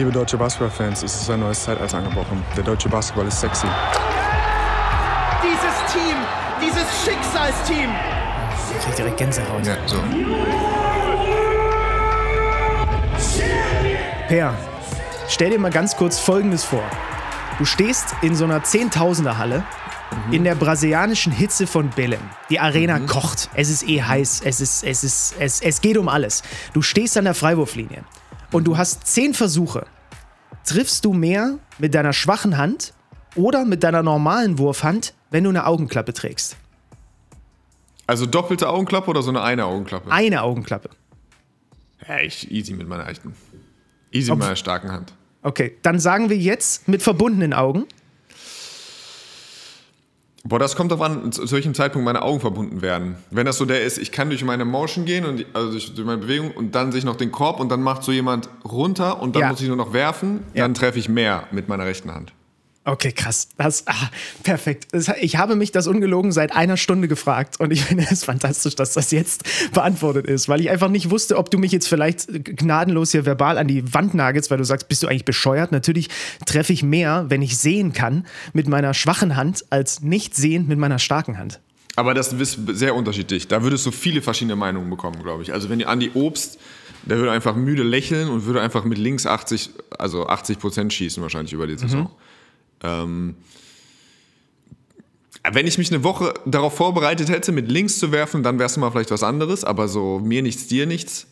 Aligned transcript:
Liebe 0.00 0.12
deutsche 0.12 0.38
Basketballfans, 0.38 1.02
es 1.02 1.14
ist 1.14 1.28
ein 1.28 1.40
neues 1.40 1.62
Zeitalter 1.62 1.98
angebrochen. 1.98 2.42
Der 2.56 2.64
deutsche 2.64 2.88
Basketball 2.88 3.26
ist 3.26 3.38
sexy. 3.38 3.66
Dieses 5.42 5.92
Team, 5.92 6.16
dieses 6.58 6.86
Schicksalsteam. 7.04 7.90
Ich 8.78 8.82
krieg 8.86 8.96
direkt 8.96 9.18
Gänsehaut. 9.18 9.66
Ja, 9.66 9.76
so. 9.84 9.98
Per, 14.28 14.54
stell 15.28 15.50
dir 15.50 15.58
mal 15.58 15.70
ganz 15.70 15.94
kurz 15.94 16.18
Folgendes 16.18 16.64
vor. 16.64 16.82
Du 17.58 17.66
stehst 17.66 18.14
in 18.22 18.34
so 18.34 18.44
einer 18.44 18.64
Zehntausender-Halle 18.64 19.64
in 20.30 20.44
der 20.44 20.54
brasilianischen 20.54 21.30
Hitze 21.30 21.66
von 21.66 21.90
Belém. 21.90 22.22
Die 22.48 22.58
Arena 22.58 23.00
kocht. 23.00 23.50
Es 23.52 23.68
ist 23.68 23.86
eh 23.86 24.00
heiß. 24.00 24.40
Es, 24.46 24.62
ist, 24.62 24.82
es, 24.82 25.04
ist, 25.04 25.34
es, 25.38 25.60
es 25.60 25.82
geht 25.82 25.98
um 25.98 26.08
alles. 26.08 26.42
Du 26.72 26.80
stehst 26.80 27.18
an 27.18 27.24
der 27.26 27.34
Freiwurflinie 27.34 28.02
und 28.52 28.64
du 28.64 28.76
hast 28.76 29.06
zehn 29.06 29.34
Versuche. 29.34 29.86
Triffst 30.64 31.04
du 31.04 31.12
mehr 31.12 31.58
mit 31.78 31.94
deiner 31.94 32.12
schwachen 32.12 32.56
Hand 32.56 32.92
oder 33.34 33.64
mit 33.64 33.82
deiner 33.82 34.02
normalen 34.02 34.58
Wurfhand, 34.58 35.14
wenn 35.30 35.44
du 35.44 35.50
eine 35.50 35.66
Augenklappe 35.66 36.12
trägst? 36.12 36.56
Also 38.06 38.26
doppelte 38.26 38.68
Augenklappe 38.68 39.08
oder 39.10 39.22
so 39.22 39.30
eine 39.30 39.42
eine 39.42 39.64
Augenklappe? 39.66 40.10
Eine 40.10 40.42
Augenklappe. 40.42 40.90
Ja, 42.08 42.18
ich 42.18 42.50
easy 42.50 42.72
mit 42.74 42.88
meiner 42.88 43.08
echten. 43.08 43.34
Easy 44.10 44.30
Ob- 44.32 44.38
mit 44.38 44.46
meiner 44.46 44.56
starken 44.56 44.90
Hand. 44.90 45.12
Okay, 45.42 45.76
dann 45.82 45.98
sagen 45.98 46.28
wir 46.28 46.36
jetzt 46.36 46.86
mit 46.88 47.02
verbundenen 47.02 47.54
Augen. 47.54 47.86
Boah, 50.44 50.58
das 50.58 50.74
kommt 50.74 50.90
darauf 50.90 51.04
an, 51.04 51.32
zu 51.32 51.50
welchem 51.52 51.74
Zeitpunkt 51.74 52.04
meine 52.04 52.22
Augen 52.22 52.40
verbunden 52.40 52.80
werden. 52.80 53.16
Wenn 53.30 53.44
das 53.44 53.58
so 53.58 53.66
der 53.66 53.82
ist, 53.82 53.98
ich 53.98 54.10
kann 54.10 54.30
durch 54.30 54.42
meine 54.42 54.64
Motion 54.64 55.04
gehen, 55.04 55.26
und, 55.26 55.44
also 55.52 55.70
durch, 55.72 55.92
meine 56.04 56.18
Bewegung 56.18 56.50
und 56.52 56.74
dann 56.74 56.92
sehe 56.92 57.00
ich 57.00 57.04
noch 57.04 57.16
den 57.16 57.30
Korb 57.30 57.60
und 57.60 57.68
dann 57.68 57.82
macht 57.82 58.02
so 58.02 58.10
jemand 58.10 58.48
runter 58.64 59.20
und 59.20 59.36
dann 59.36 59.42
Ja. 59.42 59.48
muss 59.50 59.60
ich 59.60 59.68
nur 59.68 59.76
noch 59.76 59.92
werfen, 59.92 60.42
Ja. 60.54 60.64
dann 60.64 60.72
treffe 60.74 60.98
ich 60.98 61.08
mehr 61.10 61.44
mit 61.50 61.68
meiner 61.68 61.84
rechten 61.84 62.14
Hand. 62.14 62.32
Okay, 62.86 63.12
krass. 63.12 63.48
Das, 63.58 63.86
ah, 63.86 64.10
perfekt. 64.42 64.88
Ich 65.20 65.36
habe 65.36 65.54
mich 65.54 65.70
das 65.70 65.86
ungelogen 65.86 66.32
seit 66.32 66.56
einer 66.56 66.78
Stunde 66.78 67.08
gefragt 67.08 67.60
und 67.60 67.72
ich 67.72 67.84
finde 67.84 68.06
es 68.10 68.24
fantastisch, 68.24 68.74
dass 68.74 68.94
das 68.94 69.10
jetzt 69.10 69.44
beantwortet 69.72 70.26
ist, 70.26 70.48
weil 70.48 70.60
ich 70.60 70.70
einfach 70.70 70.88
nicht 70.88 71.10
wusste, 71.10 71.36
ob 71.36 71.50
du 71.50 71.58
mich 71.58 71.72
jetzt 71.72 71.88
vielleicht 71.88 72.28
gnadenlos 72.44 73.12
hier 73.12 73.26
verbal 73.26 73.58
an 73.58 73.68
die 73.68 73.92
Wand 73.92 74.14
nagelst, 74.14 74.50
weil 74.50 74.58
du 74.58 74.64
sagst, 74.64 74.88
bist 74.88 75.02
du 75.02 75.08
eigentlich 75.08 75.26
bescheuert? 75.26 75.72
Natürlich 75.72 76.08
treffe 76.46 76.72
ich 76.72 76.82
mehr, 76.82 77.26
wenn 77.28 77.42
ich 77.42 77.58
sehen 77.58 77.92
kann, 77.92 78.26
mit 78.54 78.66
meiner 78.66 78.94
schwachen 78.94 79.36
Hand, 79.36 79.64
als 79.68 80.00
nicht 80.00 80.34
sehend 80.34 80.68
mit 80.68 80.78
meiner 80.78 80.98
starken 80.98 81.36
Hand. 81.36 81.60
Aber 81.96 82.14
das 82.14 82.32
ist 82.32 82.58
sehr 82.68 82.94
unterschiedlich. 82.94 83.46
Da 83.46 83.62
würdest 83.62 83.84
du 83.84 83.90
viele 83.90 84.22
verschiedene 84.22 84.56
Meinungen 84.56 84.88
bekommen, 84.88 85.22
glaube 85.22 85.42
ich. 85.42 85.52
Also 85.52 85.68
wenn 85.68 85.80
ihr 85.80 85.88
Andi 85.88 86.12
Obst, 86.14 86.58
der 87.04 87.18
würde 87.18 87.30
einfach 87.30 87.54
müde 87.54 87.82
lächeln 87.82 88.28
und 88.28 88.46
würde 88.46 88.62
einfach 88.62 88.84
mit 88.84 88.96
links 88.96 89.26
80, 89.26 89.70
also 89.98 90.26
80 90.26 90.58
Prozent 90.58 90.92
schießen 90.94 91.22
wahrscheinlich 91.22 91.52
über 91.52 91.66
die 91.66 91.76
Saison. 91.76 92.10
Ähm, 92.82 93.34
wenn 95.52 95.66
ich 95.66 95.78
mich 95.78 95.90
eine 95.92 96.04
Woche 96.04 96.34
darauf 96.44 96.74
vorbereitet 96.76 97.30
hätte, 97.30 97.52
mit 97.52 97.70
links 97.70 97.98
zu 97.98 98.12
werfen, 98.12 98.42
dann 98.42 98.58
wäre 98.58 98.66
es 98.66 98.76
mal 98.76 98.90
vielleicht 98.90 99.10
was 99.10 99.22
anderes. 99.22 99.64
Aber 99.64 99.88
so 99.88 100.18
mir 100.18 100.42
nichts, 100.42 100.66
dir 100.66 100.86
nichts. 100.86 101.26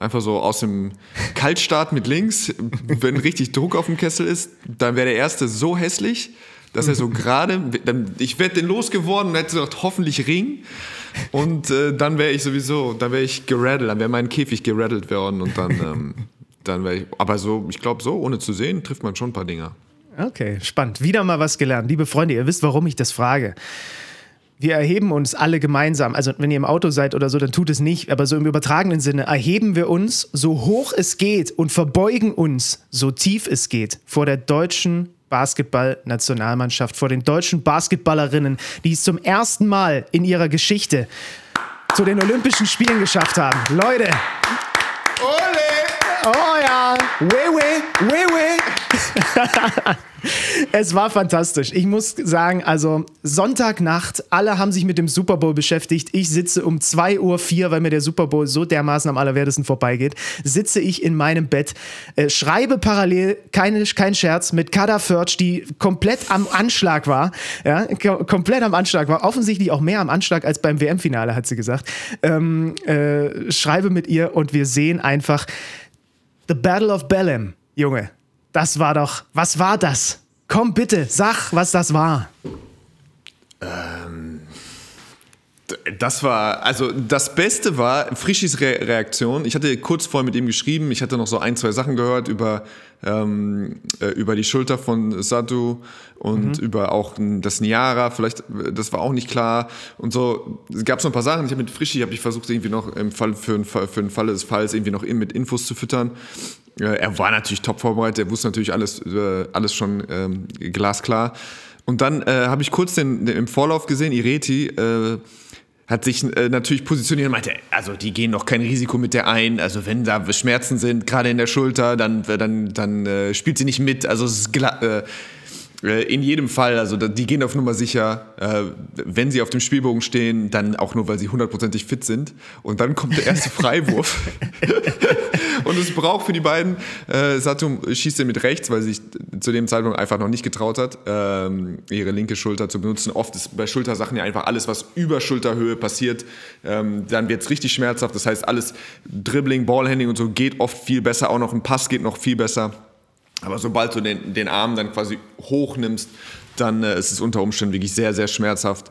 Einfach 0.00 0.20
so 0.20 0.40
aus 0.40 0.60
dem 0.60 0.92
Kaltstart 1.34 1.92
mit 1.92 2.06
links, 2.06 2.52
wenn 2.86 3.16
richtig 3.16 3.52
Druck 3.52 3.76
auf 3.76 3.86
dem 3.86 3.96
Kessel 3.96 4.26
ist, 4.26 4.50
dann 4.66 4.96
wäre 4.96 5.06
der 5.06 5.16
erste 5.16 5.46
so 5.46 5.76
hässlich, 5.76 6.30
dass 6.72 6.88
er 6.88 6.96
so 6.96 7.08
gerade, 7.08 7.60
dann- 7.84 8.12
ich 8.18 8.38
werde 8.40 8.56
den 8.56 8.66
losgeworden 8.66 9.30
und 9.30 9.36
hätte 9.36 9.54
gesagt, 9.54 9.82
hoffentlich 9.84 10.26
Ring. 10.26 10.64
Und 11.30 11.70
äh, 11.70 11.96
dann 11.96 12.18
wäre 12.18 12.32
ich 12.32 12.42
sowieso, 12.42 12.92
dann 12.94 13.12
wäre 13.12 13.22
ich 13.22 13.46
geraddelt, 13.46 13.88
dann 13.88 14.00
wäre 14.00 14.08
mein 14.08 14.28
Käfig 14.28 14.64
geraddelt 14.64 15.08
worden 15.12 15.40
und 15.42 15.56
dann, 15.56 15.70
ähm, 15.70 16.14
dann 16.64 16.82
wäre 16.82 16.96
ich, 16.96 17.06
aber 17.18 17.38
so, 17.38 17.64
ich 17.70 17.78
glaube 17.78 18.02
so, 18.02 18.16
ohne 18.18 18.40
zu 18.40 18.52
sehen, 18.52 18.82
trifft 18.82 19.04
man 19.04 19.14
schon 19.14 19.30
ein 19.30 19.32
paar 19.32 19.44
Dinger. 19.44 19.76
Okay, 20.18 20.58
spannend. 20.62 21.00
Wieder 21.00 21.24
mal 21.24 21.38
was 21.38 21.58
gelernt. 21.58 21.88
Liebe 21.88 22.06
Freunde, 22.06 22.34
ihr 22.34 22.46
wisst, 22.46 22.62
warum 22.62 22.86
ich 22.86 22.96
das 22.96 23.12
frage. 23.12 23.54
Wir 24.58 24.74
erheben 24.76 25.10
uns 25.12 25.34
alle 25.34 25.58
gemeinsam. 25.58 26.14
Also, 26.14 26.32
wenn 26.38 26.50
ihr 26.50 26.56
im 26.56 26.64
Auto 26.64 26.90
seid 26.90 27.14
oder 27.14 27.28
so, 27.28 27.38
dann 27.38 27.52
tut 27.52 27.70
es 27.70 27.80
nicht. 27.80 28.10
Aber 28.10 28.26
so 28.26 28.36
im 28.36 28.46
übertragenen 28.46 29.00
Sinne 29.00 29.24
erheben 29.24 29.74
wir 29.74 29.90
uns 29.90 30.28
so 30.32 30.60
hoch 30.60 30.92
es 30.96 31.18
geht 31.18 31.50
und 31.50 31.72
verbeugen 31.72 32.32
uns 32.32 32.84
so 32.90 33.10
tief 33.10 33.46
es 33.46 33.68
geht 33.68 33.98
vor 34.06 34.26
der 34.26 34.36
deutschen 34.36 35.10
Basketball-Nationalmannschaft, 35.28 36.96
vor 36.96 37.08
den 37.08 37.24
deutschen 37.24 37.64
Basketballerinnen, 37.64 38.58
die 38.84 38.92
es 38.92 39.02
zum 39.02 39.18
ersten 39.18 39.66
Mal 39.66 40.06
in 40.12 40.24
ihrer 40.24 40.48
Geschichte 40.48 41.08
zu 41.94 42.04
den 42.04 42.22
Olympischen 42.22 42.66
Spielen 42.66 43.00
geschafft 43.00 43.36
haben. 43.36 43.58
Leute, 43.74 44.08
Oh 46.26 46.56
ja, 46.62 46.96
Wewe, 47.20 47.82
Wewe. 48.00 48.83
Es 50.72 50.94
war 50.94 51.10
fantastisch. 51.10 51.70
Ich 51.74 51.84
muss 51.84 52.14
sagen, 52.16 52.64
also 52.64 53.04
Sonntagnacht, 53.22 54.24
alle 54.32 54.56
haben 54.56 54.72
sich 54.72 54.86
mit 54.86 54.96
dem 54.96 55.06
Super 55.06 55.36
Bowl 55.36 55.52
beschäftigt. 55.52 56.08
Ich 56.12 56.30
sitze 56.30 56.64
um 56.64 56.78
2.04 56.78 57.18
Uhr, 57.20 57.70
weil 57.70 57.80
mir 57.82 57.90
der 57.90 58.00
Super 58.00 58.26
Bowl 58.26 58.46
so 58.46 58.64
dermaßen 58.64 59.10
am 59.10 59.18
allerwertesten 59.18 59.64
vorbeigeht, 59.64 60.14
sitze 60.42 60.80
ich 60.80 61.02
in 61.02 61.14
meinem 61.14 61.48
Bett, 61.48 61.74
äh, 62.16 62.30
schreibe 62.30 62.78
parallel, 62.78 63.36
keine, 63.52 63.84
kein 63.84 64.14
Scherz, 64.14 64.54
mit 64.54 64.72
Kada 64.72 64.98
Förtsch, 64.98 65.36
die 65.38 65.66
komplett 65.78 66.30
am 66.30 66.48
Anschlag 66.50 67.06
war. 67.06 67.30
Ja, 67.66 67.84
ko- 67.86 68.24
komplett 68.24 68.62
am 68.62 68.72
Anschlag 68.72 69.08
war. 69.08 69.24
Offensichtlich 69.24 69.70
auch 69.70 69.82
mehr 69.82 70.00
am 70.00 70.08
Anschlag 70.08 70.46
als 70.46 70.58
beim 70.58 70.80
WM-Finale, 70.80 71.34
hat 71.36 71.46
sie 71.46 71.56
gesagt. 71.56 71.86
Ähm, 72.22 72.74
äh, 72.86 73.52
schreibe 73.52 73.90
mit 73.90 74.06
ihr 74.06 74.34
und 74.34 74.54
wir 74.54 74.64
sehen 74.64 75.00
einfach 75.00 75.44
The 76.48 76.54
Battle 76.54 76.88
of 76.94 77.08
Belém, 77.08 77.52
Junge. 77.74 78.10
Das 78.54 78.78
war 78.78 78.94
doch. 78.94 79.24
Was 79.32 79.58
war 79.58 79.76
das? 79.76 80.20
Komm 80.46 80.74
bitte, 80.74 81.06
sag, 81.10 81.52
was 81.52 81.72
das 81.72 81.92
war. 81.92 82.28
Das 85.98 86.22
war, 86.22 86.62
also 86.62 86.92
das 86.92 87.34
Beste 87.34 87.76
war 87.78 88.14
Frischis 88.14 88.60
Re 88.60 88.78
Reaktion. 88.80 89.44
Ich 89.44 89.56
hatte 89.56 89.76
kurz 89.78 90.06
vorher 90.06 90.24
mit 90.24 90.36
ihm 90.36 90.46
geschrieben, 90.46 90.92
ich 90.92 91.02
hatte 91.02 91.16
noch 91.16 91.26
so 91.26 91.38
ein, 91.38 91.56
zwei 91.56 91.72
Sachen 91.72 91.96
gehört 91.96 92.28
über, 92.28 92.62
ähm, 93.04 93.80
äh, 94.00 94.06
über 94.08 94.36
die 94.36 94.44
Schulter 94.44 94.78
von 94.78 95.22
Satu 95.22 95.78
und 96.16 96.58
über 96.58 96.92
auch 96.92 97.14
das 97.18 97.60
Niara, 97.60 98.10
vielleicht, 98.10 98.44
das 98.72 98.92
war 98.92 99.00
auch 99.00 99.12
nicht 99.12 99.28
klar 99.28 99.68
und 99.98 100.12
so. 100.12 100.64
Es 100.74 100.84
gab 100.84 101.00
so 101.00 101.08
ein 101.08 101.12
paar 101.12 101.22
Sachen, 101.22 101.44
ich 101.44 101.52
habe 101.52 101.62
mit 101.62 101.70
Frischi, 101.70 102.00
habe 102.00 102.14
ich 102.14 102.20
versucht 102.20 102.48
irgendwie 102.50 102.70
noch 102.70 102.94
im 102.96 103.12
Fall, 103.12 103.34
für, 103.34 103.52
den 103.52 103.64
Fall, 103.64 103.88
für 103.88 104.02
den 104.02 104.10
Fall 104.10 104.26
des 104.26 104.42
Falls 104.42 104.74
irgendwie 104.74 104.90
noch 104.90 105.02
in, 105.02 105.18
mit 105.18 105.32
Infos 105.32 105.66
zu 105.66 105.74
füttern. 105.74 106.12
Äh, 106.80 106.96
er 106.96 107.18
war 107.18 107.30
natürlich 107.30 107.62
top 107.62 107.80
vorbereitet, 107.80 108.26
er 108.26 108.30
wusste 108.30 108.48
natürlich 108.48 108.72
alles, 108.72 109.00
äh, 109.00 109.46
alles 109.52 109.74
schon 109.74 110.02
ähm, 110.08 110.48
glasklar. 110.58 111.34
Und 111.84 112.00
dann 112.00 112.22
äh, 112.22 112.46
habe 112.46 112.62
ich 112.62 112.70
kurz 112.70 112.94
den, 112.94 113.26
den, 113.26 113.36
im 113.36 113.46
Vorlauf 113.46 113.86
gesehen, 113.86 114.12
Ireti, 114.12 114.68
äh, 114.68 115.18
hat 115.86 116.04
sich 116.04 116.24
äh, 116.36 116.48
natürlich 116.48 116.84
positioniert 116.84 117.26
und 117.26 117.32
meinte, 117.32 117.52
also 117.70 117.92
die 117.94 118.12
gehen 118.12 118.32
doch 118.32 118.46
kein 118.46 118.62
Risiko 118.62 118.96
mit 118.96 119.12
der 119.12 119.26
ein. 119.28 119.60
Also 119.60 119.84
wenn 119.84 120.04
da 120.04 120.32
Schmerzen 120.32 120.78
sind, 120.78 121.06
gerade 121.06 121.28
in 121.28 121.36
der 121.36 121.46
Schulter, 121.46 121.96
dann, 121.96 122.22
dann, 122.22 122.72
dann 122.72 123.04
äh, 123.06 123.34
spielt 123.34 123.58
sie 123.58 123.64
nicht 123.66 123.80
mit. 123.80 124.06
Also 124.06 124.24
es 124.24 124.38
ist 124.38 124.54
gla- 124.54 124.80
äh, 124.82 124.98
äh, 124.98 125.02
in 125.84 126.22
jedem 126.22 126.48
Fall, 126.48 126.78
also 126.78 126.96
die 126.96 127.26
gehen 127.26 127.42
auf 127.42 127.54
Nummer 127.54 127.74
sicher. 127.74 128.34
Äh, 128.40 128.72
wenn 129.04 129.30
sie 129.30 129.42
auf 129.42 129.50
dem 129.50 129.60
Spielbogen 129.60 130.00
stehen, 130.00 130.50
dann 130.50 130.76
auch 130.76 130.94
nur, 130.94 131.08
weil 131.08 131.18
sie 131.18 131.28
hundertprozentig 131.28 131.84
fit 131.84 132.04
sind. 132.04 132.32
Und 132.62 132.80
dann 132.80 132.94
kommt 132.94 133.18
der 133.18 133.26
erste 133.26 133.50
Freiwurf. 133.50 134.18
Und 135.64 135.78
es 135.78 135.94
braucht 135.94 136.26
für 136.26 136.32
die 136.32 136.40
beiden, 136.40 136.76
äh, 137.06 137.38
Satum 137.38 137.80
schießt 137.90 138.18
den 138.18 138.26
mit 138.26 138.42
rechts, 138.42 138.70
weil 138.70 138.82
sie 138.82 138.94
sich 138.94 139.02
zu 139.40 139.52
dem 139.52 139.66
Zeitpunkt 139.66 139.98
einfach 139.98 140.18
noch 140.18 140.28
nicht 140.28 140.42
getraut 140.42 140.78
hat, 140.78 140.98
ähm, 141.06 141.78
ihre 141.90 142.10
linke 142.10 142.36
Schulter 142.36 142.68
zu 142.68 142.80
benutzen. 142.80 143.12
Oft 143.12 143.34
ist 143.34 143.56
bei 143.56 143.66
Schultersachen 143.66 144.16
ja 144.16 144.24
einfach 144.24 144.44
alles, 144.44 144.68
was 144.68 144.86
über 144.94 145.20
Schulterhöhe 145.20 145.76
passiert, 145.76 146.24
ähm, 146.64 147.06
dann 147.08 147.28
wird 147.28 147.42
es 147.42 147.50
richtig 147.50 147.72
schmerzhaft. 147.72 148.14
Das 148.14 148.26
heißt, 148.26 148.46
alles 148.46 148.74
Dribbling, 149.06 149.66
Ballhandling 149.66 150.08
und 150.08 150.16
so 150.16 150.28
geht 150.28 150.60
oft 150.60 150.76
viel 150.76 151.02
besser. 151.02 151.30
Auch 151.30 151.38
noch 151.38 151.52
ein 151.52 151.62
Pass 151.62 151.88
geht 151.88 152.02
noch 152.02 152.16
viel 152.16 152.36
besser. 152.36 152.72
Aber 153.42 153.58
sobald 153.58 153.94
du 153.94 154.00
den, 154.00 154.34
den 154.34 154.48
Arm 154.48 154.76
dann 154.76 154.92
quasi 154.92 155.18
hochnimmst, 155.40 156.08
dann 156.56 156.82
äh, 156.82 156.98
ist 156.98 157.12
es 157.12 157.20
unter 157.20 157.42
Umständen 157.42 157.72
wirklich 157.72 157.92
sehr, 157.92 158.14
sehr 158.14 158.28
schmerzhaft. 158.28 158.90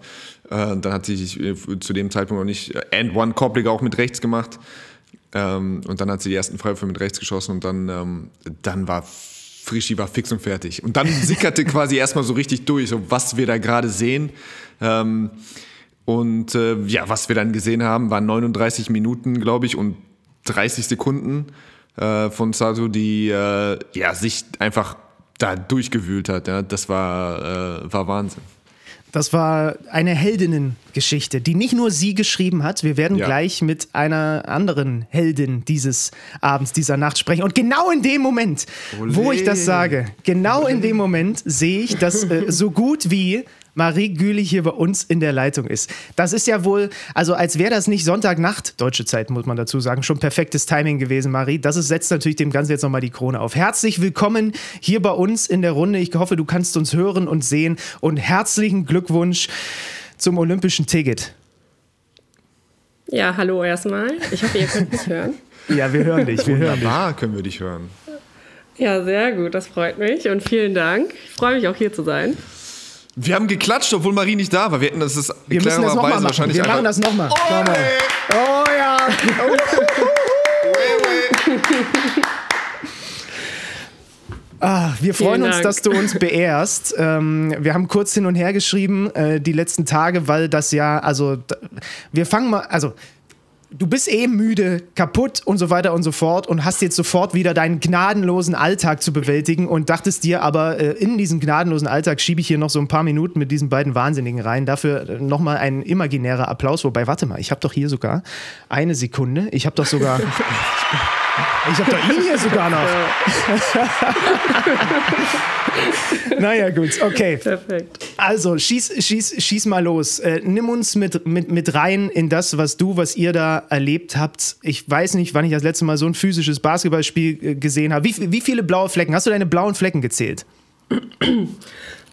Äh, 0.49 0.77
dann 0.77 0.93
hat 0.93 1.05
sie 1.05 1.15
sich 1.15 1.39
äh, 1.39 1.55
zu 1.79 1.93
dem 1.93 2.11
Zeitpunkt 2.11 2.41
noch 2.41 2.45
nicht 2.45 2.75
äh, 2.75 2.81
and 2.91 3.15
one 3.15 3.33
Korblig 3.33 3.67
auch 3.67 3.81
mit 3.81 3.97
rechts 3.97 4.21
gemacht. 4.21 4.59
Ähm, 5.33 5.81
und 5.87 5.99
dann 6.01 6.11
hat 6.11 6.21
sie 6.21 6.29
die 6.29 6.35
ersten 6.35 6.57
Freiwürfe 6.57 6.85
mit 6.85 6.99
rechts 6.99 7.19
geschossen 7.19 7.53
und 7.53 7.63
dann, 7.63 7.89
ähm, 7.89 8.29
dann 8.61 8.87
war 8.87 9.03
Frischi 9.03 9.97
war 9.97 10.07
fix 10.07 10.31
und 10.31 10.41
fertig. 10.41 10.83
Und 10.83 10.97
dann 10.97 11.07
sickerte 11.23 11.63
quasi 11.63 11.95
erstmal 11.95 12.23
so 12.23 12.33
richtig 12.33 12.65
durch, 12.65 12.89
so 12.89 13.01
was 13.09 13.37
wir 13.37 13.47
da 13.47 13.57
gerade 13.57 13.89
sehen. 13.89 14.31
Ähm, 14.81 15.31
und 16.05 16.53
äh, 16.53 16.75
ja, 16.83 17.07
was 17.07 17.29
wir 17.29 17.35
dann 17.35 17.53
gesehen 17.53 17.81
haben, 17.81 18.09
waren 18.09 18.25
39 18.25 18.89
Minuten, 18.89 19.39
glaube 19.39 19.65
ich, 19.65 19.77
und 19.77 19.95
30 20.45 20.85
Sekunden 20.85 21.47
äh, 21.97 22.29
von 22.29 22.53
Sato, 22.53 22.87
die 22.87 23.29
äh, 23.29 23.79
ja, 23.93 24.13
sich 24.13 24.45
einfach 24.59 24.95
da 25.37 25.55
durchgewühlt 25.55 26.29
hat. 26.29 26.47
Ja. 26.47 26.61
Das 26.61 26.89
war, 26.89 27.83
äh, 27.83 27.93
war 27.93 28.07
Wahnsinn. 28.07 28.41
Das 29.11 29.31
war 29.31 29.75
eine 29.91 30.15
Heldinnengeschichte, 30.15 31.39
die 31.39 31.53
nicht 31.53 31.73
nur 31.73 31.91
sie 31.91 32.15
geschrieben 32.15 32.63
hat. 32.63 32.83
Wir 32.83 32.97
werden 32.97 33.17
Ja. 33.17 33.27
gleich 33.27 33.61
mit 33.61 33.89
einer 33.93 34.45
anderen 34.47 35.05
Heldin 35.09 35.63
dieses 35.65 36.09
Abends, 36.41 36.73
dieser 36.73 36.97
Nacht 36.97 37.19
sprechen. 37.19 37.43
Und 37.43 37.53
genau 37.53 37.91
in 37.91 38.01
dem 38.01 38.21
Moment, 38.21 38.65
wo 38.97 39.31
ich 39.31 39.43
das 39.43 39.65
sage, 39.65 40.05
genau 40.23 40.65
in 40.65 40.81
dem 40.81 40.97
Moment 40.97 41.43
sehe 41.45 41.81
ich, 41.81 41.97
dass 41.97 42.23
äh, 42.23 42.51
so 42.51 42.71
gut 42.71 43.11
wie 43.11 43.45
Marie 43.75 44.13
Gülich 44.13 44.49
hier 44.49 44.63
bei 44.63 44.71
uns 44.71 45.03
in 45.03 45.19
der 45.19 45.31
Leitung 45.31 45.65
ist. 45.65 45.89
Das 46.15 46.31
ist 46.31 46.45
ja 46.45 46.63
wohl, 46.63 46.89
also 47.15 47.33
als 47.33 47.57
wäre 47.57 47.71
das 47.71 47.87
nicht 47.87 48.05
Sonntagnacht, 48.05 48.79
deutsche 48.79 49.05
Zeit 49.05 49.29
muss 49.31 49.45
man 49.45 49.57
dazu 49.57 49.79
sagen, 49.79 50.03
schon 50.03 50.19
perfektes 50.19 50.65
Timing 50.65 50.99
gewesen, 50.99 51.31
Marie. 51.31 51.57
Das 51.57 51.75
ist, 51.75 51.87
setzt 51.87 52.11
natürlich 52.11 52.35
dem 52.35 52.51
Ganzen 52.51 52.71
jetzt 52.71 52.83
nochmal 52.83 53.01
die 53.01 53.09
Krone 53.09 53.39
auf. 53.39 53.55
Herzlich 53.55 53.99
willkommen 53.99 54.53
hier 54.79 55.01
bei 55.01 55.11
uns 55.11 55.47
in 55.47 55.61
der 55.63 55.71
Runde. 55.71 55.99
Ich 55.99 56.13
hoffe, 56.13 56.35
du 56.35 56.45
kannst 56.45 56.77
uns 56.77 56.93
hören 56.93 57.27
und 57.27 57.43
sehen 57.43 57.77
und 57.99 58.17
herzlichen 58.17 58.85
Glückwunsch 58.85 59.47
zum 60.17 60.37
olympischen 60.37 60.85
Ticket. 60.85 61.33
Ja, 63.07 63.35
hallo 63.35 63.63
erstmal. 63.63 64.11
Ich 64.31 64.43
hoffe, 64.43 64.57
ihr 64.57 64.67
könnt 64.67 64.91
mich 64.91 65.07
hören. 65.07 65.33
Ja, 65.69 65.93
wir 65.93 66.03
hören 66.03 66.25
dich, 66.25 66.45
wir 66.45 66.57
hören 66.57 66.73
dich. 66.73 66.83
Wunderbar, 66.83 67.15
können 67.15 67.37
wir 67.37 67.41
dich 67.41 67.61
hören. 67.61 67.89
Ja, 68.75 69.01
sehr 69.01 69.31
gut, 69.31 69.55
das 69.55 69.67
freut 69.67 69.97
mich 69.97 70.27
und 70.27 70.43
vielen 70.43 70.73
Dank. 70.73 71.13
Ich 71.13 71.35
freue 71.35 71.55
mich 71.55 71.69
auch 71.69 71.75
hier 71.77 71.93
zu 71.93 72.03
sein. 72.03 72.35
Wir 73.15 73.35
haben 73.35 73.47
geklatscht, 73.47 73.93
obwohl 73.93 74.11
Marie 74.13 74.35
nicht 74.35 74.51
da 74.53 74.71
war. 74.71 74.81
Wir 74.81 74.87
hätten 74.87 74.99
das 74.99 75.15
ist 75.15 75.31
Wir 75.47 75.61
müssen 75.61 75.83
das 75.83 75.93
nochmal 75.93 76.13
machen. 76.13 76.23
wahrscheinlich 76.23 76.57
Wir 76.57 76.65
machen 76.65 76.83
das 76.83 76.97
nochmal. 76.97 77.29
Nochmal. 77.29 77.77
Oh 78.31 78.63
ja. 78.75 78.97
Ah, 84.65 84.93
wir 85.01 85.13
freuen 85.13 85.41
Vielen 85.41 85.43
uns, 85.43 85.55
Dank. 85.55 85.63
dass 85.63 85.81
du 85.81 85.91
uns 85.91 86.17
beehrst. 86.17 86.95
Ähm, 86.97 87.53
wir 87.59 87.73
haben 87.73 87.89
kurz 87.89 88.13
hin 88.13 88.25
und 88.25 88.35
her 88.35 88.53
geschrieben 88.53 89.13
äh, 89.13 89.41
die 89.41 89.51
letzten 89.51 89.85
Tage, 89.85 90.29
weil 90.29 90.47
das 90.47 90.71
ja, 90.71 90.99
also 90.99 91.37
wir 92.13 92.25
fangen 92.25 92.49
mal, 92.49 92.61
also 92.61 92.93
du 93.77 93.87
bist 93.87 94.11
eh 94.11 94.27
müde, 94.27 94.83
kaputt 94.95 95.41
und 95.45 95.57
so 95.57 95.69
weiter 95.69 95.93
und 95.93 96.03
so 96.03 96.11
fort 96.11 96.47
und 96.47 96.63
hast 96.63 96.81
jetzt 96.81 96.95
sofort 96.95 97.33
wieder 97.33 97.53
deinen 97.53 97.79
gnadenlosen 97.79 98.55
Alltag 98.55 99.01
zu 99.01 99.13
bewältigen 99.13 99.67
und 99.67 99.89
dachtest 99.89 100.23
dir 100.23 100.41
aber, 100.41 100.79
äh, 100.79 100.91
in 100.91 101.17
diesen 101.17 101.39
gnadenlosen 101.39 101.87
Alltag 101.87 102.21
schiebe 102.21 102.41
ich 102.41 102.47
hier 102.47 102.57
noch 102.57 102.69
so 102.69 102.79
ein 102.79 102.87
paar 102.87 103.03
Minuten 103.03 103.39
mit 103.39 103.51
diesen 103.51 103.69
beiden 103.69 103.95
Wahnsinnigen 103.95 104.41
rein. 104.41 104.65
Dafür 104.65 105.09
äh, 105.09 105.19
nochmal 105.19 105.57
ein 105.57 105.81
imaginärer 105.81 106.47
Applaus. 106.47 106.83
Wobei, 106.83 107.07
warte 107.07 107.25
mal, 107.25 107.39
ich 107.39 107.51
habe 107.51 107.61
doch 107.61 107.73
hier 107.73 107.89
sogar 107.89 108.23
eine 108.69 108.95
Sekunde. 108.95 109.47
Ich 109.51 109.65
habe 109.65 109.75
doch 109.75 109.85
sogar. 109.85 110.19
Ich 111.71 111.79
habe 111.79 111.89
doch 111.89 112.09
ihn 112.09 112.21
hier 112.21 112.37
sogar 112.37 112.69
noch. 112.69 112.77
naja, 116.39 116.69
gut, 116.69 117.01
okay. 117.01 117.37
Perfekt. 117.37 118.05
Also, 118.17 118.57
schieß, 118.57 119.03
schieß, 119.05 119.43
schieß 119.43 119.65
mal 119.65 119.83
los. 119.83 120.19
Äh, 120.19 120.41
nimm 120.43 120.69
uns 120.69 120.95
mit, 120.95 121.25
mit, 121.25 121.51
mit 121.51 121.73
rein 121.73 122.09
in 122.09 122.29
das, 122.29 122.57
was 122.57 122.77
du, 122.77 122.97
was 122.97 123.15
ihr 123.15 123.33
da 123.33 123.63
erlebt 123.69 124.17
habt. 124.17 124.57
Ich 124.61 124.89
weiß 124.89 125.15
nicht, 125.15 125.33
wann 125.33 125.45
ich 125.45 125.51
das 125.51 125.63
letzte 125.63 125.85
Mal 125.85 125.97
so 125.97 126.05
ein 126.05 126.13
physisches 126.13 126.59
Basketballspiel 126.59 127.39
äh, 127.41 127.55
gesehen 127.55 127.93
habe. 127.93 128.05
Wie, 128.05 128.31
wie 128.31 128.41
viele 128.41 128.63
blaue 128.63 128.89
Flecken? 128.89 129.13
Hast 129.15 129.25
du 129.25 129.31
deine 129.31 129.45
blauen 129.45 129.75
Flecken 129.75 130.01
gezählt? 130.01 130.45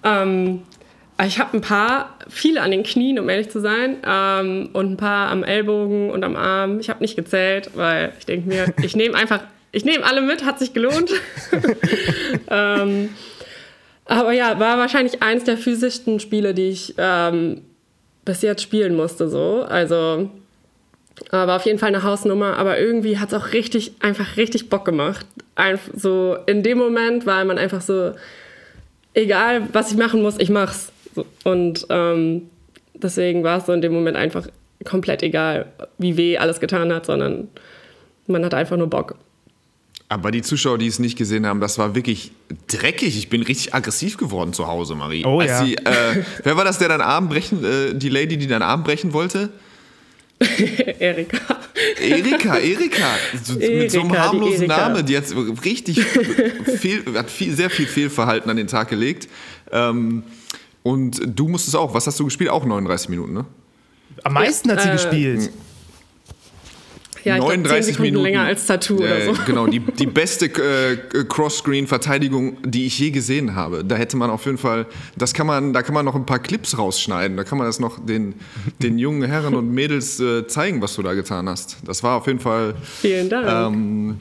Ähm, 0.02 0.62
ich 1.26 1.38
habe 1.38 1.56
ein 1.56 1.60
paar, 1.60 2.16
viele 2.28 2.62
an 2.62 2.70
den 2.70 2.82
Knien, 2.82 3.18
um 3.18 3.28
ehrlich 3.28 3.50
zu 3.50 3.60
sein, 3.60 3.96
ähm, 4.06 4.70
und 4.72 4.92
ein 4.92 4.96
paar 4.96 5.30
am 5.30 5.44
Ellbogen 5.44 6.10
und 6.10 6.24
am 6.24 6.36
Arm. 6.36 6.80
Ich 6.80 6.88
habe 6.88 7.00
nicht 7.00 7.16
gezählt, 7.16 7.70
weil 7.74 8.12
ich 8.18 8.26
denke 8.26 8.48
mir, 8.48 8.74
ich 8.82 8.96
nehme 8.96 9.14
einfach, 9.18 9.40
ich 9.72 9.84
nehme 9.84 10.04
alle 10.04 10.22
mit, 10.22 10.44
hat 10.44 10.58
sich 10.58 10.72
gelohnt. 10.72 11.10
ähm, 12.50 13.10
aber 14.10 14.32
ja, 14.32 14.58
war 14.58 14.76
wahrscheinlich 14.76 15.22
eins 15.22 15.44
der 15.44 15.56
physischsten 15.56 16.18
Spiele, 16.18 16.52
die 16.52 16.70
ich 16.70 16.94
ähm, 16.98 17.62
bis 18.24 18.42
jetzt 18.42 18.62
spielen 18.62 18.96
musste. 18.96 19.28
So. 19.28 19.62
Also 19.62 20.30
äh, 21.28 21.32
war 21.32 21.56
auf 21.56 21.64
jeden 21.64 21.78
Fall 21.78 21.90
eine 21.90 22.02
Hausnummer, 22.02 22.56
aber 22.56 22.78
irgendwie 22.78 23.18
hat 23.18 23.32
es 23.32 23.34
auch 23.34 23.52
richtig, 23.52 23.92
einfach 24.00 24.36
richtig 24.36 24.68
Bock 24.68 24.84
gemacht. 24.84 25.26
Einf 25.54 25.90
so 25.94 26.36
in 26.46 26.64
dem 26.64 26.78
Moment 26.78 27.24
war 27.24 27.44
man 27.44 27.56
einfach 27.56 27.82
so, 27.82 28.12
egal 29.14 29.68
was 29.72 29.92
ich 29.92 29.96
machen 29.96 30.22
muss, 30.22 30.38
ich 30.38 30.50
mach's. 30.50 30.90
So. 31.14 31.24
Und 31.44 31.86
ähm, 31.88 32.50
deswegen 32.94 33.44
war 33.44 33.58
es 33.58 33.66
so 33.66 33.72
in 33.72 33.80
dem 33.80 33.92
Moment 33.92 34.16
einfach 34.16 34.48
komplett 34.84 35.22
egal, 35.22 35.66
wie 35.98 36.16
weh 36.16 36.36
alles 36.36 36.58
getan 36.58 36.92
hat, 36.92 37.06
sondern 37.06 37.48
man 38.26 38.44
hat 38.44 38.54
einfach 38.54 38.76
nur 38.76 38.88
Bock. 38.88 39.14
Aber 40.10 40.32
die 40.32 40.42
Zuschauer, 40.42 40.76
die 40.76 40.88
es 40.88 40.98
nicht 40.98 41.16
gesehen 41.16 41.46
haben, 41.46 41.60
das 41.60 41.78
war 41.78 41.94
wirklich 41.94 42.32
dreckig. 42.66 43.16
Ich 43.16 43.28
bin 43.28 43.42
richtig 43.42 43.74
aggressiv 43.74 44.16
geworden 44.16 44.52
zu 44.52 44.66
Hause, 44.66 44.96
Marie. 44.96 45.24
Oh 45.24 45.38
Als 45.38 45.50
ja. 45.50 45.64
Sie, 45.64 45.76
äh, 45.76 46.24
wer 46.42 46.56
war 46.56 46.64
das, 46.64 46.78
der 46.78 46.88
deinen 46.88 47.02
Arm 47.02 47.28
brechen, 47.28 47.64
äh, 47.64 47.94
die 47.94 48.08
Lady, 48.08 48.36
die 48.36 48.48
deinen 48.48 48.62
Arm 48.62 48.82
brechen 48.82 49.12
wollte? 49.12 49.50
Erika. 50.98 51.38
Erika, 52.00 52.58
Erika. 52.58 53.06
So, 53.40 53.54
mit 53.54 53.92
so 53.92 54.00
einem 54.00 54.10
Erika, 54.10 54.14
die 54.14 54.18
harmlosen 54.18 54.62
Erika. 54.62 54.88
Namen, 54.88 55.06
die 55.06 55.16
hat 55.16 55.24
richtig 55.64 56.04
viel, 56.04 57.04
hat 57.14 57.30
viel, 57.30 57.54
sehr 57.54 57.70
viel 57.70 57.86
Fehlverhalten 57.86 58.50
an 58.50 58.56
den 58.56 58.66
Tag 58.66 58.88
gelegt. 58.88 59.28
Ähm, 59.70 60.24
und 60.82 61.20
du 61.24 61.46
musstest 61.46 61.76
auch, 61.76 61.94
was 61.94 62.08
hast 62.08 62.18
du 62.18 62.24
gespielt? 62.24 62.50
Auch 62.50 62.64
39 62.64 63.10
Minuten, 63.10 63.32
ne? 63.32 63.44
Am 64.24 64.32
meisten 64.32 64.72
hat 64.72 64.82
sie 64.82 64.88
äh, 64.88 64.92
gespielt. 64.92 65.50
Ja, 67.24 67.34
ich 67.36 67.40
glaub, 67.40 67.50
10 67.50 67.62
39 67.62 67.84
Sekunden 67.86 68.02
Minuten. 68.12 68.24
länger 68.24 68.42
als 68.44 68.66
Tattoo 68.66 68.96
oder 68.96 69.18
Äh, 69.18 69.24
so. 69.26 69.40
Genau, 69.46 69.66
die, 69.66 69.80
die 69.98 70.06
beste 70.06 70.46
äh, 70.46 71.24
Cross-Screen-Verteidigung, 71.28 72.58
die 72.64 72.86
ich 72.86 72.98
je 72.98 73.10
gesehen 73.10 73.54
habe. 73.54 73.84
Da 73.84 73.96
hätte 73.96 74.16
man 74.16 74.30
auf 74.30 74.44
jeden 74.46 74.58
Fall, 74.58 74.86
das 75.16 75.34
kann 75.34 75.46
man, 75.46 75.72
da 75.72 75.82
kann 75.82 75.94
man 75.94 76.04
noch 76.04 76.14
ein 76.14 76.26
paar 76.26 76.38
Clips 76.38 76.78
rausschneiden. 76.78 77.36
Da 77.36 77.44
kann 77.44 77.58
man 77.58 77.66
das 77.66 77.80
noch 77.80 78.04
den, 78.04 78.34
den 78.82 78.98
jungen 78.98 79.22
Herren 79.28 79.54
und 79.54 79.70
Mädels 79.72 80.20
äh, 80.20 80.46
zeigen, 80.46 80.80
was 80.82 80.94
du 80.96 81.02
da 81.02 81.14
getan 81.14 81.48
hast. 81.48 81.76
Das 81.84 82.02
war 82.02 82.16
auf 82.16 82.26
jeden 82.26 82.40
Fall 82.40 82.74
Vielen 83.00 83.28
Dank. 83.28 83.74
ähm, 83.74 84.16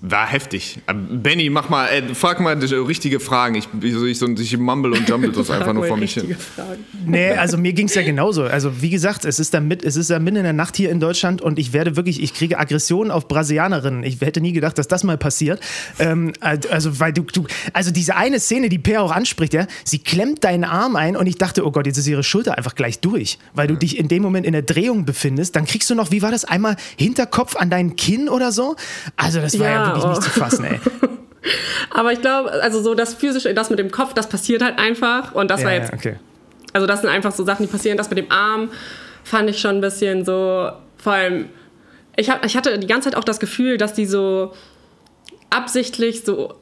war 0.00 0.26
heftig. 0.28 0.78
Benny, 1.10 1.50
mach 1.50 1.68
mal, 1.68 1.88
äh, 1.88 2.14
frag 2.14 2.38
mal 2.40 2.56
die 2.56 2.72
richtige 2.74 3.18
Fragen. 3.18 3.56
Ich, 3.56 3.68
ich, 3.82 3.94
ich, 3.94 4.18
so- 4.18 4.28
ich 4.28 4.56
mumble 4.56 4.92
und 4.92 5.08
jumble 5.08 5.32
das 5.32 5.50
einfach 5.50 5.72
nur 5.72 5.84
vor 5.86 5.96
mich 5.96 6.14
hin. 6.14 6.36
Fragen. 6.36 6.84
Nee, 7.04 7.30
also 7.32 7.58
mir 7.58 7.72
ging 7.72 7.86
es 7.88 7.94
ja 7.96 8.02
genauso. 8.02 8.44
Also 8.44 8.80
wie 8.80 8.90
gesagt, 8.90 9.24
es 9.24 9.40
ist 9.40 9.54
da 9.54 9.60
mit, 9.60 9.82
es 9.84 9.96
ist 9.96 10.10
da 10.10 10.18
mitten 10.20 10.36
in 10.36 10.44
der 10.44 10.52
Nacht 10.52 10.76
hier 10.76 10.90
in 10.90 11.00
Deutschland 11.00 11.42
und 11.42 11.58
ich 11.58 11.72
werde 11.72 11.96
wirklich, 11.96 12.22
ich 12.22 12.32
kriege 12.32 12.58
Aggressionen 12.58 13.10
auf 13.10 13.26
Brasilianerinnen. 13.26 14.04
Ich 14.04 14.20
hätte 14.20 14.40
nie 14.40 14.52
gedacht, 14.52 14.78
dass 14.78 14.86
das 14.86 15.02
mal 15.02 15.18
passiert. 15.18 15.60
Ähm, 15.98 16.32
also 16.40 17.00
weil 17.00 17.12
du, 17.12 17.22
du, 17.22 17.46
also 17.72 17.90
diese 17.90 18.14
eine 18.14 18.38
Szene, 18.38 18.68
die 18.68 18.78
Per 18.78 19.02
auch 19.02 19.10
anspricht, 19.10 19.52
ja, 19.54 19.66
sie 19.84 19.98
klemmt 19.98 20.44
deinen 20.44 20.64
Arm 20.64 20.94
ein 20.94 21.16
und 21.16 21.26
ich 21.26 21.36
dachte, 21.38 21.66
oh 21.66 21.72
Gott, 21.72 21.86
jetzt 21.86 21.98
ist 21.98 22.06
ihre 22.06 22.22
Schulter 22.22 22.56
einfach 22.56 22.74
gleich 22.76 23.00
durch, 23.00 23.38
weil 23.54 23.66
du 23.66 23.74
dich 23.74 23.98
in 23.98 24.06
dem 24.06 24.22
Moment 24.22 24.46
in 24.46 24.52
der 24.52 24.62
Drehung 24.62 25.04
befindest. 25.04 25.56
Dann 25.56 25.64
kriegst 25.64 25.90
du 25.90 25.94
noch, 25.96 26.10
wie 26.12 26.22
war 26.22 26.30
das, 26.30 26.44
einmal 26.44 26.76
Hinterkopf 26.96 27.56
an 27.56 27.68
dein 27.70 27.96
Kinn 27.96 28.28
oder 28.28 28.52
so? 28.52 28.76
Also 29.16 29.40
das 29.40 29.58
war 29.58 29.66
ja, 29.66 29.72
Ja, 29.87 29.87
wirklich 29.88 30.04
oh. 30.04 30.08
nicht 30.08 30.22
zu 30.22 30.30
fassen, 30.30 30.64
ey. 30.64 30.80
Aber 31.90 32.12
ich 32.12 32.20
glaube, 32.20 32.50
also 32.50 32.82
so 32.82 32.94
das 32.94 33.14
physische, 33.14 33.52
das 33.54 33.70
mit 33.70 33.78
dem 33.78 33.90
Kopf, 33.90 34.14
das 34.14 34.28
passiert 34.28 34.62
halt 34.62 34.78
einfach. 34.78 35.34
Und 35.34 35.50
das 35.50 35.60
Ja, 35.60 35.66
war 35.66 35.72
ja, 35.74 35.80
jetzt 35.80 35.92
okay. 35.92 36.16
Also 36.72 36.86
das 36.86 37.00
sind 37.00 37.10
einfach 37.10 37.32
so 37.32 37.44
Sachen, 37.44 37.66
die 37.66 37.72
passieren. 37.72 37.96
Das 37.96 38.10
mit 38.10 38.18
dem 38.18 38.30
Arm 38.30 38.70
fand 39.24 39.48
ich 39.50 39.58
schon 39.58 39.76
ein 39.76 39.80
bisschen 39.80 40.24
so, 40.24 40.70
vor 40.96 41.12
allem, 41.12 41.48
ich, 42.16 42.30
hab, 42.30 42.44
ich 42.44 42.56
hatte 42.56 42.78
die 42.78 42.86
ganze 42.86 43.10
Zeit 43.10 43.18
auch 43.18 43.24
das 43.24 43.40
Gefühl, 43.40 43.78
dass 43.78 43.94
die 43.94 44.06
so 44.06 44.52
absichtlich 45.50 46.24
so, 46.24 46.54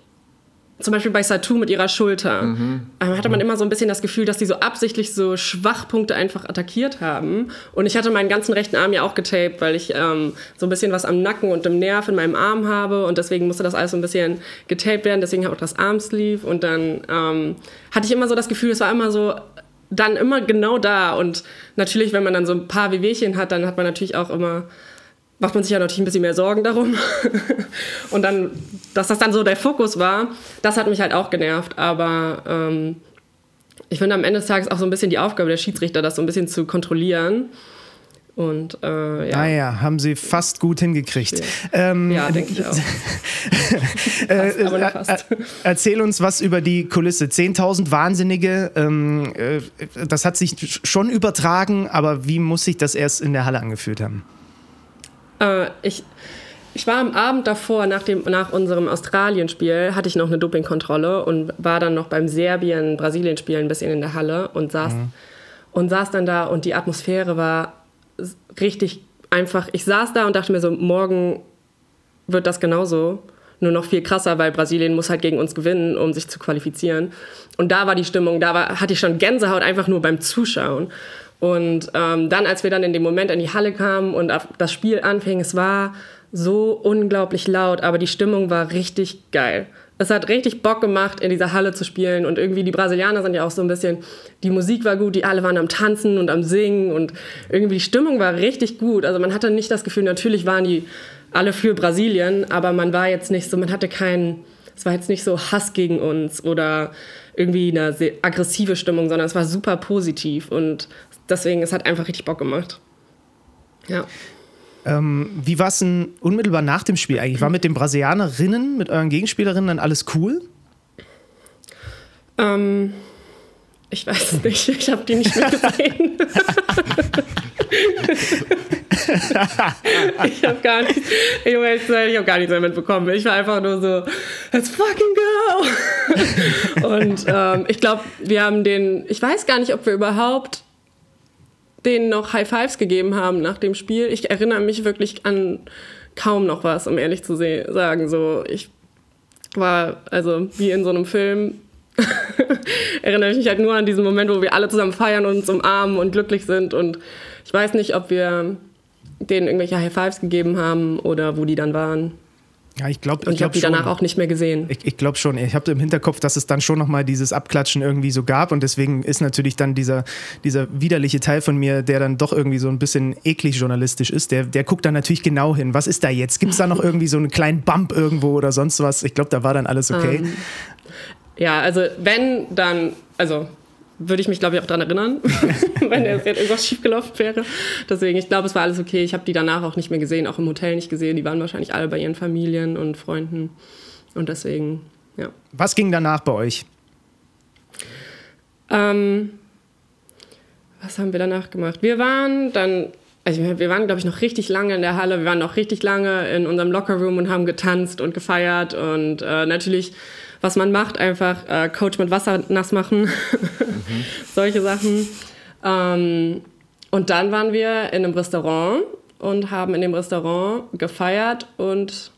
zum 0.79 0.93
Beispiel 0.93 1.11
bei 1.11 1.23
Satu 1.23 1.57
mit 1.57 1.71
ihrer 1.71 1.89
Schulter, 1.89 2.43
ähm, 2.43 2.87
hatte 3.01 3.31
man 3.31 3.41
immer 3.41 3.57
so 3.57 3.65
ein 3.65 3.71
bisschen 3.71 3.89
das 3.89 4.03
Gefühl, 4.03 4.27
dass 4.27 4.37
die 4.37 4.45
so 4.45 4.57
absichtlich 4.57 5.15
so 5.15 5.37
Schwachpunkte 5.37 6.15
einfach 6.15 6.45
attackiert 6.45 7.01
haben. 7.01 7.49
Und 7.73 7.87
ich 7.87 7.97
hatte 7.97 8.11
meinen 8.11 8.29
ganzen 8.29 8.53
rechten 8.53 8.77
Arm 8.77 8.93
ja 8.93 9.03
auch 9.03 9.15
getaped, 9.15 9.61
weil 9.63 9.75
ich 9.75 9.95
ähm, 9.95 10.35
so 10.59 10.67
ein 10.67 10.69
bisschen 10.69 10.93
was 10.93 11.07
am 11.07 11.23
Nacken 11.23 11.51
und 11.51 11.65
im 11.65 11.79
Nerv 11.79 12.09
in 12.09 12.15
meinem 12.15 12.35
Arm 12.35 12.69
habe 12.69 13.07
und 13.07 13.17
deswegen 13.17 13.47
musste 13.47 13.63
das 13.63 13.75
alles 13.75 13.93
so 13.93 13.97
ein 13.97 14.03
bisschen 14.03 14.39
getaped 14.69 15.07
werden. 15.07 15.23
Deswegen 15.23 15.47
auch 15.47 15.57
das 15.57 15.79
Armsleeve 15.79 16.47
und 16.47 16.63
dann 16.63 17.01
ähm, 17.09 17.57
hatte 17.91 18.07
ich 18.07 18.13
immer 18.13 18.29
so 18.29 18.35
das 18.35 18.49
Gefühl, 18.49 18.71
es 18.71 18.81
war 18.81 18.91
immer 18.91 19.11
so 19.11 19.35
dann 19.91 20.17
immer 20.17 20.41
genau 20.41 20.79
da. 20.79 21.15
Und 21.15 21.45
natürlich, 21.77 22.13
wenn 22.13 22.25
man 22.25 22.35
dann 22.35 22.47
so 22.47 22.53
ein 22.53 22.69
paar 22.69 22.93
Wehwehchen 22.93 23.37
hat, 23.37 23.53
dann 23.53 23.67
hat 23.67 23.77
man 23.77 23.87
natürlich 23.87 24.15
auch 24.15 24.31
immer, 24.31 24.65
macht 25.39 25.55
man 25.55 25.63
sich 25.65 25.71
ja 25.73 25.79
natürlich 25.79 26.01
ein 26.01 26.05
bisschen 26.07 26.23
mehr 26.23 26.35
Sorgen 26.35 26.65
darum. 26.65 26.95
und 28.11 28.23
dann, 28.23 28.51
dass 28.95 29.09
das 29.09 29.19
dann 29.19 29.33
so 29.33 29.43
der 29.43 29.57
Fokus 29.57 29.99
war, 29.99 30.29
das 30.63 30.77
hat 30.77 30.89
mich 30.89 31.01
halt 31.01 31.13
auch 31.13 31.31
genervt. 31.31 31.79
Aber 31.79 32.43
ähm, 32.49 32.97
ich 33.91 33.99
finde 33.99 34.15
am 34.15 34.25
Ende 34.25 34.41
des 34.41 34.49
Tages 34.49 34.71
auch 34.71 34.79
so 34.79 34.85
ein 34.85 34.91
bisschen 34.91 35.11
die 35.11 35.19
Aufgabe 35.19 35.49
der 35.51 35.57
Schiedsrichter, 35.59 36.03
das 36.03 36.17
so 36.17 36.23
ein 36.23 36.27
bisschen 36.27 36.49
zu 36.49 36.65
kontrollieren. 36.65 37.47
Und 38.35 38.79
äh, 38.83 39.31
ja. 39.31 39.37
Naja, 39.39 39.81
haben 39.81 39.99
sie 39.99 40.15
fast 40.15 40.61
gut 40.61 40.81
hingekriegt. 40.81 41.43
Ähm, 41.73 42.11
Ja, 42.13 42.31
denke 42.31 42.53
ich 42.53 42.67
auch. 42.67 42.77
Äh, 44.29 44.53
aber 44.67 44.79
nur 44.79 44.89
äh, 44.89 44.91
fast. 44.91 45.31
äh, 45.31 45.37
erzähl 45.63 46.01
uns 46.03 46.21
was 46.21 46.43
über 46.43 46.61
die 46.61 46.87
Kulisse. 46.87 47.27
10.000 47.27 47.91
Wahnsinnige, 47.91 48.73
ähm, 48.77 49.33
äh, 49.37 49.61
das 50.07 50.27
hat 50.27 50.37
sich 50.37 50.51
sch- 50.53 50.81
schon 50.87 51.09
übertragen, 51.09 51.89
aber 51.89 52.27
wie 52.27 52.39
muss 52.39 52.65
sich 52.65 52.77
das 52.77 52.95
erst 52.95 53.23
in 53.23 53.33
der 53.33 53.47
Halle 53.47 53.59
angefühlt 53.61 54.03
haben? 54.03 54.23
Äh, 55.41 55.67
ich, 55.83 56.05
ich 56.75 56.87
war 56.87 56.97
am 56.97 57.13
Abend 57.13 57.47
davor, 57.47 57.87
nach, 57.87 58.03
dem, 58.03 58.23
nach 58.25 58.53
unserem 58.53 58.89
Australien-Spiel, 58.89 59.95
hatte 59.95 60.09
ich 60.09 60.17
noch 60.17 60.27
eine 60.27 60.39
Dopingkontrolle 60.39 61.25
und 61.25 61.53
war 61.59 61.81
dann 61.81 61.95
noch 61.95 62.09
beim 62.09 62.29
Serbien-Brasilien-Spiel 62.29 63.57
ein 63.57 63.69
bisschen 63.69 63.91
in 63.91 64.01
der 64.01 64.15
Halle 64.15 64.49
und 64.49 64.73
saß, 64.73 64.95
mhm. 64.95 65.13
und 65.73 65.89
saß 65.89 66.11
dann 66.11 66.27
da 66.27 66.45
und 66.45 66.65
die 66.65 66.75
Atmosphäre 66.75 67.37
war 67.37 67.73
richtig 68.61 69.01
einfach. 69.31 69.69
Ich 69.73 69.85
saß 69.85 70.13
da 70.13 70.27
und 70.27 70.37
dachte 70.37 70.53
mir 70.53 70.61
so, 70.61 70.71
morgen 70.71 71.41
wird 72.27 72.47
das 72.47 72.61
genauso. 72.61 73.23
Nur 73.59 73.73
noch 73.73 73.87
viel 73.87 74.03
krasser, 74.03 74.37
weil 74.37 74.53
Brasilien 74.53 74.95
muss 74.95 75.09
halt 75.09 75.23
gegen 75.23 75.39
uns 75.39 75.55
gewinnen, 75.55 75.97
um 75.97 76.13
sich 76.13 76.29
zu 76.29 76.39
qualifizieren. 76.39 77.13
Und 77.57 77.73
da 77.73 77.87
war 77.87 77.95
die 77.95 78.05
Stimmung, 78.05 78.39
da 78.39 78.53
war, 78.53 78.81
hatte 78.81 78.93
ich 78.93 79.01
schon 79.01 79.17
Gänsehaut 79.17 79.63
einfach 79.63 79.89
nur 79.89 80.03
beim 80.03 80.21
Zuschauen. 80.21 80.89
Und 81.41 81.91
ähm, 81.95 82.31
dann, 82.31 82.47
als 82.47 82.63
wir 82.63 82.71
dann 82.71 82.83
in 82.83 82.93
dem 82.93 83.03
Moment 83.03 83.31
in 83.31 83.39
die 83.39 83.53
Halle 83.53 83.73
kamen 83.73 84.15
und 84.15 84.33
das 84.59 84.73
Spiel 84.73 85.01
anfing, 85.01 85.41
es 85.41 85.55
war 85.55 85.95
so 86.33 86.73
unglaublich 86.73 87.47
laut, 87.47 87.83
aber 87.83 87.99
die 87.99 88.07
Stimmung 88.07 88.51
war 88.51 88.73
richtig 88.73 89.31
geil. 89.33 89.67
Es 89.99 90.11
hat 90.11 90.29
richtig 90.29 90.63
Bock 90.63 90.83
gemacht, 90.83 91.21
in 91.21 91.31
dieser 91.31 91.55
Halle 91.55 91.73
zu 91.73 91.85
spielen. 91.85 92.27
Und 92.27 92.37
irgendwie 92.37 92.65
die 92.65 92.71
Brasilianer 92.71 93.23
sind 93.23 93.35
ja 93.35 93.47
auch 93.47 93.51
so 93.51 93.63
ein 93.63 93.69
bisschen, 93.69 93.99
die 94.43 94.51
Musik 94.51 94.85
war 94.85 94.97
gut, 94.97 95.15
die 95.15 95.25
alle 95.25 95.43
waren 95.43 95.57
am 95.57 95.69
Tanzen 95.69 96.19
und 96.19 96.31
am 96.31 96.43
Singen 96.43 96.93
und 96.93 97.15
irgendwie 97.49 97.77
die 97.77 97.81
Stimmung 97.81 98.19
war 98.19 98.35
richtig 98.35 98.79
gut. 98.79 99.07
Also 99.07 99.19
man 99.19 99.33
hatte 99.33 99.51
nicht 99.51 99.71
das 99.71 99.85
Gefühl, 99.85 100.03
natürlich 100.03 100.45
waren 100.45 100.65
die 100.65 100.85
alle 101.33 101.55
für 101.55 101.73
Brasilien, 101.75 102.51
aber 102.51 102.73
man 102.73 102.93
war 102.93 103.09
jetzt 103.09 103.31
nicht 103.31 103.51
so, 103.51 103.57
man 103.57 103.73
hatte 103.73 103.89
keinen, 103.89 104.45
es 104.77 104.85
war 104.85 104.93
jetzt 104.93 105.09
nicht 105.09 105.25
so 105.25 105.39
Hass 105.39 105.73
gegen 105.73 105.99
uns 105.99 106.45
oder 106.45 106.93
irgendwie 107.35 107.71
eine 107.71 107.95
aggressive 108.23 108.77
Stimmung, 108.77 109.09
sondern 109.09 109.27
es 109.27 109.35
war 109.35 109.45
super 109.45 109.79
positiv 109.79 110.51
und 110.51 110.89
deswegen, 111.29 111.63
es 111.63 111.73
hat 111.73 111.87
einfach 111.87 112.09
richtig 112.09 112.25
Bock 112.25 112.39
gemacht. 112.39 112.81
Ja. 113.89 114.07
Ähm, 114.85 115.31
wie 115.43 115.59
war 115.59 115.69
es 115.69 115.81
denn 115.81 116.15
unmittelbar 116.21 116.63
nach 116.63 116.83
dem 116.83 116.97
Spiel 116.97 117.19
eigentlich? 117.19 117.41
War 117.41 117.51
mit 117.51 117.65
den 117.65 117.75
Brasilianerinnen, 117.75 118.79
mit 118.79 118.89
euren 118.89 119.11
Gegenspielerinnen 119.11 119.69
dann 119.69 119.79
alles 119.79 120.05
cool? 120.15 120.43
Ähm, 122.39 122.93
ich 123.91 124.07
weiß 124.07 124.33
es 124.33 124.45
nicht. 124.45 124.69
Ich 124.69 124.91
habe 124.91 125.05
die 125.05 125.17
nicht 125.17 125.35
mehr 125.35 125.51
gesehen. 125.51 126.19
ich 130.25 130.45
habe 130.45 130.61
gar 130.63 130.83
nicht, 130.83 131.01
ich 131.45 131.55
habe 131.55 132.25
gar 132.25 132.39
nichts 132.39 132.51
mehr 132.51 132.61
mitbekommen. 132.61 133.09
Ich 133.11 133.25
war 133.25 133.33
einfach 133.33 133.61
nur 133.61 133.81
so, 133.81 134.03
let's 134.53 134.71
fucking 134.71 135.15
go. 136.83 136.87
Und 136.89 137.25
ähm, 137.29 137.65
ich 137.69 137.81
glaube, 137.81 138.03
wir 138.19 138.43
haben 138.43 138.65
den, 138.65 139.05
ich 139.09 139.23
weiß 139.23 139.47
gar 139.47 139.59
nicht, 139.59 139.73
ob 139.73 139.87
wir 139.87 139.93
überhaupt 139.93 140.63
denen 141.87 142.09
noch 142.09 142.33
High 142.33 142.49
Fives 142.49 142.79
gegeben 142.79 143.15
haben 143.15 143.41
nach 143.41 143.59
dem 143.59 143.75
Spiel. 143.75 144.07
Ich 144.07 144.29
erinnere 144.31 144.61
mich 144.61 144.85
wirklich 144.85 145.25
an 145.25 145.61
kaum 146.17 146.47
noch 146.47 146.65
was, 146.65 146.87
um 146.87 146.99
ehrlich 146.99 147.23
zu 147.23 147.37
sagen. 147.37 148.09
So, 148.09 148.45
ich 148.49 148.71
war 149.55 150.03
also 150.11 150.49
wie 150.59 150.71
in 150.71 150.85
so 150.85 150.91
einem 150.91 151.07
Film. 151.07 151.61
erinnere 153.03 153.31
ich 153.31 153.39
mich 153.39 153.49
halt 153.49 153.59
nur 153.59 153.75
an 153.75 153.87
diesen 153.87 154.05
Moment, 154.05 154.31
wo 154.31 154.43
wir 154.43 154.53
alle 154.53 154.69
zusammen 154.69 154.93
feiern 154.93 155.25
und 155.25 155.37
uns 155.37 155.49
umarmen 155.49 155.97
und 155.97 156.11
glücklich 156.11 156.45
sind. 156.45 156.75
Und 156.75 156.99
ich 157.45 157.55
weiß 157.55 157.75
nicht, 157.75 157.95
ob 157.95 158.11
wir 158.11 158.57
denen 159.21 159.47
irgendwelche 159.47 159.79
High 159.79 159.93
Fives 159.93 160.21
gegeben 160.21 160.59
haben 160.59 160.99
oder 160.99 161.37
wo 161.37 161.45
die 161.45 161.55
dann 161.55 161.73
waren. 161.73 162.13
Ja, 162.79 162.89
ich 162.89 163.01
glaube, 163.01 163.27
und 163.27 163.35
ich, 163.35 163.43
habe 163.43 163.55
die 163.55 163.61
danach 163.61 163.87
auch 163.87 164.03
nicht 164.03 164.19
mehr 164.19 164.27
gesehen. 164.27 164.67
Ich, 164.69 164.85
ich 164.85 164.97
glaube 164.99 165.17
schon. 165.17 165.39
Ich 165.39 165.55
habe 165.55 165.71
im 165.71 165.81
Hinterkopf, 165.81 166.21
dass 166.21 166.37
es 166.37 166.47
dann 166.47 166.61
schon 166.61 166.79
nochmal 166.79 167.05
dieses 167.05 167.33
Abklatschen 167.33 167.81
irgendwie 167.81 168.11
so 168.11 168.23
gab 168.23 168.53
und 168.53 168.63
deswegen 168.63 169.03
ist 169.03 169.23
natürlich 169.23 169.57
dann 169.57 169.75
dieser, 169.75 170.05
dieser 170.45 170.67
widerliche 170.71 171.19
Teil 171.19 171.41
von 171.41 171.57
mir, 171.57 171.81
der 171.83 172.01
dann 172.01 172.19
doch 172.19 172.35
irgendwie 172.35 172.59
so 172.59 172.69
ein 172.69 172.79
bisschen 172.79 173.17
eklig 173.25 173.57
journalistisch 173.57 174.11
ist, 174.11 174.31
der, 174.31 174.45
der 174.45 174.63
guckt 174.63 174.85
dann 174.85 174.93
natürlich 174.93 175.23
genau 175.23 175.57
hin. 175.57 175.73
Was 175.73 175.87
ist 175.87 176.05
da 176.05 176.11
jetzt? 176.11 176.39
Gibt 176.39 176.53
es 176.53 176.59
da 176.59 176.67
noch 176.67 176.81
irgendwie 176.83 177.07
so 177.07 177.17
einen 177.17 177.31
kleinen 177.31 177.63
Bump 177.63 177.93
irgendwo 177.93 178.33
oder 178.33 178.53
sonst 178.53 178.81
was? 178.81 179.03
Ich 179.03 179.15
glaube, 179.15 179.31
da 179.31 179.43
war 179.43 179.55
dann 179.55 179.67
alles 179.67 179.91
okay. 179.91 180.19
Um, 180.19 180.25
ähm, 180.27 180.33
ja, 181.39 181.61
also 181.61 181.83
wenn 181.99 182.55
dann, 182.55 182.93
also 183.17 183.47
würde 183.99 184.21
ich 184.21 184.29
mich, 184.29 184.41
glaube 184.41 184.57
ich, 184.57 184.63
auch 184.63 184.67
daran 184.67 184.83
erinnern, 184.83 185.21
wenn 185.81 186.05
irgendwas 186.25 186.67
schiefgelaufen 186.67 187.19
wäre. 187.19 187.45
Deswegen, 187.89 188.19
ich 188.19 188.29
glaube, 188.29 188.47
es 188.47 188.55
war 188.55 188.63
alles 188.63 188.79
okay. 188.79 189.03
Ich 189.03 189.15
habe 189.15 189.25
die 189.25 189.33
danach 189.33 189.63
auch 189.63 189.77
nicht 189.77 189.91
mehr 189.91 189.99
gesehen, 189.99 190.27
auch 190.27 190.39
im 190.39 190.47
Hotel 190.47 190.75
nicht 190.75 190.91
gesehen. 190.91 191.17
Die 191.17 191.25
waren 191.25 191.41
wahrscheinlich 191.41 191.75
alle 191.75 191.89
bei 191.89 191.99
ihren 191.99 192.15
Familien 192.15 192.77
und 192.77 192.97
Freunden. 192.97 193.51
Und 194.15 194.29
deswegen, 194.29 194.83
ja. 195.17 195.31
Was 195.53 195.75
ging 195.75 195.91
danach 195.91 196.21
bei 196.21 196.33
euch? 196.33 196.65
Ähm, 198.71 199.31
was 200.83 200.99
haben 200.99 201.13
wir 201.13 201.19
danach 201.19 201.51
gemacht? 201.51 201.83
Wir 201.83 201.99
waren 201.99 202.53
dann, 202.53 202.89
also 203.25 203.43
wir 203.59 203.69
waren, 203.69 203.87
glaube 203.87 203.99
ich, 203.99 204.05
noch 204.05 204.21
richtig 204.21 204.49
lange 204.49 204.75
in 204.75 204.83
der 204.83 204.97
Halle. 204.97 205.19
Wir 205.19 205.27
waren 205.27 205.39
noch 205.39 205.57
richtig 205.57 205.83
lange 205.83 206.29
in 206.31 206.47
unserem 206.47 206.71
Lockerroom 206.71 207.19
und 207.19 207.29
haben 207.29 207.47
getanzt 207.47 208.01
und 208.01 208.15
gefeiert 208.15 208.75
und 208.75 209.23
äh, 209.23 209.47
natürlich 209.47 209.93
was 210.47 210.55
man 210.55 210.71
macht, 210.71 210.99
einfach 210.99 211.49
äh, 211.49 211.69
Coach 211.69 211.99
mit 211.99 212.13
Wasser 212.13 212.45
nass 212.49 212.71
machen, 212.71 213.03
mhm. 213.03 213.09
solche 214.35 214.63
Sachen. 214.63 215.09
Ähm, 215.65 216.43
und 216.93 217.11
dann 217.11 217.33
waren 217.33 217.53
wir 217.53 217.93
in 217.93 218.05
einem 218.05 218.15
Restaurant 218.15 218.85
und 219.19 219.51
haben 219.51 219.75
in 219.75 219.81
dem 219.81 219.93
Restaurant 219.93 220.67
gefeiert 220.75 221.49
und 221.57 222.13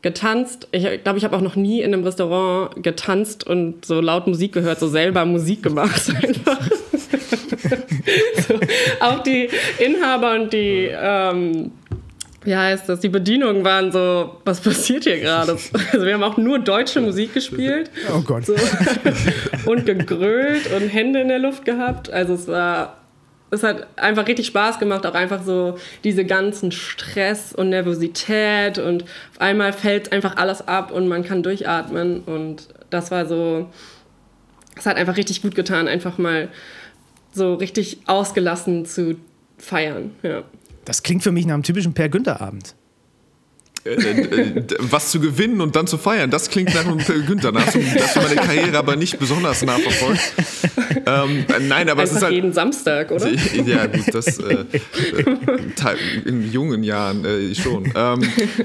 getanzt. 0.00 0.68
Ich 0.72 1.04
glaube, 1.04 1.18
ich 1.18 1.24
habe 1.24 1.36
auch 1.36 1.42
noch 1.42 1.56
nie 1.56 1.82
in 1.82 1.92
einem 1.92 2.04
Restaurant 2.04 2.82
getanzt 2.82 3.46
und 3.46 3.84
so 3.84 4.00
laut 4.00 4.26
Musik 4.26 4.52
gehört, 4.54 4.80
so 4.80 4.88
selber 4.88 5.26
Musik 5.26 5.62
gemacht 5.62 6.10
einfach. 6.22 6.60
so, 8.48 8.54
auch 9.00 9.22
die 9.22 9.50
Inhaber 9.78 10.36
und 10.36 10.54
die 10.54 10.88
ähm, 10.90 11.72
wie 12.48 12.56
heißt 12.56 12.88
das, 12.88 13.00
die 13.00 13.10
Bedienungen 13.10 13.62
waren 13.62 13.92
so, 13.92 14.40
was 14.46 14.60
passiert 14.60 15.04
hier 15.04 15.20
gerade? 15.20 15.58
Also 15.92 16.06
wir 16.06 16.14
haben 16.14 16.22
auch 16.22 16.38
nur 16.38 16.58
deutsche 16.58 17.00
Musik 17.02 17.34
gespielt. 17.34 17.90
Oh 18.10 18.22
Gott. 18.22 18.46
So, 18.46 18.54
und 19.66 19.84
gegrölt 19.84 20.72
und 20.74 20.88
Hände 20.88 21.20
in 21.20 21.28
der 21.28 21.38
Luft 21.38 21.66
gehabt. 21.66 22.10
Also 22.10 22.32
es 22.32 22.48
war, 22.48 22.96
es 23.50 23.62
hat 23.62 23.86
einfach 23.96 24.26
richtig 24.26 24.46
Spaß 24.46 24.78
gemacht, 24.78 25.04
auch 25.04 25.12
einfach 25.12 25.42
so 25.42 25.76
diese 26.04 26.24
ganzen 26.24 26.72
Stress 26.72 27.52
und 27.52 27.68
Nervosität 27.68 28.78
und 28.78 29.02
auf 29.02 29.40
einmal 29.40 29.74
fällt 29.74 30.12
einfach 30.12 30.36
alles 30.38 30.66
ab 30.66 30.90
und 30.90 31.06
man 31.06 31.24
kann 31.24 31.42
durchatmen 31.42 32.20
und 32.20 32.68
das 32.88 33.10
war 33.10 33.26
so, 33.26 33.68
es 34.74 34.86
hat 34.86 34.96
einfach 34.96 35.18
richtig 35.18 35.42
gut 35.42 35.54
getan, 35.54 35.86
einfach 35.86 36.16
mal 36.16 36.48
so 37.30 37.54
richtig 37.54 37.98
ausgelassen 38.06 38.86
zu 38.86 39.16
feiern, 39.58 40.12
ja. 40.22 40.44
Das 40.88 41.02
klingt 41.02 41.22
für 41.22 41.32
mich 41.32 41.44
nach 41.44 41.52
einem 41.52 41.64
typischen 41.64 41.92
Per 41.92 42.08
Günther-Abend. 42.08 42.68
Äh, 42.70 42.77
was 44.78 45.10
zu 45.10 45.20
gewinnen 45.20 45.60
und 45.60 45.76
dann 45.76 45.86
zu 45.86 45.98
feiern, 45.98 46.30
das 46.30 46.48
klingt 46.50 46.74
nach 46.74 46.86
einem 46.86 46.98
Günther. 46.98 47.52
Da 47.52 47.60
hast 47.60 47.74
du, 47.74 47.80
hast 47.80 48.16
du 48.16 48.20
meine 48.20 48.36
Karriere 48.36 48.78
aber 48.78 48.96
nicht 48.96 49.18
besonders 49.18 49.62
nachverfolgt. 49.64 50.20
Ähm, 51.06 51.44
nein, 51.68 51.88
aber 51.88 52.02
Einfach 52.02 52.04
es 52.04 52.12
ist 52.12 52.22
halt. 52.22 52.34
jeden 52.34 52.52
Samstag, 52.52 53.10
oder? 53.10 53.28
Ja, 53.66 53.86
gut, 53.86 54.12
das 54.12 54.38
äh, 54.38 54.64
in 56.24 56.50
jungen 56.52 56.82
Jahren 56.82 57.24
äh, 57.24 57.54
schon. 57.54 57.84
Ähm, 57.94 58.20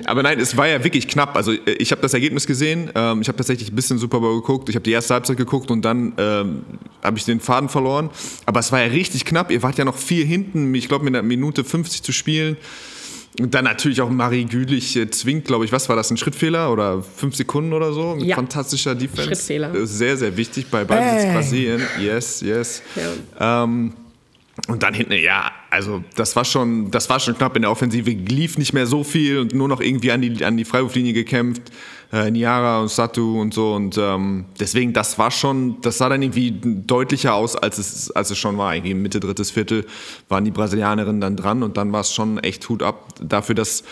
aber 0.05 0.23
nein, 0.23 0.39
es 0.39 0.55
war 0.57 0.67
ja 0.67 0.83
wirklich 0.83 1.07
knapp. 1.07 1.35
Also 1.35 1.51
äh, 1.51 1.71
ich 1.77 1.91
habe 1.91 2.01
das 2.01 2.13
Ergebnis 2.13 2.47
gesehen. 2.47 2.89
Ähm, 2.95 3.21
ich 3.21 3.27
habe 3.27 3.37
tatsächlich 3.37 3.71
ein 3.71 3.75
bisschen 3.75 3.97
Super 3.97 4.19
Bowl 4.19 4.35
geguckt. 4.41 4.69
Ich 4.69 4.75
habe 4.75 4.83
die 4.83 4.91
erste 4.91 5.13
Halbzeit 5.13 5.37
geguckt 5.37 5.71
und 5.71 5.83
dann 5.83 6.13
ähm, 6.17 6.63
habe 7.03 7.17
ich 7.17 7.25
den 7.25 7.39
Faden 7.39 7.69
verloren. 7.69 8.09
Aber 8.45 8.59
es 8.59 8.71
war 8.71 8.81
ja 8.81 8.87
richtig 8.87 9.25
knapp. 9.25 9.51
Ihr 9.51 9.63
wart 9.63 9.77
ja 9.77 9.85
noch 9.85 9.97
vier 9.97 10.25
hinten. 10.25 10.73
Ich 10.75 10.87
glaube, 10.87 11.05
mit 11.05 11.15
einer 11.15 11.23
Minute 11.23 11.63
50 11.63 12.03
zu 12.03 12.11
spielen. 12.11 12.57
Und 13.39 13.53
dann 13.55 13.63
natürlich 13.63 13.99
auch 14.01 14.09
Marie 14.09 14.45
Gülich 14.45 14.95
äh, 14.95 15.09
zwingt, 15.09 15.45
glaube 15.45 15.65
ich, 15.65 15.71
was 15.71 15.89
war 15.89 15.95
das, 15.95 16.11
ein 16.11 16.17
Schrittfehler 16.17 16.71
oder 16.71 17.01
fünf 17.01 17.35
Sekunden 17.35 17.73
oder 17.73 17.91
so? 17.91 18.11
Ein 18.11 18.19
ja. 18.19 18.35
fantastischer 18.35 18.93
Defense. 18.93 19.23
Schrittfehler. 19.23 19.73
Äh, 19.73 19.87
sehr, 19.87 20.17
sehr 20.17 20.37
wichtig 20.37 20.67
bei 20.69 20.83
Ballbesitz 20.83 21.33
Brasilien. 21.33 21.81
Yes, 21.99 22.41
yes. 22.41 22.83
Ja. 23.39 23.63
Ähm, 23.63 23.93
und 24.67 24.83
dann 24.83 24.93
hinten, 24.93 25.13
ja, 25.13 25.51
also 25.71 26.03
das 26.15 26.35
war 26.35 26.45
schon, 26.45 26.91
das 26.91 27.09
war 27.09 27.19
schon 27.19 27.35
knapp 27.35 27.55
in 27.55 27.63
der 27.63 27.71
Offensive, 27.71 28.11
lief 28.11 28.59
nicht 28.59 28.71
mehr 28.71 28.85
so 28.85 29.03
viel 29.03 29.39
und 29.39 29.53
nur 29.53 29.67
noch 29.67 29.81
irgendwie 29.81 30.11
an 30.11 30.21
die, 30.21 30.45
an 30.45 30.57
die 30.57 30.65
Freiwurflinie 30.65 31.13
gekämpft. 31.13 31.63
Äh, 32.13 32.29
Niara 32.29 32.79
und 32.79 32.91
Satu 32.91 33.41
und 33.41 33.55
so. 33.55 33.73
Und 33.73 33.97
ähm, 33.97 34.45
deswegen, 34.59 34.93
das 34.93 35.17
war 35.17 35.31
schon, 35.31 35.81
das 35.81 35.97
sah 35.97 36.09
dann 36.09 36.21
irgendwie 36.21 36.51
deutlicher 36.61 37.33
aus, 37.33 37.55
als 37.55 37.79
es, 37.79 38.11
als 38.11 38.29
es 38.29 38.37
schon 38.37 38.55
war. 38.59 38.75
Irgendwie 38.75 38.93
Mitte, 38.93 39.19
drittes 39.19 39.49
Viertel 39.49 39.87
waren 40.29 40.45
die 40.45 40.51
Brasilianerinnen 40.51 41.19
dann 41.19 41.35
dran 41.35 41.63
und 41.63 41.75
dann 41.75 41.91
war 41.91 42.01
es 42.01 42.13
schon 42.13 42.37
echt 42.37 42.69
Hut 42.69 42.83
ab 42.83 43.15
dafür, 43.19 43.55
dass 43.55 43.83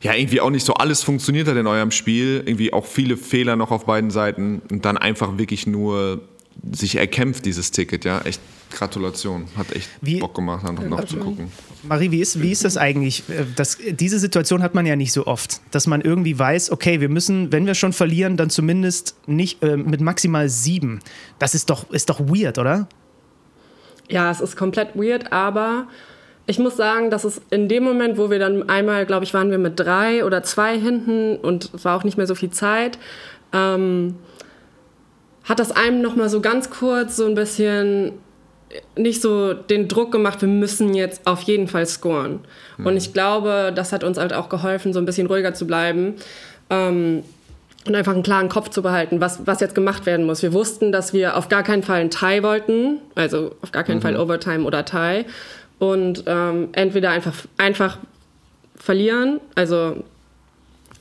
ja 0.00 0.14
irgendwie 0.14 0.40
auch 0.40 0.50
nicht 0.50 0.64
so 0.64 0.74
alles 0.74 1.02
funktioniert 1.02 1.48
hat 1.48 1.56
in 1.56 1.66
eurem 1.66 1.90
Spiel. 1.90 2.40
Irgendwie 2.46 2.72
auch 2.72 2.86
viele 2.86 3.16
Fehler 3.16 3.56
noch 3.56 3.72
auf 3.72 3.84
beiden 3.84 4.12
Seiten 4.12 4.62
und 4.70 4.84
dann 4.84 4.96
einfach 4.96 5.36
wirklich 5.36 5.66
nur 5.66 6.20
sich 6.70 6.94
erkämpft, 6.96 7.44
dieses 7.46 7.72
Ticket, 7.72 8.04
ja. 8.04 8.20
Echt 8.20 8.40
Gratulation. 8.76 9.46
Hat 9.56 9.72
echt 9.72 9.88
wie, 10.02 10.20
Bock 10.20 10.34
gemacht, 10.34 10.64
noch, 10.64 10.84
noch 10.84 11.04
zu 11.04 11.16
gucken. 11.16 11.50
Marie, 11.82 12.10
wie 12.10 12.20
ist, 12.20 12.40
wie 12.42 12.52
ist 12.52 12.64
das 12.64 12.76
eigentlich? 12.76 13.22
Das, 13.56 13.78
diese 13.90 14.18
Situation 14.18 14.62
hat 14.62 14.74
man 14.74 14.84
ja 14.84 14.96
nicht 14.96 15.12
so 15.12 15.26
oft, 15.26 15.60
dass 15.70 15.86
man 15.86 16.02
irgendwie 16.02 16.38
weiß, 16.38 16.70
okay, 16.70 17.00
wir 17.00 17.08
müssen, 17.08 17.52
wenn 17.52 17.66
wir 17.66 17.74
schon 17.74 17.92
verlieren, 17.92 18.36
dann 18.36 18.50
zumindest 18.50 19.16
nicht 19.26 19.62
äh, 19.62 19.76
mit 19.76 20.00
maximal 20.00 20.48
sieben. 20.48 21.00
Das 21.38 21.54
ist 21.54 21.70
doch, 21.70 21.90
ist 21.90 22.10
doch 22.10 22.20
weird, 22.20 22.58
oder? 22.58 22.86
Ja, 24.08 24.30
es 24.30 24.40
ist 24.40 24.56
komplett 24.56 24.94
weird, 24.94 25.32
aber 25.32 25.88
ich 26.46 26.58
muss 26.58 26.76
sagen, 26.76 27.10
dass 27.10 27.24
es 27.24 27.40
in 27.50 27.68
dem 27.68 27.82
Moment, 27.82 28.18
wo 28.18 28.30
wir 28.30 28.38
dann 28.38 28.68
einmal, 28.68 29.06
glaube 29.06 29.24
ich, 29.24 29.34
waren 29.34 29.50
wir 29.50 29.58
mit 29.58 29.80
drei 29.80 30.24
oder 30.24 30.42
zwei 30.42 30.78
hinten 30.78 31.36
und 31.36 31.72
es 31.74 31.84
war 31.84 31.96
auch 31.96 32.04
nicht 32.04 32.18
mehr 32.18 32.26
so 32.26 32.34
viel 32.34 32.50
Zeit, 32.50 32.98
ähm, 33.52 34.16
hat 35.44 35.60
das 35.60 35.72
einem 35.72 36.02
noch 36.02 36.14
mal 36.14 36.28
so 36.28 36.40
ganz 36.40 36.70
kurz 36.70 37.16
so 37.16 37.26
ein 37.26 37.34
bisschen 37.34 38.12
nicht 38.96 39.22
so 39.22 39.54
den 39.54 39.88
Druck 39.88 40.12
gemacht, 40.12 40.40
wir 40.40 40.48
müssen 40.48 40.94
jetzt 40.94 41.26
auf 41.26 41.42
jeden 41.42 41.68
Fall 41.68 41.86
scoren. 41.86 42.40
Mhm. 42.76 42.86
Und 42.86 42.96
ich 42.96 43.12
glaube, 43.12 43.72
das 43.74 43.92
hat 43.92 44.04
uns 44.04 44.18
halt 44.18 44.32
auch 44.32 44.48
geholfen, 44.48 44.92
so 44.92 44.98
ein 44.98 45.06
bisschen 45.06 45.26
ruhiger 45.26 45.54
zu 45.54 45.66
bleiben. 45.66 46.14
Ähm, 46.70 47.22
und 47.86 47.94
einfach 47.94 48.14
einen 48.14 48.24
klaren 48.24 48.48
Kopf 48.48 48.70
zu 48.70 48.82
behalten, 48.82 49.20
was, 49.20 49.46
was 49.46 49.60
jetzt 49.60 49.76
gemacht 49.76 50.06
werden 50.06 50.26
muss. 50.26 50.42
Wir 50.42 50.52
wussten, 50.52 50.90
dass 50.90 51.12
wir 51.12 51.36
auf 51.36 51.48
gar 51.48 51.62
keinen 51.62 51.84
Fall 51.84 52.00
einen 52.00 52.10
Tie 52.10 52.42
wollten, 52.42 52.98
also 53.14 53.54
auf 53.62 53.70
gar 53.70 53.84
keinen 53.84 53.98
mhm. 53.98 54.02
Fall 54.02 54.16
Overtime 54.16 54.64
oder 54.64 54.84
Tie. 54.84 55.24
Und 55.78 56.24
ähm, 56.26 56.70
entweder 56.72 57.10
einfach, 57.10 57.34
einfach 57.58 57.98
verlieren, 58.74 59.40
also 59.54 60.02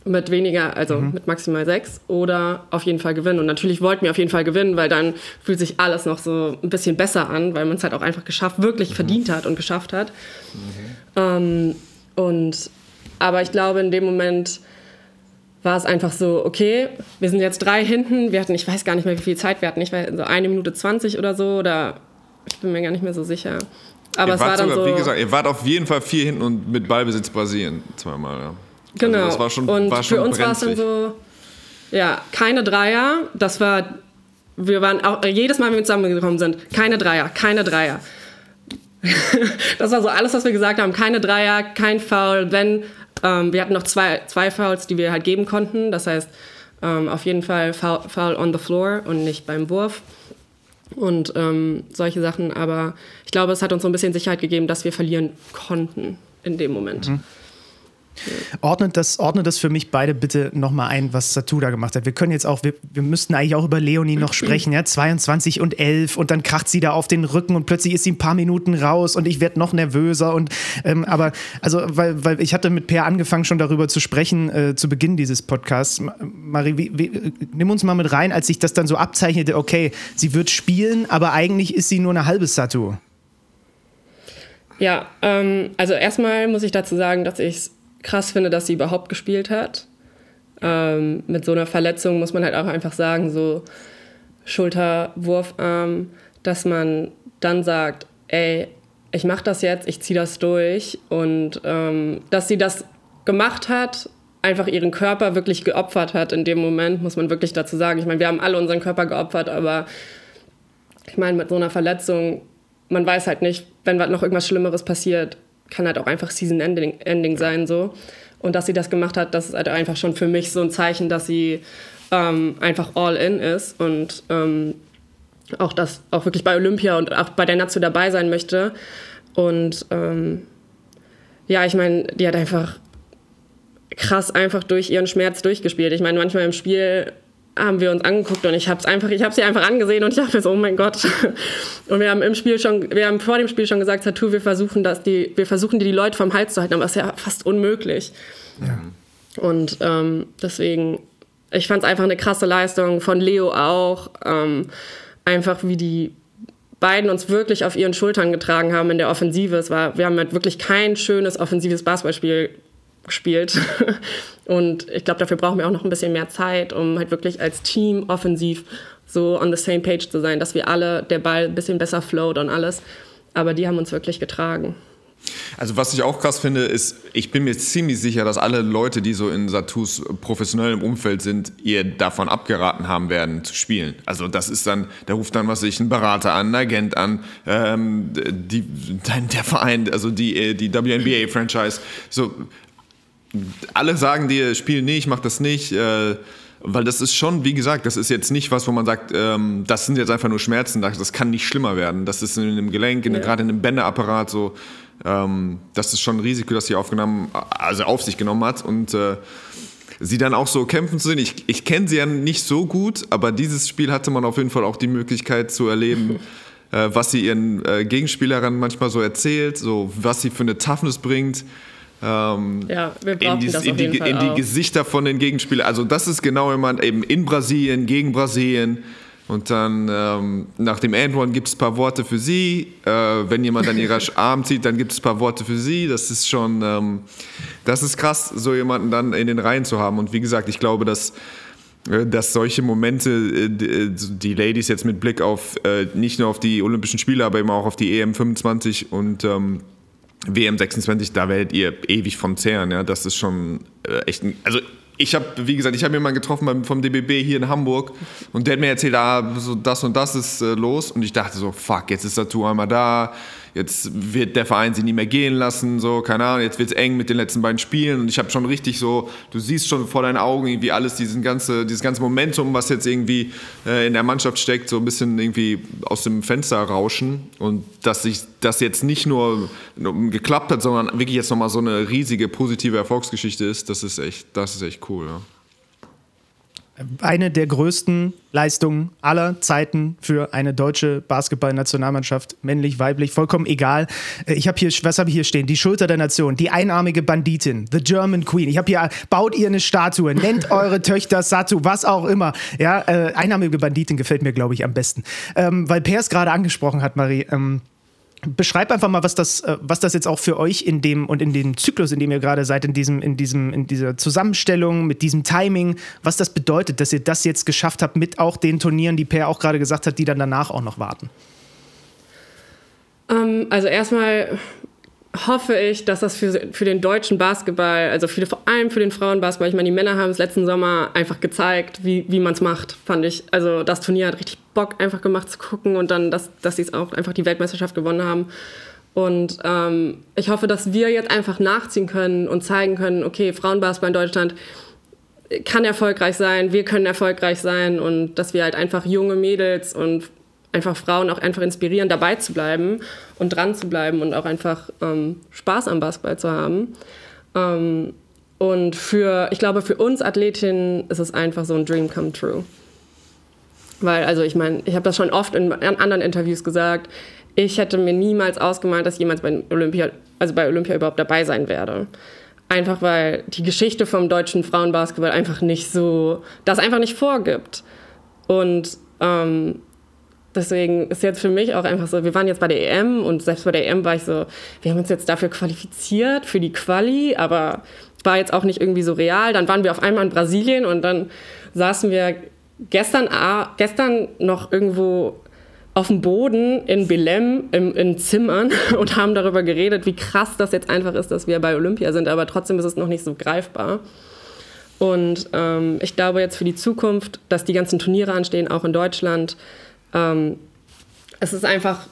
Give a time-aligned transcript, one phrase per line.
[0.08, 1.14] mit weniger, also mhm.
[1.14, 3.40] mit maximal sechs oder auf jeden Fall gewinnen.
[3.40, 6.58] Und natürlich wollten wir auf jeden Fall gewinnen, weil dann fühlt sich alles noch so
[6.62, 8.96] ein bisschen besser an, weil man es halt auch einfach geschafft, wirklich mhm.
[8.96, 10.12] verdient hat und geschafft hat.
[10.54, 10.62] Mhm.
[11.16, 11.76] Ähm,
[12.16, 12.70] und
[13.18, 14.60] aber ich glaube, in dem Moment
[15.64, 18.94] war es einfach so, okay, wir sind jetzt drei hinten, wir hatten, ich weiß gar
[18.94, 21.58] nicht mehr, wie viel Zeit wir hatten, ich weiß, so eine Minute zwanzig oder so,
[21.58, 21.96] oder
[22.46, 23.58] ich bin mir gar nicht mehr so sicher.
[24.18, 24.92] Aber ihr es war dann sogar, so.
[24.92, 28.54] Wie gesagt, ihr wart auf jeden Fall vier hinten und mit Ballbesitz Brasilien zweimal, ja.
[28.98, 29.18] Genau.
[29.18, 31.16] Also das war schon, und war schon für uns war es dann so,
[31.92, 33.24] ja, keine Dreier.
[33.34, 33.96] Das war,
[34.58, 38.00] wir waren auch jedes Mal, wenn wir zusammengekommen sind, keine Dreier, keine Dreier.
[39.78, 40.94] das war so alles, was wir gesagt haben.
[40.94, 42.52] Keine Dreier, kein Foul.
[42.52, 42.84] Wenn,
[43.24, 45.92] ähm, wir hatten noch zwei, zwei Fouls, die wir halt geben konnten.
[45.92, 46.30] Das heißt,
[46.82, 50.02] ähm, auf jeden Fall Foul, Foul on the floor und nicht beim Wurf
[50.96, 52.54] und ähm, solche Sachen.
[52.54, 52.94] Aber
[53.25, 56.58] ich glaube, es hat uns so ein bisschen Sicherheit gegeben, dass wir verlieren konnten in
[56.58, 57.10] dem Moment.
[57.10, 57.20] Mhm.
[58.62, 62.05] Ordnet das, ordnet das für mich beide bitte nochmal ein, was Satu da gemacht hat.
[62.05, 65.62] Wir können jetzt auch, wir, wir müssten eigentlich auch über Leonie noch sprechen, ja, 22
[65.62, 68.17] und 11 und dann kracht sie da auf den Rücken und plötzlich ist sie ein
[68.17, 70.50] paar Minuten raus und ich werde noch nervöser und,
[70.84, 71.31] ähm, aber,
[71.62, 75.17] also, weil, weil ich hatte mit Per angefangen schon darüber zu sprechen, äh, zu Beginn
[75.17, 76.01] dieses Podcasts.
[76.19, 79.91] Marie, wie, wie, nimm uns mal mit rein, als sich das dann so abzeichnete, okay,
[80.15, 82.93] sie wird spielen, aber eigentlich ist sie nur eine halbe Satu.
[84.79, 87.75] Ja, ähm, also erstmal muss ich dazu sagen, dass ich es
[88.06, 89.88] krass finde, dass sie überhaupt gespielt hat.
[90.62, 93.64] Ähm, mit so einer Verletzung muss man halt auch einfach sagen, so
[94.46, 96.12] Schulter, Wurfarm,
[96.44, 98.68] dass man dann sagt, ey,
[99.12, 102.86] ich mache das jetzt, ich ziehe das durch und ähm, dass sie das
[103.26, 104.10] gemacht hat,
[104.42, 108.00] einfach ihren Körper wirklich geopfert hat in dem Moment, muss man wirklich dazu sagen.
[108.00, 109.88] Ich meine, wir haben alle unseren Körper geopfert, aber
[111.08, 112.44] ich meine, mit so einer Verletzung,
[112.89, 115.38] man weiß halt nicht, wenn noch irgendwas Schlimmeres passiert,
[115.69, 117.93] kann halt auch einfach Season Ending, Ending sein so.
[118.39, 120.69] Und dass sie das gemacht hat, das ist halt einfach schon für mich so ein
[120.69, 121.62] Zeichen, dass sie
[122.12, 124.75] ähm, einfach all in ist und ähm,
[125.58, 128.73] auch das auch wirklich bei Olympia und auch bei der Nazi dabei sein möchte.
[129.36, 130.43] Und ähm,
[131.47, 132.80] ja, ich meine, die hat einfach
[133.95, 135.93] krass einfach durch ihren Schmerz durchgespielt.
[135.93, 137.13] Ich meine, manchmal im Spiel
[137.58, 140.10] haben wir uns angeguckt und ich habe es einfach, ich habe sie einfach angesehen und
[140.10, 141.08] ich dachte so, oh mein Gott.
[141.88, 144.41] Und wir haben im Spiel schon, wir haben vor dem Spiel schon gesagt, Tattoo, wir
[144.41, 147.02] versuchen das, die, wir versuchen die, die Leute vom Hals zu halten, aber das ist
[147.02, 148.12] ja fast unmöglich.
[148.60, 148.80] Ja.
[149.38, 151.00] Und ähm, deswegen,
[151.52, 154.68] ich fand es einfach eine krasse Leistung von Leo auch, ähm,
[155.24, 156.12] einfach wie die
[156.80, 159.56] beiden uns wirklich auf ihren Schultern getragen haben in der Offensive.
[159.56, 162.50] Es war, wir haben halt wirklich kein schönes offensives Basketballspiel
[163.08, 163.60] gespielt.
[164.46, 167.41] Und ich glaube, dafür brauchen wir auch noch ein bisschen mehr Zeit, um halt wirklich
[167.41, 168.63] als Team offensiv
[169.06, 172.02] so on the same page zu sein, dass wir alle der Ball ein bisschen besser
[172.02, 172.82] float und alles.
[173.34, 174.76] Aber die haben uns wirklich getragen.
[175.58, 179.02] Also was ich auch krass finde, ist, ich bin mir ziemlich sicher, dass alle Leute,
[179.02, 183.96] die so in Satus professionellem Umfeld sind, ihr davon abgeraten haben werden zu spielen.
[184.06, 187.24] Also das ist dann, da ruft dann was ich, ein Berater an, ein Agent an,
[187.48, 188.63] ähm, die,
[189.34, 191.80] der Verein, also die, die WNBA-Franchise.
[192.10, 192.34] So,
[193.74, 195.71] alle sagen dir, spiel nicht, mach das nicht.
[195.71, 196.15] Äh,
[196.67, 199.63] weil das ist schon, wie gesagt, das ist jetzt nicht was, wo man sagt, ähm,
[199.67, 202.06] das sind jetzt einfach nur Schmerzen, das kann nicht schlimmer werden.
[202.06, 203.19] Das ist in einem Gelenk, ja.
[203.19, 204.56] gerade in einem Bänderapparat so.
[205.04, 208.65] Ähm, das ist schon ein Risiko, das sie aufgenommen, also auf sich genommen hat.
[208.65, 209.17] Und äh,
[210.00, 211.19] sie dann auch so kämpfen zu sehen.
[211.19, 214.50] Ich, ich kenne sie ja nicht so gut, aber dieses Spiel hatte man auf jeden
[214.50, 216.19] Fall auch die Möglichkeit zu erleben,
[216.71, 220.98] äh, was sie ihren äh, Gegenspielerinnen manchmal so erzählt, so was sie für eine Toughness
[220.98, 221.45] bringt
[222.06, 225.65] ähm, ja, in, die, das in, die, in die Gesichter von den Gegenspielern.
[225.65, 228.84] Also das ist genau jemand eben in Brasilien, gegen Brasilien.
[229.28, 232.74] Und dann ähm, nach dem End gibt es ein paar Worte für sie.
[232.86, 235.88] Äh, wenn jemand an ihrer Arm zieht, dann gibt es ein paar Worte für sie.
[235.88, 237.00] Das ist schon, ähm,
[237.63, 239.98] das ist krass, so jemanden dann in den Reihen zu haben.
[239.98, 241.13] Und wie gesagt, ich glaube, dass
[241.89, 246.39] äh, dass solche Momente, äh, die Ladies jetzt mit Blick auf äh, nicht nur auf
[246.39, 249.62] die Olympischen Spiele, aber eben auch auf die EM 25 und ähm,
[250.28, 252.72] WM 26, da werdet ihr ewig von zehren.
[252.72, 252.84] Ja?
[252.84, 254.60] Das ist schon äh, echt ein, Also
[254.98, 257.92] ich habe, wie gesagt, ich habe jemanden getroffen vom DBB hier in Hamburg
[258.32, 261.12] und der hat mir erzählt, ah, so das und das ist äh, los und ich
[261.12, 263.14] dachte so, fuck, jetzt ist Tattoo einmal da,
[263.56, 266.76] jetzt wird der Verein sie nie mehr gehen lassen, so, keine Ahnung, jetzt wird es
[266.76, 269.88] eng mit den letzten beiden Spielen und ich habe schon richtig so, du siehst schon
[269.88, 273.32] vor deinen Augen irgendwie alles, diesen ganze, dieses ganze Momentum, was jetzt irgendwie
[273.65, 278.04] äh, in der Mannschaft steckt, so ein bisschen irgendwie aus dem Fenster rauschen und dass
[278.04, 282.76] sich das jetzt nicht nur geklappt hat, sondern wirklich jetzt nochmal so eine riesige positive
[282.76, 285.22] Erfolgsgeschichte ist, das ist echt, das ist echt cool, ja
[287.02, 293.88] eine der größten Leistungen aller Zeiten für eine deutsche Basketballnationalmannschaft, männlich, weiblich, vollkommen egal.
[294.26, 295.48] Äh, ich habe hier, was habe ich hier stehen?
[295.48, 298.50] Die Schulter der Nation, die einarmige Banditin, the German Queen.
[298.50, 302.34] Ich habe hier, baut ihr eine Statue, nennt eure Töchter Satu, was auch immer.
[302.60, 305.04] Ja, äh, einarmige Banditin gefällt mir, glaube ich, am besten.
[305.36, 307.26] Ähm, weil Per es gerade angesprochen hat, Marie.
[307.32, 307.62] Ähm,
[308.26, 311.22] Beschreib einfach mal, was das, äh, was das jetzt auch für euch in dem und
[311.22, 314.86] in dem Zyklus, in dem ihr gerade seid, in diesem, in diesem, in dieser Zusammenstellung,
[314.88, 318.60] mit diesem Timing, was das bedeutet, dass ihr das jetzt geschafft habt mit auch den
[318.60, 321.10] Turnieren, die Per auch gerade gesagt hat, die dann danach auch noch warten.
[323.10, 324.40] Ähm, also erstmal
[325.28, 328.92] hoffe ich, dass das für, für den deutschen Basketball, also für, vor allem für den
[328.92, 332.42] Frauenbasketball, ich meine, die Männer haben es letzten Sommer einfach gezeigt, wie, wie man es
[332.42, 333.24] macht, fand ich.
[333.32, 336.63] Also das Turnier hat richtig Bock einfach gemacht zu gucken und dann, dass, dass sie
[336.63, 338.30] es auch einfach die Weltmeisterschaft gewonnen haben.
[338.96, 343.89] Und ähm, ich hoffe, dass wir jetzt einfach nachziehen können und zeigen können, okay, Frauenbasketball
[343.89, 344.36] in Deutschland
[345.44, 350.10] kann erfolgreich sein, wir können erfolgreich sein und dass wir halt einfach junge Mädels und
[350.52, 352.80] einfach Frauen auch einfach inspirieren, dabei zu bleiben
[353.20, 356.74] und dran zu bleiben und auch einfach ähm, Spaß am Basketball zu haben.
[357.36, 357.94] Ähm,
[358.38, 362.44] und für, ich glaube, für uns Athletinnen ist es einfach so ein Dream come true.
[363.86, 366.89] Weil, also ich meine, ich habe das schon oft in anderen Interviews gesagt,
[367.36, 371.24] ich hätte mir niemals ausgemalt, dass ich jemals bei Olympia, also bei Olympia überhaupt dabei
[371.24, 371.88] sein werde.
[372.48, 377.63] Einfach weil die Geschichte vom deutschen Frauenbasketball einfach nicht so, das einfach nicht vorgibt.
[378.28, 379.62] Und ähm,
[380.36, 383.24] Deswegen ist jetzt für mich auch einfach so, wir waren jetzt bei der EM und
[383.24, 384.26] selbst bei der EM war ich so,
[384.62, 387.63] wir haben uns jetzt dafür qualifiziert, für die Quali, aber
[388.04, 389.32] war jetzt auch nicht irgendwie so real.
[389.32, 391.10] Dann waren wir auf einmal in Brasilien und dann
[391.54, 392.15] saßen wir
[392.70, 393.10] gestern,
[393.58, 395.20] gestern noch irgendwo
[395.74, 400.52] auf dem Boden in Belem in, in Zimmern und haben darüber geredet, wie krass das
[400.52, 403.13] jetzt einfach ist, dass wir bei Olympia sind, aber trotzdem ist es noch nicht so
[403.13, 403.82] greifbar.
[404.80, 408.74] Und ähm, ich glaube jetzt für die Zukunft, dass die ganzen Turniere anstehen, auch in
[408.74, 409.38] Deutschland,
[409.94, 410.38] ähm,
[411.20, 411.88] es ist einfach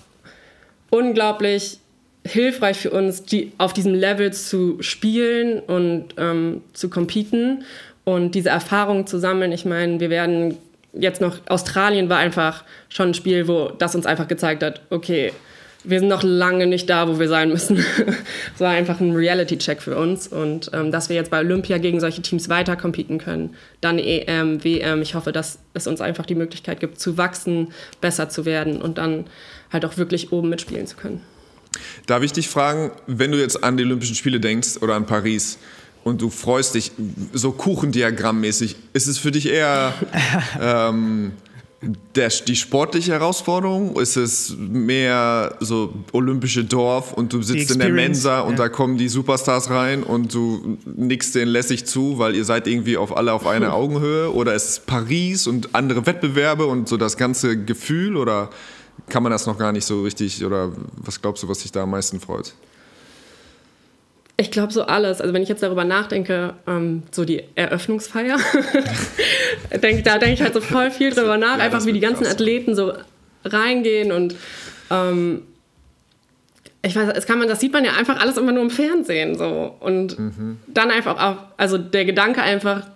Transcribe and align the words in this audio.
unglaublich 0.90 1.80
hilfreich 2.26 2.78
für 2.78 2.92
uns, 2.92 3.24
die, 3.24 3.52
auf 3.58 3.74
diesem 3.74 3.94
Level 3.94 4.32
zu 4.32 4.78
spielen 4.82 5.60
und 5.60 6.10
ähm, 6.18 6.62
zu 6.74 6.90
competen 6.90 7.64
und 8.04 8.36
diese 8.36 8.50
Erfahrungen 8.50 9.08
zu 9.08 9.20
sammeln. 9.20 9.52
Ich 9.52 9.66
meine, 9.66 10.00
wir 10.00 10.10
werden 10.10 10.58
jetzt 10.94 11.22
noch, 11.22 11.40
Australien 11.48 12.10
war 12.10 12.18
einfach 12.18 12.64
schon 12.90 13.10
ein 13.10 13.14
Spiel, 13.14 13.48
wo 13.48 13.70
das 13.70 13.96
uns 13.96 14.06
einfach 14.06 14.28
gezeigt 14.28 14.64
hat, 14.64 14.82
okay, 14.90 15.32
wir 15.86 16.00
sind 16.00 16.08
noch 16.08 16.24
lange 16.24 16.66
nicht 16.66 16.90
da, 16.90 17.08
wo 17.08 17.20
wir 17.20 17.28
sein 17.28 17.50
müssen. 17.50 17.84
Es 18.56 18.62
war 18.62 18.72
einfach 18.72 19.00
ein 19.00 19.14
Reality-Check 19.14 19.82
für 19.82 19.98
uns 19.98 20.28
und 20.28 20.70
ähm, 20.74 20.92
dass 20.92 21.10
wir 21.10 21.16
jetzt 21.16 21.32
bei 21.32 21.40
Olympia 21.40 21.78
gegen 21.78 22.00
solche 22.00 22.22
Teams 22.22 22.48
weiter 22.48 22.76
competen 22.76 23.18
können, 23.18 23.56
dann 23.82 24.00
EM, 24.00 24.64
WM. 24.64 25.02
Ich 25.02 25.16
hoffe, 25.16 25.32
dass 25.32 25.60
es 25.74 25.88
uns 25.88 26.00
einfach 26.00 26.26
die 26.26 26.36
Möglichkeit 26.36 26.80
gibt, 26.80 27.00
zu 27.00 27.18
wachsen, 27.18 27.74
besser 28.00 28.30
zu 28.30 28.46
werden 28.46 28.82
und 28.82 28.98
dann 28.98 29.26
halt 29.72 29.86
auch 29.86 29.98
wirklich 29.98 30.32
oben 30.32 30.50
mitspielen 30.50 30.88
zu 30.88 30.96
können. 30.96 31.22
Darf 32.06 32.24
ich 32.24 32.32
dich 32.32 32.48
fragen, 32.48 32.92
wenn 33.08 33.32
du 33.32 33.40
jetzt 33.40 33.64
an 33.64 33.76
die 33.76 33.84
Olympischen 33.84 34.16
Spiele 34.16 34.40
denkst 34.40 34.78
oder 34.82 34.94
an 34.94 35.06
Paris, 35.06 35.58
und 36.04 36.22
du 36.22 36.30
freust 36.30 36.76
dich 36.76 36.92
so 37.32 37.52
Kuchendiagrammmäßig. 37.52 38.76
Ist 38.94 39.08
es 39.08 39.18
für 39.18 39.32
dich 39.32 39.50
eher 39.50 39.94
ähm, 40.62 41.32
der, 42.16 42.30
die 42.30 42.56
sportliche 42.56 43.14
Herausforderung? 43.14 43.96
Ist 43.98 44.18
es 44.18 44.56
mehr 44.58 45.56
so 45.60 45.94
olympische 46.12 46.64
Dorf 46.64 47.14
und 47.14 47.34
du 47.34 47.42
sitzt 47.42 47.72
in 47.72 47.80
der 47.80 47.90
Mensa 47.90 48.42
und 48.42 48.52
ja. 48.52 48.58
da 48.58 48.70
kommen 48.70 48.98
die 48.98 49.10
Superstars 49.10 49.70
rein 49.70 50.04
und 50.04 50.34
du 50.34 50.78
nickst 50.86 51.36
denen 51.36 51.52
lässig 51.52 51.86
zu, 51.86 52.20
weil 52.20 52.36
ihr 52.36 52.46
seid 52.46 52.68
irgendwie 52.68 52.98
auf 52.98 53.16
alle 53.16 53.34
auf 53.34 53.48
einer 53.48 53.74
Augenhöhe? 53.74 54.34
Oder 54.34 54.54
ist 54.56 54.70
es 54.70 54.80
Paris 54.80 55.48
und 55.48 55.74
andere 55.74 56.06
Wettbewerbe 56.06 56.66
und 56.66 56.88
so 56.88 56.98
das 56.98 57.18
ganze 57.18 57.58
Gefühl? 57.64 58.18
Oder 58.18 58.50
kann 59.10 59.24
man 59.24 59.32
das 59.32 59.46
noch 59.46 59.58
gar 59.58 59.72
nicht 59.72 59.86
so 59.86 60.04
richtig? 60.04 60.44
Oder 60.46 60.72
was 60.98 61.22
glaubst 61.22 61.44
du, 61.44 61.48
was 61.48 61.60
dich 61.60 61.72
da 61.72 61.84
am 61.84 61.92
meisten 61.92 62.20
freut? 62.20 62.54
Ich 64.36 64.50
glaube 64.50 64.74
so 64.74 64.84
alles. 64.84 65.22
Also 65.22 65.34
wenn 65.34 65.44
ich 65.44 65.50
jetzt 65.50 65.62
darüber 65.62 65.84
nachdenke, 65.84 66.56
ähm, 66.66 67.04
so 67.12 67.24
die 67.24 67.44
Eröffnungsfeier, 67.56 68.38
denk, 69.82 70.04
da 70.04 70.18
denke 70.18 70.34
ich 70.34 70.42
halt 70.42 70.54
so 70.54 70.62
voll 70.62 70.90
viel 70.90 71.12
drüber 71.12 71.38
nach, 71.38 71.60
ja, 71.60 71.64
einfach 71.64 71.86
wie 71.86 71.94
die 71.94 72.00
ganzen 72.00 72.24
krass. 72.24 72.34
Athleten 72.34 72.76
so 72.76 72.94
reingehen 73.46 74.12
und 74.12 74.36
ähm, 74.90 75.44
ich 76.82 76.96
weiß, 76.96 77.14
das 77.14 77.26
kann 77.26 77.40
man, 77.40 77.48
das 77.48 77.60
sieht 77.60 77.72
man 77.72 77.86
ja 77.86 77.94
einfach 77.94 78.20
alles 78.20 78.38
immer 78.38 78.52
nur 78.52 78.64
im 78.64 78.70
Fernsehen 78.70 79.38
so 79.38 79.76
und 79.80 80.18
mhm. 80.18 80.58
dann 80.68 80.92
einfach 80.92 81.22
auch, 81.22 81.38
also 81.58 81.78
der 81.78 82.06
Gedanke 82.06 82.42
einfach 82.42 82.88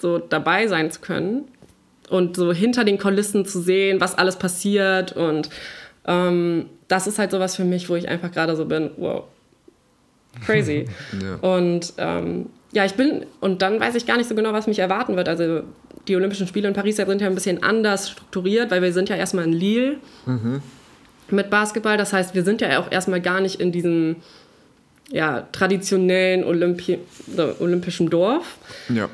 so 0.00 0.18
dabei 0.18 0.68
sein 0.68 0.90
zu 0.90 1.00
können 1.00 1.48
und 2.10 2.36
so 2.36 2.52
hinter 2.52 2.84
den 2.84 2.98
Kulissen 2.98 3.46
zu 3.46 3.60
sehen, 3.60 4.00
was 4.00 4.16
alles 4.16 4.36
passiert 4.36 5.12
und 5.12 5.48
ähm, 6.06 6.66
das 6.88 7.06
ist 7.06 7.18
halt 7.18 7.30
sowas 7.30 7.56
für 7.56 7.64
mich, 7.64 7.88
wo 7.88 7.96
ich 7.96 8.08
einfach 8.08 8.30
gerade 8.30 8.54
so 8.54 8.66
bin, 8.66 8.90
wow, 8.98 9.24
crazy. 10.44 10.86
ja. 11.22 11.36
Und 11.36 11.92
ähm, 11.98 12.46
ja, 12.72 12.84
ich 12.84 12.94
bin, 12.94 13.26
und 13.40 13.62
dann 13.62 13.80
weiß 13.80 13.94
ich 13.94 14.06
gar 14.06 14.16
nicht 14.16 14.28
so 14.28 14.34
genau, 14.34 14.52
was 14.52 14.66
mich 14.66 14.78
erwarten 14.78 15.16
wird. 15.16 15.28
Also 15.28 15.62
die 16.06 16.16
Olympischen 16.16 16.46
Spiele 16.46 16.68
in 16.68 16.74
Paris 16.74 16.96
sind 16.96 17.20
ja 17.20 17.26
ein 17.26 17.34
bisschen 17.34 17.62
anders 17.62 18.10
strukturiert, 18.10 18.70
weil 18.70 18.82
wir 18.82 18.92
sind 18.92 19.08
ja 19.08 19.16
erstmal 19.16 19.44
in 19.44 19.52
Lille 19.52 19.96
mhm. 20.26 20.62
mit 21.30 21.50
Basketball. 21.50 21.96
Das 21.96 22.12
heißt, 22.12 22.34
wir 22.34 22.44
sind 22.44 22.60
ja 22.60 22.78
auch 22.78 22.90
erstmal 22.90 23.20
gar 23.20 23.40
nicht 23.40 23.60
in 23.60 23.72
diesem 23.72 24.16
ja, 25.10 25.48
traditionellen 25.52 26.44
Olympi 26.44 26.98
olympischen 27.58 28.10
Dorf. 28.10 28.58
Ja. 28.88 29.08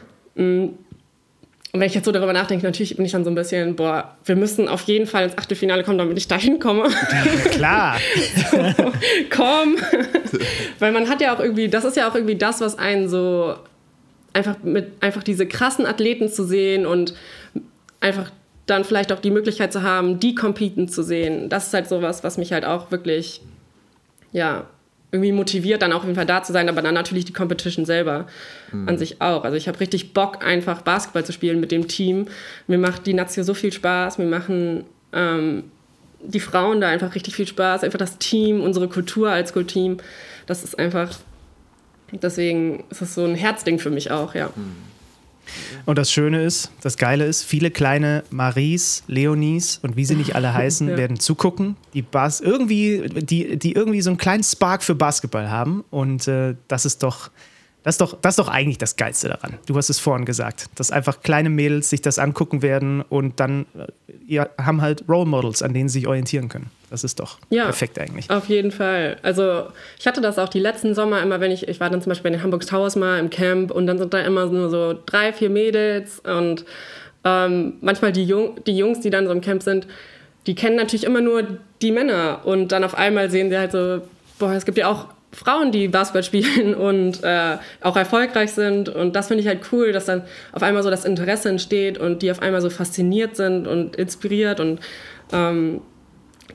Und 1.74 1.80
wenn 1.80 1.88
ich 1.88 1.94
jetzt 1.96 2.04
so 2.04 2.12
darüber 2.12 2.32
nachdenke, 2.32 2.64
natürlich 2.64 2.94
bin 2.94 3.04
ich 3.04 3.10
dann 3.10 3.24
so 3.24 3.30
ein 3.32 3.34
bisschen, 3.34 3.74
boah, 3.74 4.16
wir 4.24 4.37
müssen 4.37 4.68
auf 4.68 4.82
jeden 4.82 5.08
Fall 5.08 5.24
ins 5.24 5.37
Achtelfinale 5.37 5.82
kommen, 5.82 5.98
damit 5.98 6.16
ich 6.16 6.28
da 6.28 6.38
hinkomme. 6.38 6.84
Klar. 7.50 7.98
so, 8.52 8.92
komm. 9.28 9.76
Weil 10.78 10.92
man 10.92 11.08
hat 11.08 11.20
ja 11.20 11.34
auch 11.34 11.40
irgendwie, 11.40 11.66
das 11.66 11.84
ist 11.84 11.96
ja 11.96 12.08
auch 12.08 12.14
irgendwie 12.14 12.37
das, 12.37 12.60
was 12.60 12.78
einen 12.78 13.08
so 13.08 13.56
einfach 14.32 14.62
mit 14.62 14.92
einfach 15.00 15.24
diese 15.24 15.48
krassen 15.48 15.84
Athleten 15.84 16.28
zu 16.28 16.44
sehen 16.44 16.87
und 16.87 17.14
einfach 17.98 18.30
dann 18.66 18.84
vielleicht 18.84 19.10
auch 19.10 19.18
die 19.18 19.32
Möglichkeit 19.32 19.72
zu 19.72 19.82
haben, 19.82 20.20
die 20.20 20.37
competen 20.37 20.87
zu 20.87 21.02
sehen. 21.02 21.48
Das 21.48 21.66
ist 21.66 21.74
halt 21.74 21.88
sowas, 21.88 22.22
was 22.22 22.38
mich 22.38 22.52
halt 22.52 22.64
auch 22.64 22.92
wirklich, 22.92 23.40
ja, 24.30 24.68
irgendwie 25.14 25.31
motiviert, 25.31 25.81
dann 25.81 25.92
auch 25.92 25.98
auf 25.98 26.05
jeden 26.05 26.16
Fall 26.16 26.27
da 26.27 26.42
zu 26.42 26.53
sein, 26.53 26.68
aber 26.68 26.83
dann 26.83 26.92
natürlich 26.92 27.24
die 27.24 27.33
Competition 27.33 27.87
selber 27.87 28.27
mhm. 28.72 28.88
an 28.88 28.98
sich 28.98 29.20
auch. 29.20 29.44
Also 29.44 29.57
ich 29.57 29.68
habe 29.68 29.79
richtig 29.79 30.12
Bock, 30.12 30.44
einfach 30.44 30.83
Basketball 30.83 31.24
zu 31.24 31.33
spielen 31.33 31.61
mit 31.61 31.70
dem 31.70 31.87
Team. 31.87 32.27
Mir 32.66 32.79
macht 32.79 33.07
die 33.07 33.14
Nazio 33.14 33.44
so 33.44 33.55
viel 33.55 33.72
Spaß, 33.72 34.18
mir 34.18 34.27
machen 34.27 34.85
ähm, 35.12 35.64
die 36.20 36.40
Frauen 36.40 36.81
da 36.81 36.88
einfach 36.88 37.14
richtig 37.14 37.37
viel 37.37 37.46
Spaß, 37.46 37.85
einfach 37.85 37.98
das 37.98 38.18
Team, 38.18 38.61
unsere 38.61 38.88
Kultur 38.88 39.31
als 39.31 39.50
School-Team. 39.50 39.98
Das 40.46 40.64
ist 40.64 40.77
einfach, 40.81 41.16
deswegen 42.11 42.83
ist 42.90 43.00
es 43.00 43.14
so 43.14 43.24
ein 43.24 43.37
Herzding 43.37 43.79
für 43.79 43.90
mich 43.90 44.11
auch, 44.11 44.35
ja. 44.35 44.50
Und 45.87 45.98
das 45.98 46.11
Schöne 46.11 46.42
ist, 46.42 46.70
das 46.83 46.96
Geile 46.96 47.24
ist, 47.24 47.42
viele 47.44 47.70
kleine 47.70 48.24
Maries, 48.30 49.02
Leonies 49.07 49.78
und 49.83 49.96
wie 49.96 50.04
sie 50.04 50.14
nicht 50.16 50.35
alle 50.35 50.52
heißen, 50.54 50.88
Ja. 50.88 50.96
werden 50.96 51.18
zugucken, 51.18 51.76
die 51.94 52.02
Bas 52.02 52.40
irgendwie, 52.40 53.02
die, 53.09 53.57
die 53.59 53.72
irgendwie 53.72 54.00
so 54.00 54.11
einen 54.11 54.18
kleinen 54.18 54.42
Spark 54.44 54.83
für 54.83 54.94
Basketball 54.94 55.50
haben. 55.50 55.85
Und 55.90 56.26
äh, 56.28 56.54
das 56.68 56.85
ist 56.87 57.02
doch. 57.02 57.30
Das 57.83 57.96
ist, 57.96 58.00
doch, 58.00 58.16
das 58.22 58.33
ist 58.33 58.38
doch 58.38 58.48
eigentlich 58.48 58.78
das 58.78 58.96
Geilste 58.96 59.28
daran. 59.28 59.59
Du 59.66 59.76
hast 59.76 59.90
es 59.90 59.98
vorhin 59.98 60.24
gesagt, 60.24 60.70
dass 60.76 60.90
einfach 60.90 61.20
kleine 61.22 61.50
Mädels 61.50 61.90
sich 61.90 62.00
das 62.00 62.18
angucken 62.18 62.62
werden 62.62 63.02
und 63.02 63.40
dann 63.40 63.66
äh, 63.76 63.87
ja, 64.26 64.48
haben 64.57 64.80
halt 64.80 65.04
Role 65.07 65.26
Models, 65.26 65.61
an 65.61 65.74
denen 65.74 65.90
sie 65.90 65.98
sich 65.98 66.07
orientieren 66.09 66.48
können. 66.48 66.70
Das 66.94 67.02
ist 67.02 67.18
doch 67.18 67.38
Ja. 67.50 67.64
perfekt 67.64 67.98
eigentlich. 67.98 68.30
Auf 68.30 68.48
jeden 68.48 68.70
Fall. 68.70 69.16
Also 69.22 69.64
ich 69.98 70.07
hatte 70.07 70.20
das 70.20 70.38
auch 70.38 70.48
die 70.48 70.61
letzten 70.61 70.94
Sommer 70.94 71.20
immer, 71.22 71.40
wenn 71.40 71.50
ich, 71.50 71.66
ich 71.66 71.80
war 71.80 71.90
dann 71.90 72.00
zum 72.00 72.11
Beispiel 72.11 72.28
in 72.28 72.35
den 72.35 72.42
Hamburg 72.44 72.64
Towers 72.64 72.94
mal 72.94 73.18
im 73.18 73.30
Camp 73.30 73.72
und 73.72 73.88
dann 73.88 73.98
sind 73.98 74.14
da 74.14 74.20
immer 74.20 74.46
nur 74.46 74.70
so 74.70 74.96
drei, 75.04 75.33
vier 75.33 75.50
Mädels 75.50 76.20
und 76.20 76.64
ähm, 77.24 77.78
manchmal 77.80 78.12
die, 78.12 78.22
Jung, 78.22 78.62
die 78.64 78.76
Jungs, 78.78 79.00
die 79.00 79.11
dann 79.11 79.26
so 79.26 79.33
im 79.33 79.40
Camp 79.40 79.64
sind, 79.64 79.88
die 80.46 80.54
kennen 80.54 80.76
natürlich 80.76 81.02
immer 81.02 81.20
nur 81.20 81.42
die 81.83 81.90
Männer 81.90 82.42
und 82.44 82.70
dann 82.70 82.85
auf 82.85 82.94
einmal 82.94 83.28
sehen 83.28 83.50
sie 83.50 83.59
halt 83.59 83.72
so, 83.72 84.02
boah, 84.38 84.52
es 84.52 84.64
gibt 84.64 84.78
ja 84.78 84.87
auch 84.87 85.07
Frauen, 85.33 85.72
die 85.72 85.88
Basketball 85.88 86.22
spielen 86.22 86.74
und 86.76 87.24
äh, 87.24 87.57
auch 87.80 87.96
erfolgreich 87.96 88.52
sind 88.52 88.88
und 88.88 89.16
das 89.16 89.26
finde 89.26 89.40
ich 89.42 89.48
halt 89.48 89.62
cool, 89.72 89.90
dass 89.90 90.04
dann 90.04 90.22
auf 90.52 90.62
einmal 90.62 90.85
so 90.85 90.90
das 90.90 91.04
Interesse 91.04 91.48
entsteht 91.48 91.98
und 91.98 92.22
die 92.22 92.30
auf 92.30 92.40
einmal 92.40 92.61
so 92.61 92.70
fasziniert 92.70 93.35
sind 93.35 93.66
und 93.66 93.96
inspiriert 93.96 94.61
und 94.61 94.78
ähm, 95.33 95.80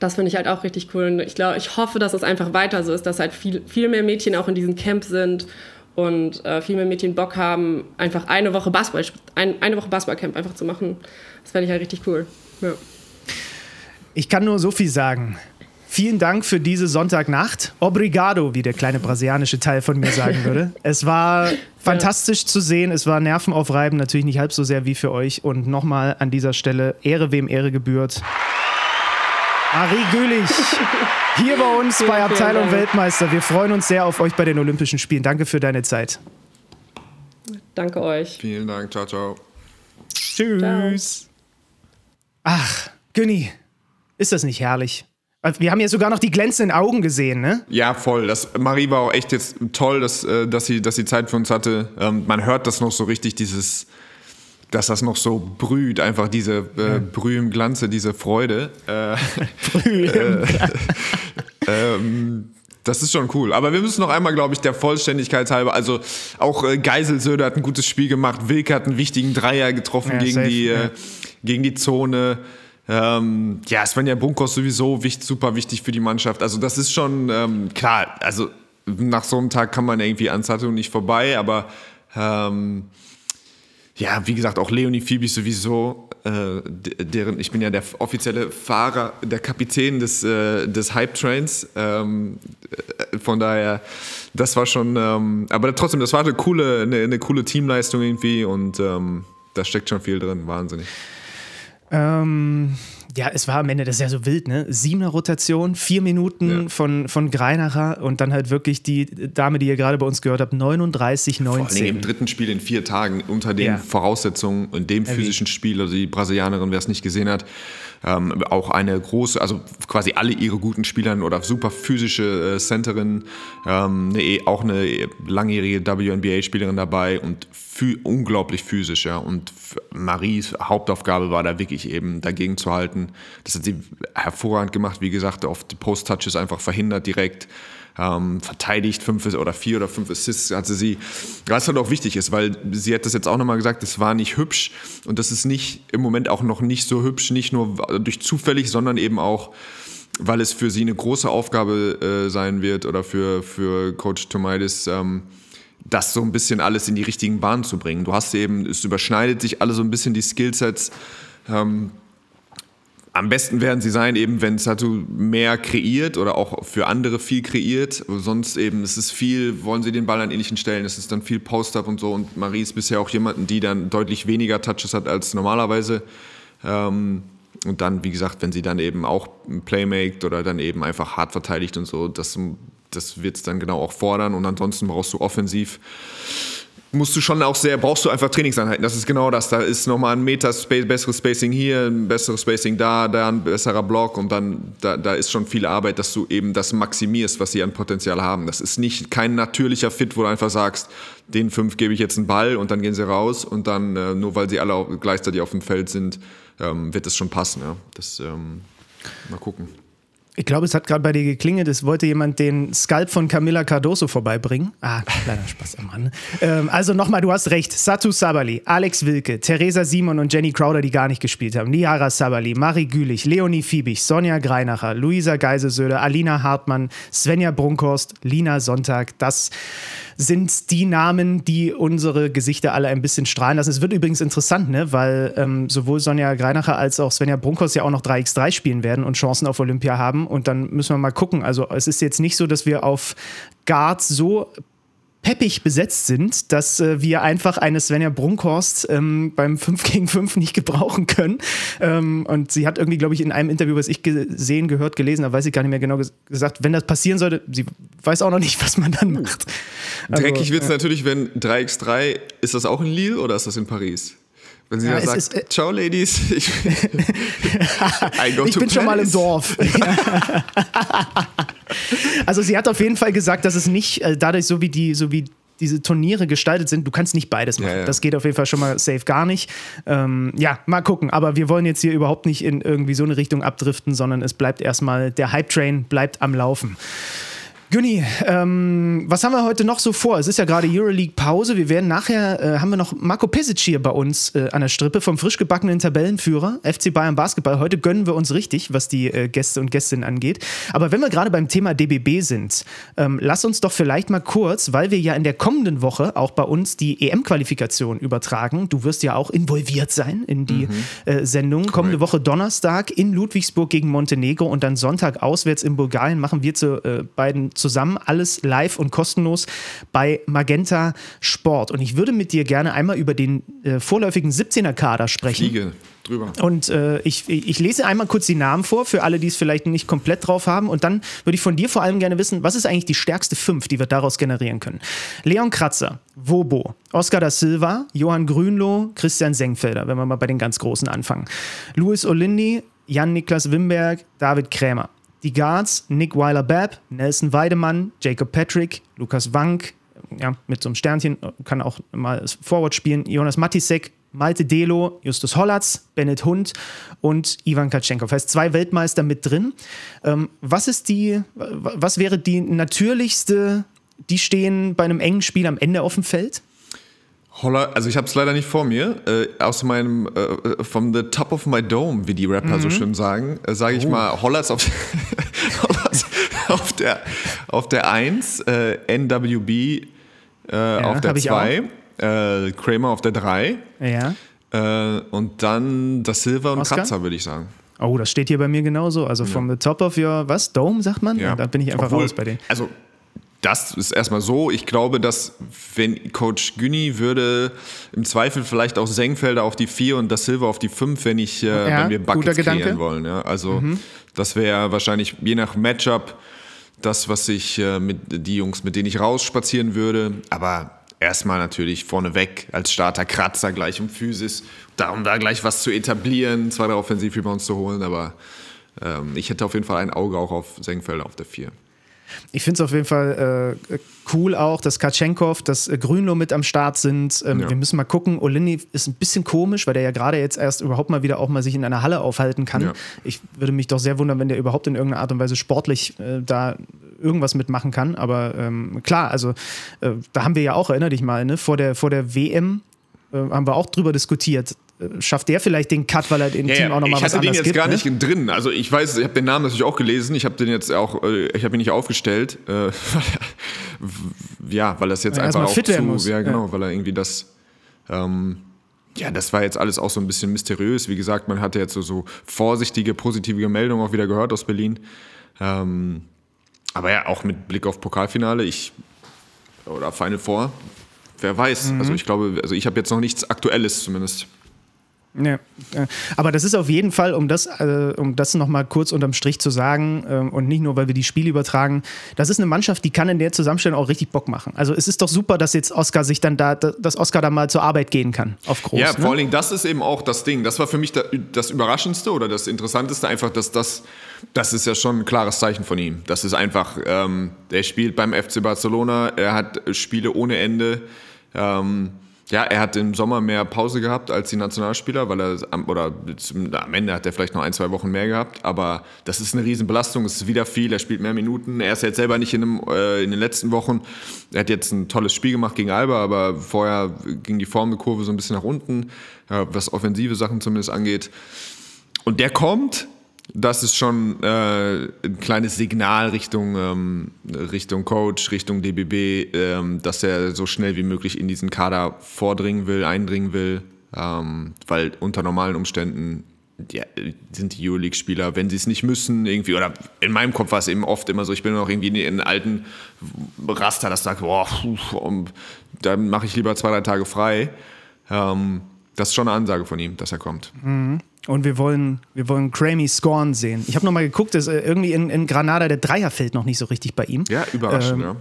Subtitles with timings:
[0.00, 1.04] das finde ich halt auch richtig cool.
[1.04, 3.88] Und ich glaube, ich hoffe, dass es einfach weiter so ist, dass halt viel, viel
[3.88, 5.46] mehr Mädchen auch in diesem Camp sind
[5.94, 10.36] und äh, viel mehr Mädchen Bock haben, einfach eine Woche Basketball, ein, eine Woche Basketballcamp
[10.36, 10.96] einfach zu machen.
[11.42, 12.26] Das fände ich halt richtig cool.
[12.60, 12.72] Ja.
[14.14, 15.38] Ich kann nur so viel sagen.
[15.86, 17.74] Vielen Dank für diese Sonntagnacht.
[17.80, 20.72] Obrigado, wie der kleine brasilianische Teil von mir sagen würde.
[20.84, 22.92] Es war fantastisch zu sehen.
[22.92, 25.42] Es war nervenaufreibend, natürlich nicht halb so sehr wie für euch.
[25.42, 28.22] Und nochmal an dieser Stelle Ehre, wem Ehre gebührt.
[29.72, 30.50] Marie Gülich,
[31.36, 32.72] hier bei uns bei vielen Abteilung Dank.
[32.72, 33.30] Weltmeister.
[33.30, 35.22] Wir freuen uns sehr auf euch bei den Olympischen Spielen.
[35.22, 36.18] Danke für deine Zeit.
[37.76, 38.38] Danke euch.
[38.40, 39.36] Vielen Dank, ciao, ciao.
[40.12, 41.28] Tschüss.
[42.42, 43.52] Ach, Günni,
[44.18, 45.04] ist das nicht herrlich?
[45.58, 47.64] Wir haben ja sogar noch die glänzenden Augen gesehen, ne?
[47.68, 48.26] Ja, voll.
[48.26, 51.36] Das, Marie war auch echt jetzt toll, dass, äh, dass, sie, dass sie Zeit für
[51.36, 51.90] uns hatte.
[51.96, 53.86] Ähm, man hört das noch so richtig, dieses,
[54.70, 58.70] dass das noch so brüht, einfach diese äh, Brühe im Glanze, diese Freude.
[58.86, 59.16] Äh,
[61.66, 62.50] ähm,
[62.84, 63.52] das ist schon cool.
[63.52, 66.00] Aber wir müssen noch einmal, glaube ich, der Vollständigkeit halber, also
[66.38, 70.18] auch äh, Geiselsöder hat ein gutes Spiel gemacht, Wilke hat einen wichtigen Dreier getroffen Ja,
[70.18, 70.84] gegen, safe, die, ja.
[70.84, 70.90] äh,
[71.44, 72.38] gegen die Zone.
[72.88, 76.42] Ähm, ja, Svenja Bunkos sowieso wichtig, super wichtig für die Mannschaft.
[76.42, 78.50] Also das ist schon ähm, klar, also
[78.86, 81.68] nach so einem Tag kann man irgendwie an Sato nicht vorbei, aber
[82.16, 82.84] ähm,
[84.00, 86.62] ja, wie gesagt, auch Leonie Fiebig sowieso, äh,
[86.98, 91.68] deren, ich bin ja der offizielle Fahrer, der Kapitän des, äh, des Hype-Trains.
[91.76, 92.38] Ähm,
[93.12, 93.82] äh, von daher,
[94.32, 98.44] das war schon, ähm, aber trotzdem, das war eine coole, eine, eine coole Teamleistung irgendwie
[98.44, 100.86] und ähm, da steckt schon viel drin, wahnsinnig.
[101.90, 102.76] Ähm,
[103.16, 104.66] ja, es war am Ende, das ist ja so wild, ne?
[104.68, 106.68] Siebener Rotation, vier Minuten Ja.
[106.68, 110.40] von, von Greinacher und dann halt wirklich die Dame, die ihr gerade bei uns gehört
[110.40, 112.00] habt, 39, Vor allem im 19.
[112.00, 113.76] dritten Spiel in vier Tagen unter den Ja.
[113.78, 117.44] Voraussetzungen und dem physischen Spiel, also die Brasilianerin, wer es nicht gesehen hat,
[118.04, 123.24] ähm, auch eine große, also quasi alle ihre guten Spieler oder super physische äh, Centerin,
[123.66, 127.48] ähm, eine, eh- auch eine langjährige WNBA-Spielerin dabei und
[128.02, 129.16] unglaublich physisch, ja.
[129.16, 129.54] Und
[129.94, 133.08] Maries Hauptaufgabe war da wirklich eben dagegen zu halten.
[133.44, 133.76] Das hat sie
[134.14, 137.48] hervorragend gemacht, wie gesagt, auf die Post-Touches einfach verhindert direkt
[137.98, 140.98] ähm, verteidigt, fünf oder vier oder fünf Assists hatte sie.
[141.46, 144.14] Was halt auch wichtig ist, weil sie hat das jetzt auch nochmal gesagt, es war
[144.14, 144.72] nicht hübsch
[145.06, 148.70] und das ist nicht im Moment auch noch nicht so hübsch, nicht nur durch zufällig,
[148.70, 149.52] sondern eben auch,
[150.18, 154.86] weil es für sie eine große Aufgabe äh, sein wird oder für, für Coach Tomaitis,
[154.86, 155.22] ähm,
[155.84, 158.04] das so ein bisschen alles in die richtigen Bahnen zu bringen.
[158.04, 160.90] Du hast eben, es überschneidet sich alle so ein bisschen die Skillsets.
[161.48, 161.90] Ähm,
[163.12, 167.42] am besten werden sie sein, eben wenn Satu mehr kreiert oder auch für andere viel
[167.42, 168.04] kreiert.
[168.06, 171.40] Sonst eben, es viel, wollen sie den Ball an ähnlichen Stellen, es ist dann viel
[171.40, 172.12] Post-Up und so.
[172.12, 176.02] Und Marie ist bisher auch jemanden, die dann deutlich weniger Touches hat als normalerweise.
[176.64, 177.22] Ähm,
[177.66, 180.84] und dann, wie gesagt, wenn sie dann eben auch ein Play maked oder dann eben
[180.84, 182.38] einfach hart verteidigt und so, das,
[182.90, 184.34] das wird es dann genau auch fordern.
[184.34, 185.80] Und ansonsten brauchst du offensiv
[186.92, 188.82] musst du schon auch sehr, brauchst du einfach Trainingseinheiten.
[188.82, 189.48] Das ist genau das.
[189.48, 193.44] Da ist nochmal ein Meter Space, besseres Spacing hier, ein besseres Spacing da, da ein
[193.44, 197.38] besserer Block und dann, da, da ist schon viel Arbeit, dass du eben das maximierst,
[197.38, 198.46] was sie an Potenzial haben.
[198.46, 200.90] Das ist nicht kein natürlicher Fit, wo du einfach sagst,
[201.28, 204.14] den fünf gebe ich jetzt einen Ball und dann gehen sie raus und dann, äh,
[204.14, 206.18] nur weil sie alle gleichzeitig auf dem Feld sind,
[206.58, 207.62] ähm, wird das schon passen.
[207.62, 207.76] Ja.
[207.94, 208.62] Das, ähm,
[209.30, 209.68] mal gucken.
[210.40, 213.62] Ich glaube, es hat gerade bei dir geklingelt, es wollte jemand den Skalp von Camilla
[213.62, 214.72] Cardoso vorbeibringen.
[214.80, 216.12] Ah, kleiner Spaß am Rande.
[216.40, 217.70] Ähm, also nochmal, du hast recht.
[217.70, 221.70] Satu Sabali, Alex Wilke, Theresa Simon und Jenny Crowder, die gar nicht gespielt haben.
[221.70, 228.60] Niara Sabali, Marie Gülich, Leonie Fiebig, Sonja Greinacher, Luisa Geiselsöder, Alina Hartmann, Svenja Brunkhorst, Lina
[228.60, 229.18] Sonntag.
[229.18, 229.50] Das
[230.20, 233.70] sind die Namen, die unsere Gesichter alle ein bisschen strahlen lassen.
[233.70, 234.92] Es wird übrigens interessant, ne?
[234.92, 239.02] weil ähm, sowohl Sonja Greinacher als auch Svenja Brunkhaus ja auch noch 3x3 spielen werden
[239.02, 240.26] und Chancen auf Olympia haben.
[240.26, 241.42] Und dann müssen wir mal gucken.
[241.42, 243.16] Also es ist jetzt nicht so, dass wir auf
[243.64, 244.52] Guards so
[245.22, 250.36] peppig besetzt sind, dass äh, wir einfach eine Svenja Brunkhorst ähm, beim 5 gegen 5
[250.36, 251.38] nicht gebrauchen können.
[251.80, 255.22] Ähm, und sie hat irgendwie, glaube ich, in einem Interview, was ich gesehen, gehört, gelesen,
[255.22, 257.66] da weiß ich gar nicht mehr genau ges gesagt, wenn das passieren sollte, sie
[258.02, 259.46] weiß auch noch nicht, was man dann macht.
[260.08, 263.46] Also, Dreckig wird es äh, natürlich, wenn 3x3, ist das auch in Lille oder ist
[263.46, 264.16] das in Paris?
[264.70, 266.48] Wenn sie ja, sagt, ist, äh, ciao Ladies, ich,
[268.46, 269.58] ich bin schon mal im Dorf.
[272.26, 274.94] also sie hat auf jeden Fall gesagt, dass es nicht äh, dadurch so wie die,
[274.94, 275.24] so wie
[275.58, 277.72] diese Turniere gestaltet sind, du kannst nicht beides machen.
[277.72, 277.84] Ja, ja.
[277.84, 279.50] Das geht auf jeden Fall schon mal safe gar nicht.
[279.86, 281.10] Ähm, ja, mal gucken.
[281.10, 284.34] Aber wir wollen jetzt hier überhaupt nicht in irgendwie so eine Richtung abdriften, sondern es
[284.34, 286.76] bleibt erstmal, der Hype-Train bleibt am Laufen.
[287.72, 290.18] Günni, ähm, was haben wir heute noch so vor?
[290.18, 291.56] Es ist ja gerade Euroleague-Pause.
[291.56, 294.68] Wir werden nachher, äh, haben wir noch Marco Pesic hier bei uns äh, an der
[294.68, 297.60] Strippe vom frisch gebackenen Tabellenführer FC Bayern Basketball.
[297.60, 300.44] Heute gönnen wir uns richtig, was die äh, Gäste und Gästinnen angeht.
[300.72, 302.64] Aber wenn wir gerade beim Thema DBB sind,
[302.96, 306.32] ähm, lass uns doch vielleicht mal kurz, weil wir ja in der kommenden Woche auch
[306.32, 308.68] bei uns die EM-Qualifikation übertragen.
[308.68, 310.70] Du wirst ja auch involviert sein in die mhm.
[311.04, 311.66] Äh, Sendung.
[311.66, 316.54] Kommende Woche Donnerstag in Ludwigsburg gegen Montenegro und dann Sonntag auswärts in Bulgarien machen wir
[316.54, 319.46] zu äh, beiden zusammen, alles live und kostenlos
[319.92, 321.70] bei Magenta Sport.
[321.70, 325.46] Und ich würde mit dir gerne einmal über den äh, vorläufigen 17er-Kader sprechen.
[325.46, 325.72] Fliege
[326.10, 326.32] drüber.
[326.42, 329.66] Und äh, ich, ich lese einmal kurz die Namen vor, für alle, die es vielleicht
[329.66, 330.68] nicht komplett drauf haben.
[330.68, 333.36] Und dann würde ich von dir vor allem gerne wissen, was ist eigentlich die stärkste
[333.36, 334.80] Fünf, die wir daraus generieren können?
[335.24, 340.38] Leon Kratzer, Wobo, Oscar da Silva, Johann Grünloh, Christian Senkfelder, wenn wir mal bei den
[340.38, 341.26] ganz Großen anfangen.
[341.74, 344.90] Louis Olindi, Jan-Niklas Wimberg, David Krämer.
[345.22, 349.74] Die Guards Nick Weiler-Babb, Nelson Weidemann, Jacob Patrick, Lukas Wank,
[350.18, 355.36] ja, mit so einem Sternchen, kann auch mal Forward spielen, Jonas Matisek, Malte Delo, Justus
[355.36, 356.52] Hollatz, Bennett Hund
[357.00, 358.10] und Ivan Katschenkov.
[358.10, 359.52] Heißt zwei Weltmeister mit drin.
[360.02, 363.64] Ähm, was ist die, was wäre die natürlichste,
[364.08, 366.42] die stehen bei einem engen Spiel am Ende auf dem Feld?
[367.42, 368.96] Holler, also ich habe es leider nicht vor mir.
[369.06, 372.62] Äh, aus meinem, äh, from the top of my dome, wie die Rapper mhm.
[372.62, 373.90] so schön sagen, äh, sage ich oh.
[373.90, 374.66] mal, Hollatz auf,
[375.62, 376.06] Hollatz
[376.48, 377.00] auf der
[377.48, 379.82] auf der 1, äh, NWB äh,
[380.52, 381.62] ja, auf der 2,
[381.98, 383.58] äh, Kramer auf der 3.
[383.80, 384.14] Ja.
[385.12, 386.78] und dann das Silver und Oscar?
[386.78, 387.46] Kratzer, würde ich sagen.
[387.78, 389.06] Oh, das steht hier bei mir genauso.
[389.06, 389.30] Also ja.
[389.30, 390.52] from the top of your, was?
[390.52, 391.18] Dome, sagt man?
[391.18, 391.36] Ja.
[391.36, 392.38] Da bin ich einfach Obwohl, raus bei denen.
[392.48, 392.68] Also
[393.40, 394.50] das ist erstmal so.
[394.50, 395.34] Ich glaube, dass
[395.74, 397.52] wenn Coach Günni würde
[397.92, 401.18] im Zweifel vielleicht auch Senkfelder auf die 4 und das Silver auf die 5, wenn
[401.18, 403.04] ich, äh, ja, wenn wir Buckets kreieren wollen.
[403.04, 403.22] Ja?
[403.22, 403.80] Also mhm.
[404.14, 406.18] das wäre wahrscheinlich je nach Matchup
[406.82, 410.12] das, was ich äh, mit die Jungs, mit denen ich rausspazieren würde.
[410.28, 414.44] Aber erstmal natürlich vorneweg als Starter Kratzer gleich um Physis,
[414.76, 417.82] darum da gleich was zu etablieren, zwei, drei Offensiv-Rebounds zu holen.
[417.82, 418.14] Aber
[418.82, 421.50] ähm, ich hätte auf jeden Fall ein Auge auch auf Senkfelder auf der 4.
[422.32, 423.78] Ich finde es auf jeden Fall äh,
[424.12, 427.22] cool auch, dass Katschenkov, dass äh, Grünloh mit am Start sind.
[427.26, 427.48] Ähm, ja.
[427.48, 428.18] Wir müssen mal gucken.
[428.18, 431.28] Olini ist ein bisschen komisch, weil der ja gerade jetzt erst überhaupt mal wieder auch
[431.28, 432.62] mal sich in einer Halle aufhalten kann.
[432.62, 432.72] Ja.
[433.04, 435.98] Ich würde mich doch sehr wundern, wenn der überhaupt in irgendeiner Art und Weise sportlich
[435.98, 436.56] äh, da
[437.00, 437.94] irgendwas mitmachen kann.
[437.94, 439.30] Aber ähm, klar, also
[439.80, 442.62] äh, da haben wir ja auch, erinnere dich mal, ne, vor der, vor der WM
[443.12, 444.54] äh, haben wir auch drüber diskutiert
[445.00, 447.56] schafft der vielleicht den Cut, weil er dem ja, Team auch nochmal was anderes gibt.
[447.56, 447.98] Ich hatte den jetzt gar ne?
[447.98, 448.30] nicht drin.
[448.30, 450.14] Also ich weiß, ich habe den Namen natürlich auch gelesen.
[450.14, 452.38] Ich habe den jetzt auch, äh, ich habe ihn nicht aufgestellt.
[452.48, 452.70] Äh,
[454.48, 456.06] ja, weil das jetzt ja, einfach auch fit zu, muss.
[456.06, 456.52] ja genau, ja.
[456.52, 457.26] weil er irgendwie das,
[457.88, 458.38] ähm,
[458.96, 460.88] ja, das war jetzt alles auch so ein bisschen mysteriös.
[460.88, 464.80] Wie gesagt, man hatte jetzt so, so vorsichtige, positive Meldungen auch wieder gehört aus Berlin.
[465.40, 466.02] Ähm,
[466.72, 468.72] aber ja, auch mit Blick auf Pokalfinale, ich
[469.66, 470.52] oder Final Four,
[471.20, 471.72] wer weiß.
[471.72, 471.80] Mhm.
[471.80, 474.26] Also ich glaube, also ich habe jetzt noch nichts Aktuelles zumindest.
[475.14, 475.40] Ja,
[476.16, 479.40] aber das ist auf jeden Fall, um das, äh, um das nochmal kurz unterm Strich
[479.40, 481.82] zu sagen, äh, und nicht nur, weil wir die Spiele übertragen,
[482.14, 484.52] das ist eine Mannschaft, die kann in der Zusammenstellung auch richtig Bock machen.
[484.54, 487.50] Also es ist doch super, dass jetzt Oscar sich dann da, dass Oscar da mal
[487.50, 488.78] zur Arbeit gehen kann, auf groß.
[488.78, 488.98] Ja, ne?
[489.00, 490.44] vor allen Dingen, das ist eben auch das Ding.
[490.44, 490.92] Das war für mich
[491.32, 493.82] das Überraschendste oder das Interessanteste, einfach, dass das,
[494.32, 496.02] das ist ja schon ein klares Zeichen von ihm.
[496.06, 500.82] Das ist einfach, ähm, der spielt beim FC Barcelona, er hat Spiele ohne Ende.
[501.34, 501.90] Ähm,
[502.30, 505.92] ja, er hat im Sommer mehr Pause gehabt als die Nationalspieler, weil er oder
[506.62, 509.44] am Ende hat er vielleicht noch ein, zwei Wochen mehr gehabt, aber das ist eine
[509.44, 512.42] Riesenbelastung, es ist wieder viel, er spielt mehr Minuten, er ist jetzt selber nicht in,
[512.42, 513.82] einem, äh, in den letzten Wochen,
[514.32, 518.12] er hat jetzt ein tolles Spiel gemacht gegen Alba, aber vorher ging die Formkurve so
[518.12, 518.90] ein bisschen nach unten,
[519.28, 521.10] was offensive Sachen zumindest angeht.
[522.04, 522.88] Und der kommt,
[523.34, 530.02] das ist schon äh, ein kleines Signal Richtung, ähm, Richtung Coach, Richtung DBB, ähm, dass
[530.02, 533.62] er so schnell wie möglich in diesen Kader vordringen will, eindringen will,
[533.94, 536.24] ähm, weil unter normalen Umständen
[536.72, 536.84] ja,
[537.32, 540.68] sind die Euroleague-Spieler, wenn sie es nicht müssen, irgendwie, oder in meinem Kopf war es
[540.68, 542.64] eben oft immer so, ich bin noch irgendwie in einem alten
[543.46, 544.46] Raster, das sagt, boah,
[545.82, 547.50] dann mache ich lieber zwei, drei Tage frei.
[548.10, 548.62] Ähm,
[548.96, 550.52] das ist schon eine Ansage von ihm, dass er kommt.
[550.62, 551.00] Mhm.
[551.30, 553.64] Und wir wollen, wir wollen Grammy Scorn sehen.
[553.68, 556.58] Ich habe nochmal geguckt, dass, äh, irgendwie in, in, Granada der Dreier fällt noch nicht
[556.58, 557.22] so richtig bei ihm.
[557.28, 558.16] Ja, überraschend, ähm, ja.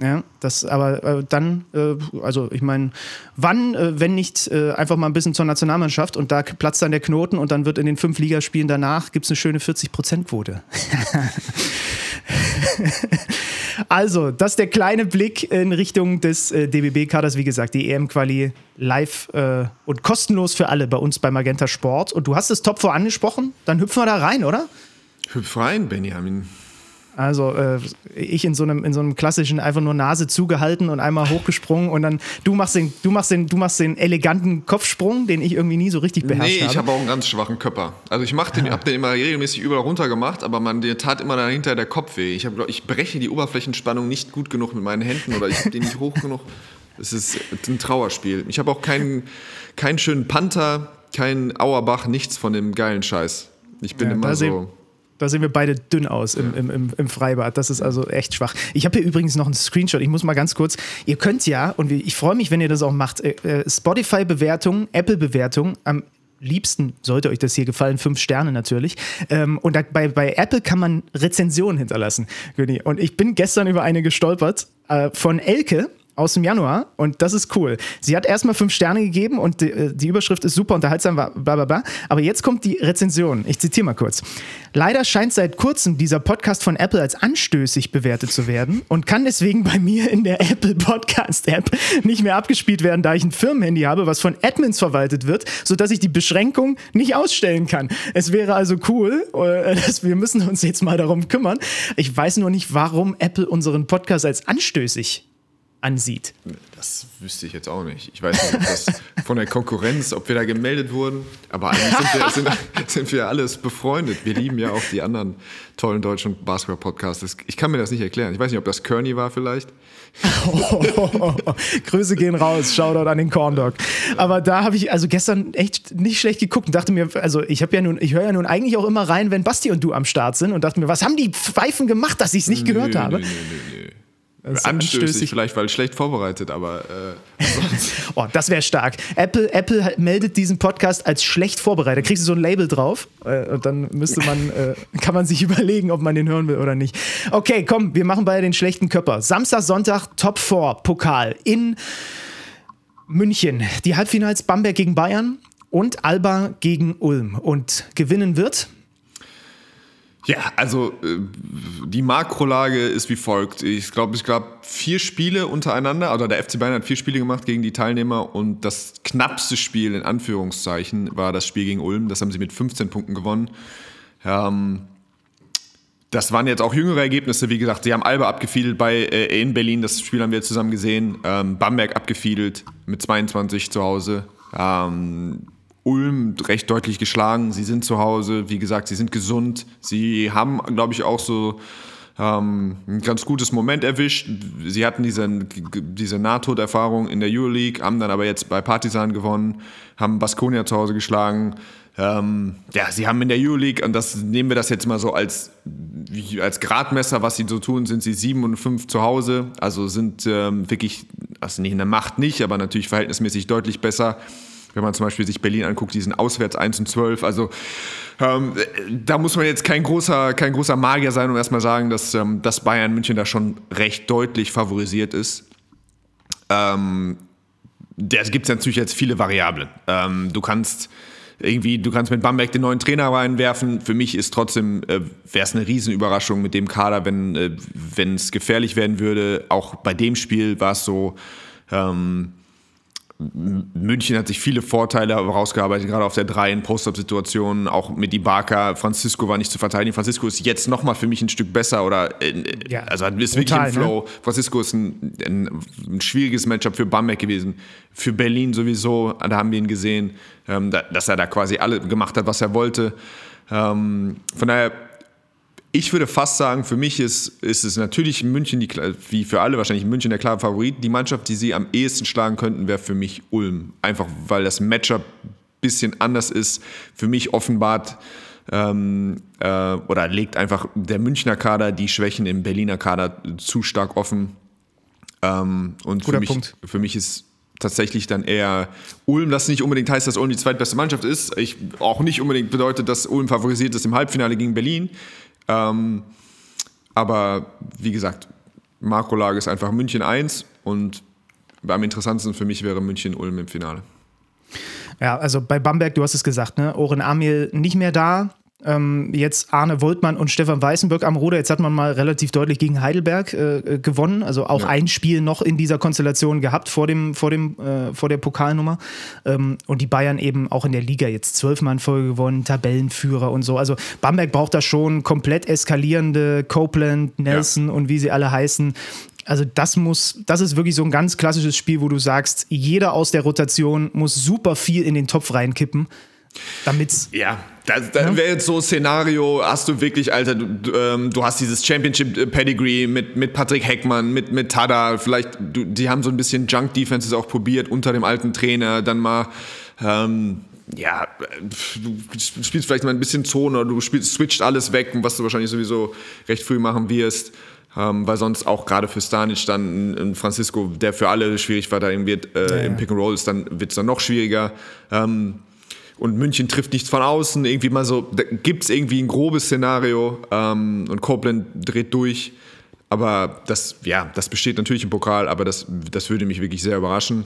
[0.00, 2.92] Ja, das aber äh, dann, äh, also ich meine,
[3.36, 6.92] wann, äh, wenn nicht äh, einfach mal ein bisschen zur Nationalmannschaft und da platzt dann
[6.92, 10.62] der Knoten und dann wird in den fünf Ligaspielen danach gibt es eine schöne 40%-Quote.
[13.88, 17.36] also, das ist der kleine Blick in Richtung des äh, DBB-Kaders.
[17.36, 22.12] Wie gesagt, die EM-Quali live äh, und kostenlos für alle bei uns bei Magenta Sport.
[22.12, 24.68] Und du hast das Top vor angesprochen, dann hüpfen wir da rein, oder?
[25.32, 26.46] Hüpf rein, Benjamin.
[27.18, 27.80] Also äh,
[28.14, 31.90] ich in so einem in so einem klassischen einfach nur Nase zugehalten und einmal hochgesprungen
[31.90, 35.54] und dann du machst den du machst den du machst den eleganten Kopfsprung, den ich
[35.54, 36.64] irgendwie nie so richtig beherrscht habe.
[36.66, 37.94] Nee, ich habe auch einen ganz schwachen Körper.
[38.08, 38.72] Also ich mache den ja.
[38.72, 42.16] habe den immer regelmäßig überall runter gemacht, aber man der tat immer dahinter der Kopf
[42.18, 42.36] weh.
[42.36, 45.70] Ich habe ich breche die Oberflächenspannung nicht gut genug mit meinen Händen oder ich habe
[45.70, 46.42] den nicht hoch genug.
[46.98, 48.44] Es ist ein Trauerspiel.
[48.46, 49.24] Ich habe auch keinen
[49.74, 53.48] keinen schönen Panther, keinen Auerbach, nichts von dem geilen Scheiß.
[53.80, 54.70] Ich bin ja, immer so
[55.18, 57.56] da sehen wir beide dünn aus im, im, im, im Freibad.
[57.58, 58.54] Das ist also echt schwach.
[58.74, 60.00] Ich habe hier übrigens noch einen Screenshot.
[60.00, 60.76] Ich muss mal ganz kurz.
[61.06, 64.88] Ihr könnt ja, und ich freue mich, wenn ihr das auch macht, äh, äh, Spotify-Bewertung,
[64.92, 66.04] Apple-Bewertung am
[66.40, 68.96] liebsten sollte euch das hier gefallen, fünf Sterne natürlich.
[69.28, 72.26] Ähm, und da, bei, bei Apple kann man Rezensionen hinterlassen.
[72.84, 77.32] Und ich bin gestern über eine gestolpert äh, von Elke aus dem Januar und das
[77.32, 77.76] ist cool.
[78.00, 81.30] Sie hat erstmal fünf Sterne gegeben und die, äh, die, Überschrift ist super unterhaltsam, bla
[81.30, 81.82] bla bla.
[82.08, 83.44] Aber jetzt kommt die Rezension.
[83.46, 84.22] Ich zitiere mal kurz.
[84.74, 89.24] Leider scheint seit kurzem dieser Podcast von Apple als anstößig bewertet zu werden und kann
[89.24, 91.70] deswegen bei mir in der Apple Podcast App
[92.02, 95.90] nicht mehr abgespielt werden, da ich ein Firmenhandy habe, was von Admins verwaltet wird, sodass
[95.90, 97.88] ich die Beschränkung nicht ausstellen kann.
[98.14, 101.58] Es wäre also cool, äh, dass wir müssen uns jetzt mal darum kümmern.
[101.96, 105.27] Ich weiß nur nicht, warum Apple unseren Podcast als anstößig
[105.80, 106.34] ansieht.
[106.74, 108.10] Das wüsste ich jetzt auch nicht.
[108.12, 108.86] Ich weiß nicht, ob das
[109.24, 113.28] von der Konkurrenz, ob wir da gemeldet wurden, aber eigentlich sind wir, sind, sind wir
[113.28, 114.18] alles befreundet.
[114.24, 115.36] Wir lieben ja auch die anderen
[115.76, 117.36] tollen deutschen Basketball-Podcasts.
[117.46, 118.32] Ich kann mir das nicht erklären.
[118.32, 119.68] Ich weiß nicht, ob das Kearney war vielleicht.
[120.46, 121.54] Oh, oh, oh,
[121.86, 123.74] Grüße gehen raus, Shoutout an den Corndog.
[124.16, 127.62] Aber da habe ich also gestern echt nicht schlecht geguckt und dachte mir, also ich
[127.62, 129.92] habe ja nun, ich höre ja nun eigentlich auch immer rein, wenn Basti und du
[129.92, 132.64] am Start sind und dachte mir, was haben die Pfeifen gemacht, dass ich es nicht
[132.64, 133.18] gehört nö, habe?
[133.20, 133.88] Nö, nö, nö.
[134.48, 136.84] Anstößig, anstößig, vielleicht, weil schlecht vorbereitet, aber.
[137.38, 137.44] Äh,
[138.14, 138.96] oh, das wäre stark.
[139.16, 142.04] Apple, Apple meldet diesen Podcast als schlecht vorbereitet.
[142.04, 145.26] Da kriegst du so ein Label drauf äh, und dann müsste man, äh, kann man
[145.26, 146.98] sich überlegen, ob man den hören will oder nicht.
[147.30, 149.22] Okay, komm, wir machen beide den schlechten Körper.
[149.22, 151.76] Samstag, Sonntag, Top 4 Pokal in
[153.06, 153.62] München.
[153.84, 155.38] Die Halbfinals Bamberg gegen Bayern
[155.70, 157.36] und Alba gegen Ulm.
[157.36, 158.68] Und gewinnen wird
[160.28, 161.20] ja, also äh,
[161.86, 163.62] die Makrolage ist wie folgt.
[163.62, 167.46] Ich glaube, es gab vier Spiele untereinander, also der FC Bayern hat vier Spiele gemacht
[167.46, 172.08] gegen die Teilnehmer und das knappste Spiel in Anführungszeichen war das Spiel gegen Ulm.
[172.08, 173.50] Das haben sie mit 15 Punkten gewonnen.
[174.22, 174.82] Ähm,
[176.10, 179.54] das waren jetzt auch jüngere Ergebnisse, wie gesagt, sie haben Alba abgefiedelt bei äh, in
[179.54, 181.16] Berlin, das Spiel haben wir zusammen gesehen.
[181.24, 184.28] Ähm, Bamberg abgefiedelt mit 22 zu Hause.
[184.54, 185.46] Ähm,
[185.88, 187.52] Ulm recht deutlich geschlagen.
[187.52, 189.66] Sie sind zu Hause, wie gesagt, sie sind gesund.
[189.80, 191.58] Sie haben, glaube ich, auch so
[192.18, 194.28] ähm, ein ganz gutes Moment erwischt.
[194.66, 199.62] Sie hatten diese, diese Nahtoderfahrung in der Euroleague, haben dann aber jetzt bei Partisan gewonnen,
[199.96, 201.54] haben Baskonia zu Hause geschlagen.
[201.96, 205.14] Ähm, ja, sie haben in der Euroleague, und das nehmen wir das jetzt mal so
[205.14, 205.50] als,
[206.40, 209.46] als Gradmesser, was sie so tun, sind sie 7 und 5 zu Hause.
[209.58, 211.06] Also sind ähm, wirklich,
[211.40, 214.18] also nicht in der Macht nicht, aber natürlich verhältnismäßig deutlich besser
[214.78, 217.24] wenn man zum Beispiel sich Berlin anguckt, die sind auswärts 1 und 12.
[217.24, 217.50] Also
[218.20, 218.54] ähm,
[219.04, 222.40] da muss man jetzt kein großer, kein großer Magier sein, um erstmal sagen, dass, ähm,
[222.42, 225.50] dass Bayern München da schon recht deutlich favorisiert ist.
[226.48, 227.18] Ähm,
[227.96, 229.68] da gibt es natürlich jetzt viele Variablen.
[229.88, 230.88] Ähm, du kannst
[231.40, 233.80] irgendwie, du kannst mit Bamberg den neuen Trainer reinwerfen.
[233.80, 235.00] Für mich ist trotzdem, äh,
[235.32, 239.44] wäre es eine Riesenüberraschung mit dem Kader, wenn äh, es gefährlich werden würde.
[239.48, 241.16] Auch bei dem Spiel war es so,
[241.70, 242.32] ähm,
[243.20, 248.76] München hat sich viele Vorteile rausgearbeitet, gerade auf der 3 in Post-Up-Situationen, auch mit Ibaka.
[248.76, 249.92] Francisco war nicht zu verteidigen.
[249.92, 253.58] Francisco ist jetzt nochmal für mich ein Stück besser oder äh, ja, also ist wirklich
[253.58, 254.02] im Flow.
[254.02, 254.10] Ne?
[254.22, 255.50] Francisco ist ein, ein,
[255.88, 257.56] ein, schwieriges Matchup für Bamberg gewesen.
[257.92, 260.12] Für Berlin sowieso, da haben wir ihn gesehen,
[260.46, 262.92] ähm, da, dass er da quasi alle gemacht hat, was er wollte.
[263.50, 264.70] Ähm, von daher
[265.72, 268.68] ich würde fast sagen, für mich ist, ist es natürlich München, die,
[269.10, 270.76] wie für alle wahrscheinlich München der klare Favorit.
[270.82, 273.74] Die Mannschaft, die sie am ehesten schlagen könnten, wäre für mich Ulm.
[273.82, 276.62] Einfach weil das Matchup ein bisschen anders ist.
[276.94, 277.98] Für mich offenbart
[278.50, 283.96] ähm, äh, oder legt einfach der Münchner Kader die Schwächen im Berliner Kader zu stark
[283.96, 284.36] offen.
[285.20, 286.30] Ähm, und für mich,
[286.64, 287.24] für mich ist
[287.58, 288.68] tatsächlich dann eher
[289.04, 291.36] Ulm, das nicht unbedingt heißt, dass Ulm die zweitbeste Mannschaft ist.
[291.36, 294.90] Ich, auch nicht unbedingt bedeutet, dass Ulm favorisiert ist im Halbfinale gegen Berlin.
[295.48, 296.02] Ähm,
[296.94, 297.46] aber
[297.78, 298.28] wie gesagt,
[298.80, 301.02] Marco-Lage ist einfach München 1 und
[301.66, 303.82] am interessantesten für mich wäre München-Ulm im Finale.
[305.00, 306.74] Ja, also bei Bamberg, du hast es gesagt, ne?
[306.74, 308.30] Oren Amil nicht mehr da.
[308.64, 311.36] Ähm, jetzt Arne Woltmann und Stefan Weißenberg am Ruder.
[311.36, 314.24] Jetzt hat man mal relativ deutlich gegen Heidelberg äh, äh, gewonnen.
[314.24, 314.66] Also auch ja.
[314.66, 318.78] ein Spiel noch in dieser Konstellation gehabt vor, dem, vor, dem, äh, vor der Pokalnummer.
[319.24, 323.30] Ähm, und die Bayern eben auch in der Liga jetzt zwölfmal in Folge gewonnen, Tabellenführer
[323.30, 323.58] und so.
[323.58, 327.72] Also Bamberg braucht da schon komplett eskalierende Copeland, Nelson ja.
[327.72, 328.74] und wie sie alle heißen.
[329.24, 332.92] Also das muss, das ist wirklich so ein ganz klassisches Spiel, wo du sagst, jeder
[332.92, 335.86] aus der Rotation muss super viel in den Topf reinkippen
[336.64, 341.10] damit Ja, das, das wäre jetzt so ein Szenario, hast du wirklich, Alter, du, ähm,
[341.10, 346.02] du hast dieses Championship-Pedigree mit, mit Patrick Heckmann, mit, mit Tada, vielleicht, du, die haben
[346.02, 349.28] so ein bisschen Junk-Defenses auch probiert unter dem alten Trainer, dann mal,
[349.82, 350.42] ähm,
[350.76, 351.06] ja,
[351.82, 355.22] du spielst vielleicht mal ein bisschen Zone oder du spielst, switcht alles weg, was du
[355.22, 355.94] wahrscheinlich sowieso
[356.28, 357.32] recht früh machen wirst.
[357.76, 361.78] Ähm, weil sonst auch gerade für Stanic dann ein Francisco, der für alle schwierig war,
[361.78, 362.62] da wird äh, ja, ja.
[362.62, 364.52] im Pick and Roll ist, dann wird es dann noch schwieriger.
[364.90, 365.40] Ähm,
[365.98, 367.44] und München trifft nichts von außen.
[367.44, 372.32] Irgendwie mal so, da gibt es irgendwie ein grobes Szenario ähm, und Copeland dreht durch.
[372.90, 376.76] Aber das, ja, das besteht natürlich im Pokal, aber das, das würde mich wirklich sehr
[376.76, 377.24] überraschen.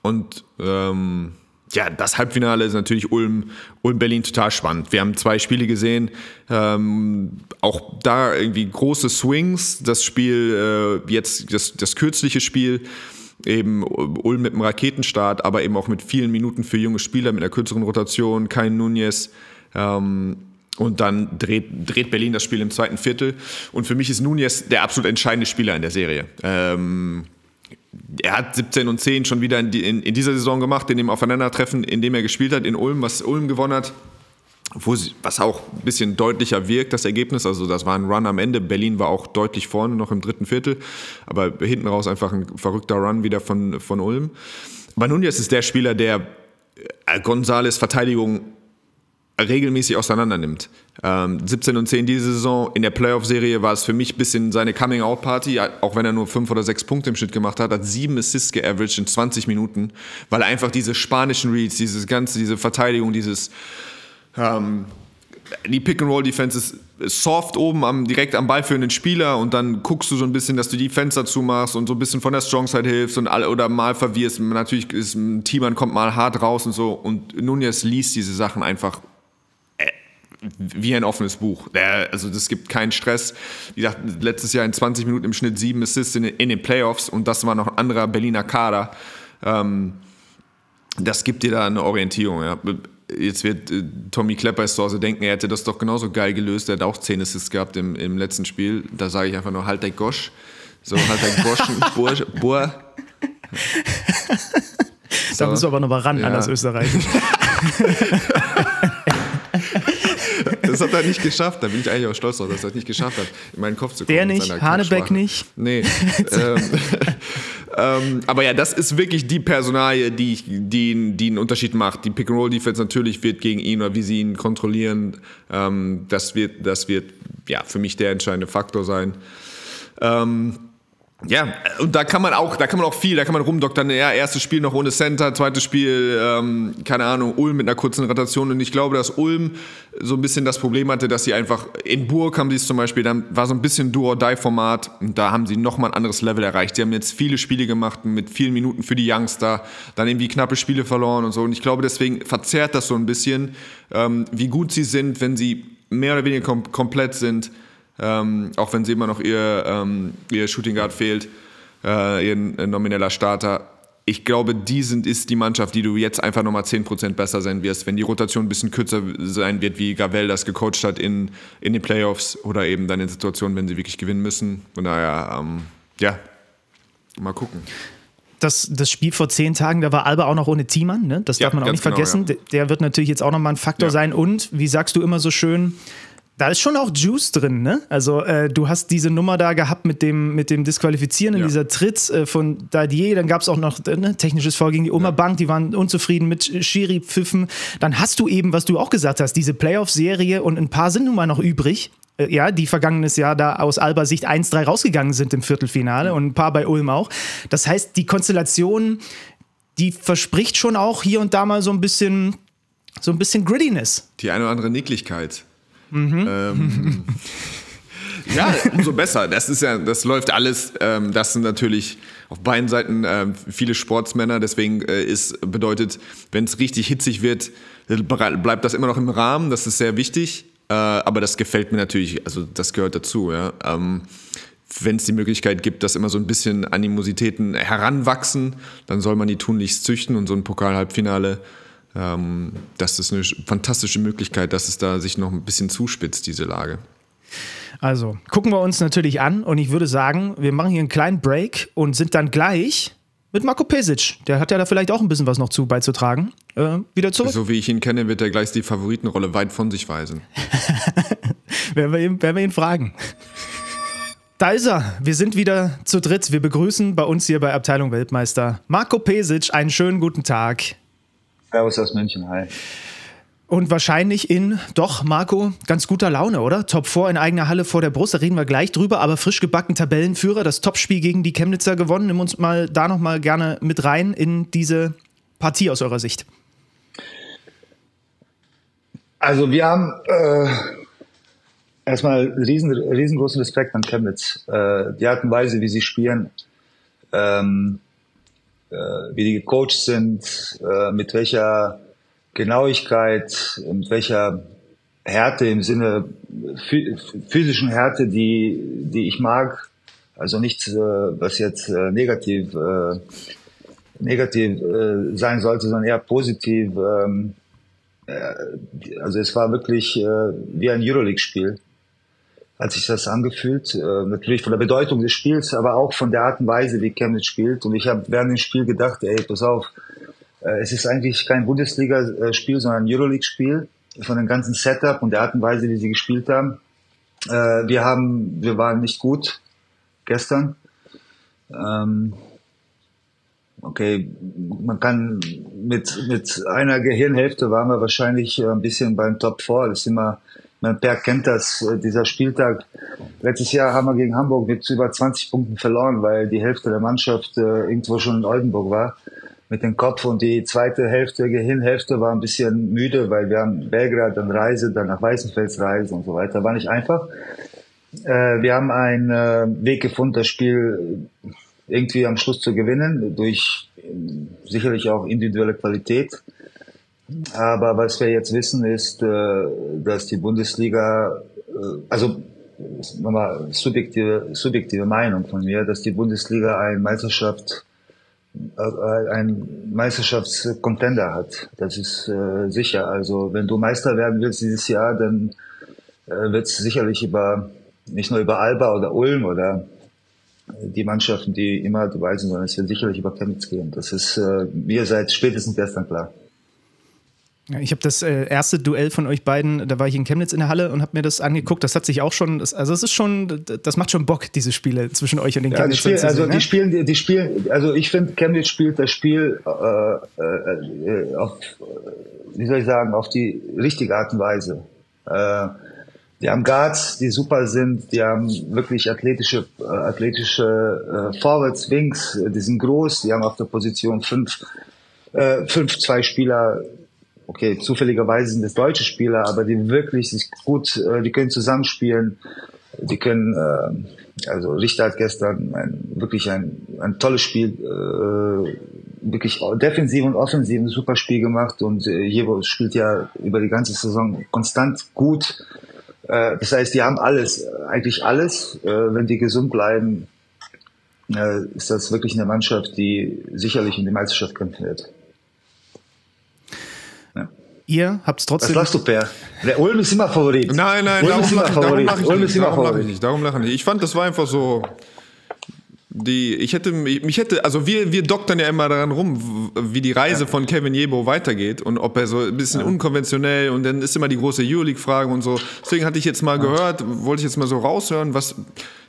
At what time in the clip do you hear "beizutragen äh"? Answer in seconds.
255.66-256.78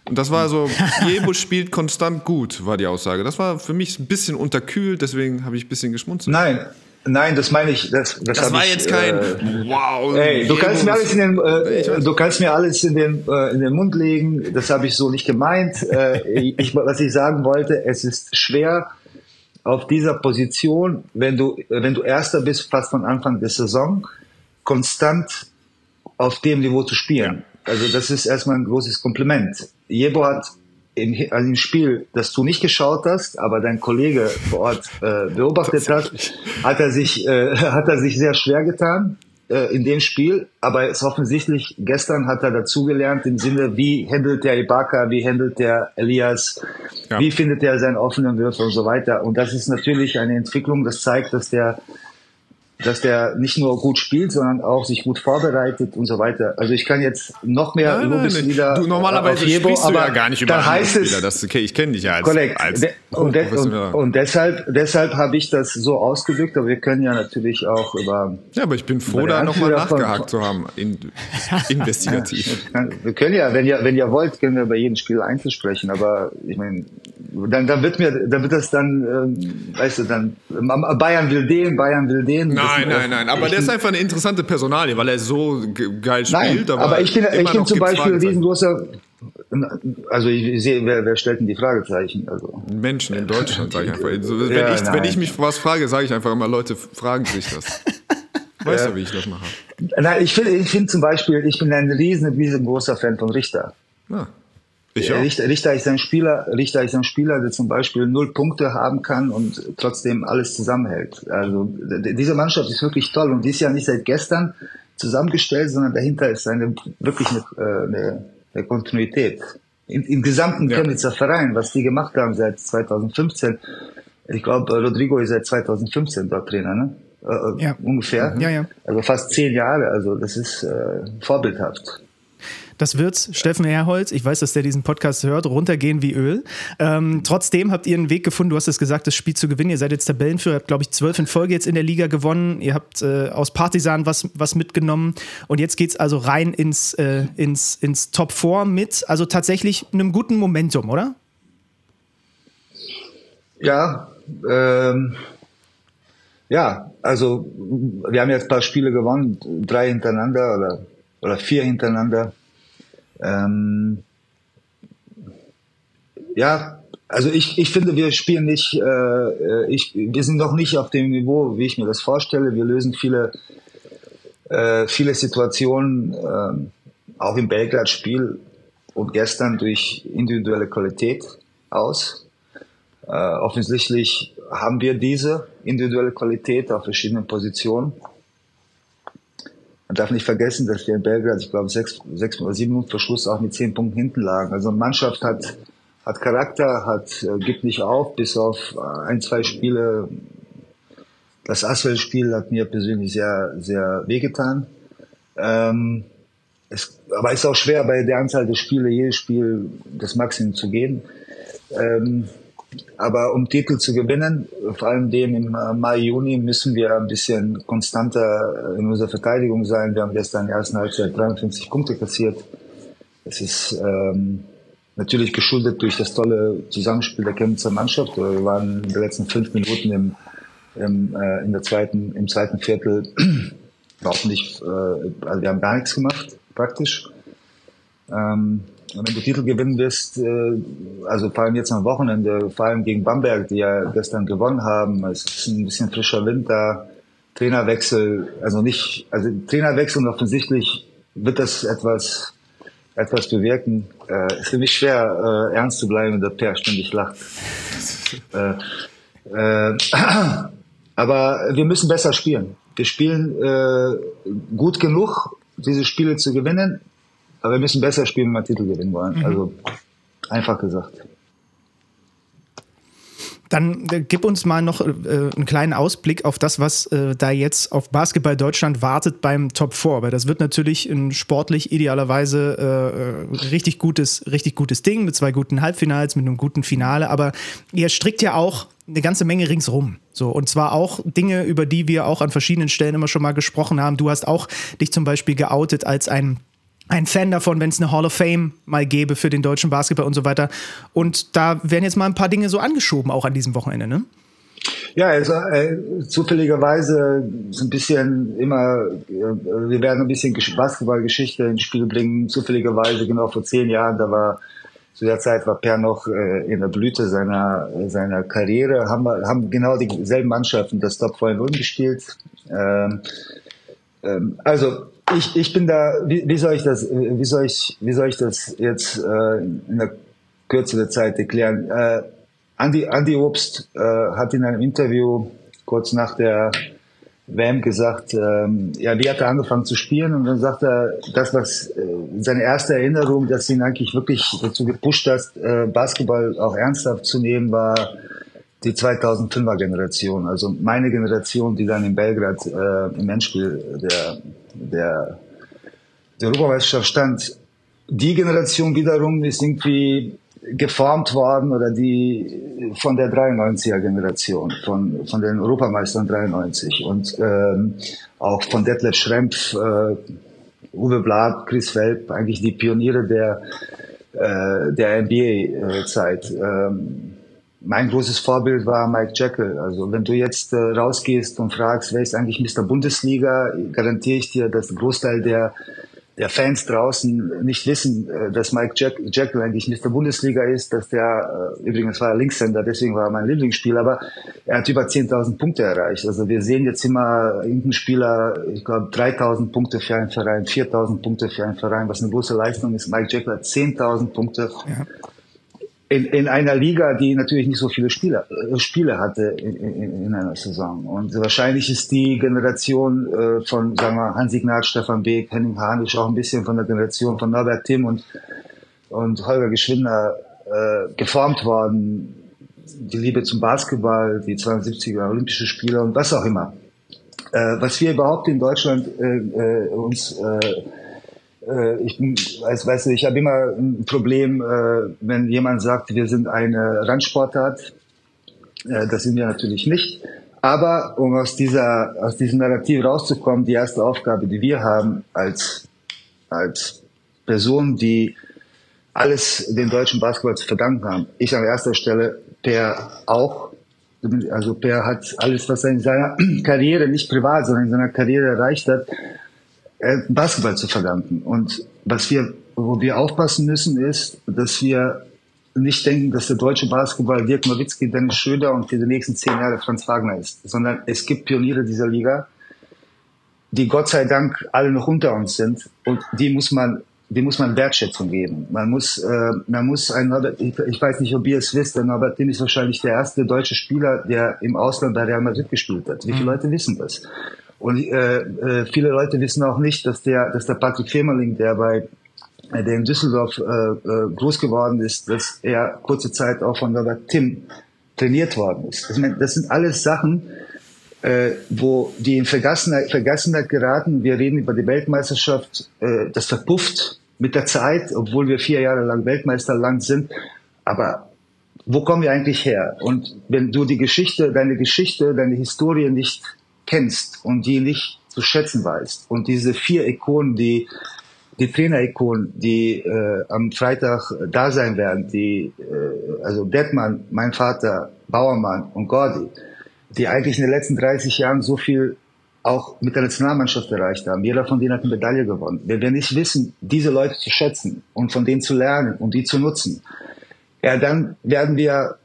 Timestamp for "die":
2.77-2.87, 91.47-91.55, 113.43-113.49, 121.71-121.83, 243.47-243.57, 291.65-291.89, 348.63-348.71, 351.55-351.65, 357.89-358.15, 361.71-362.71, 372.41-372.51, 406.95-407.13, 411.91-412.17, 422.65-422.97, 424.25-424.35, 443.45-443.53, 444.27-444.41, 447.75-448.15, 468.77-468.85, 473.51-473.67, 476.17-476.33, 477.09-477.21, 501.99-502.17, 504.53-504.67, 513.63-513.77, 517.45-517.59, 520.35-520.67, 521.39-521.51, 522.35-522.79, 525.07-525.51, 529.89-530.07, 539.13-539.23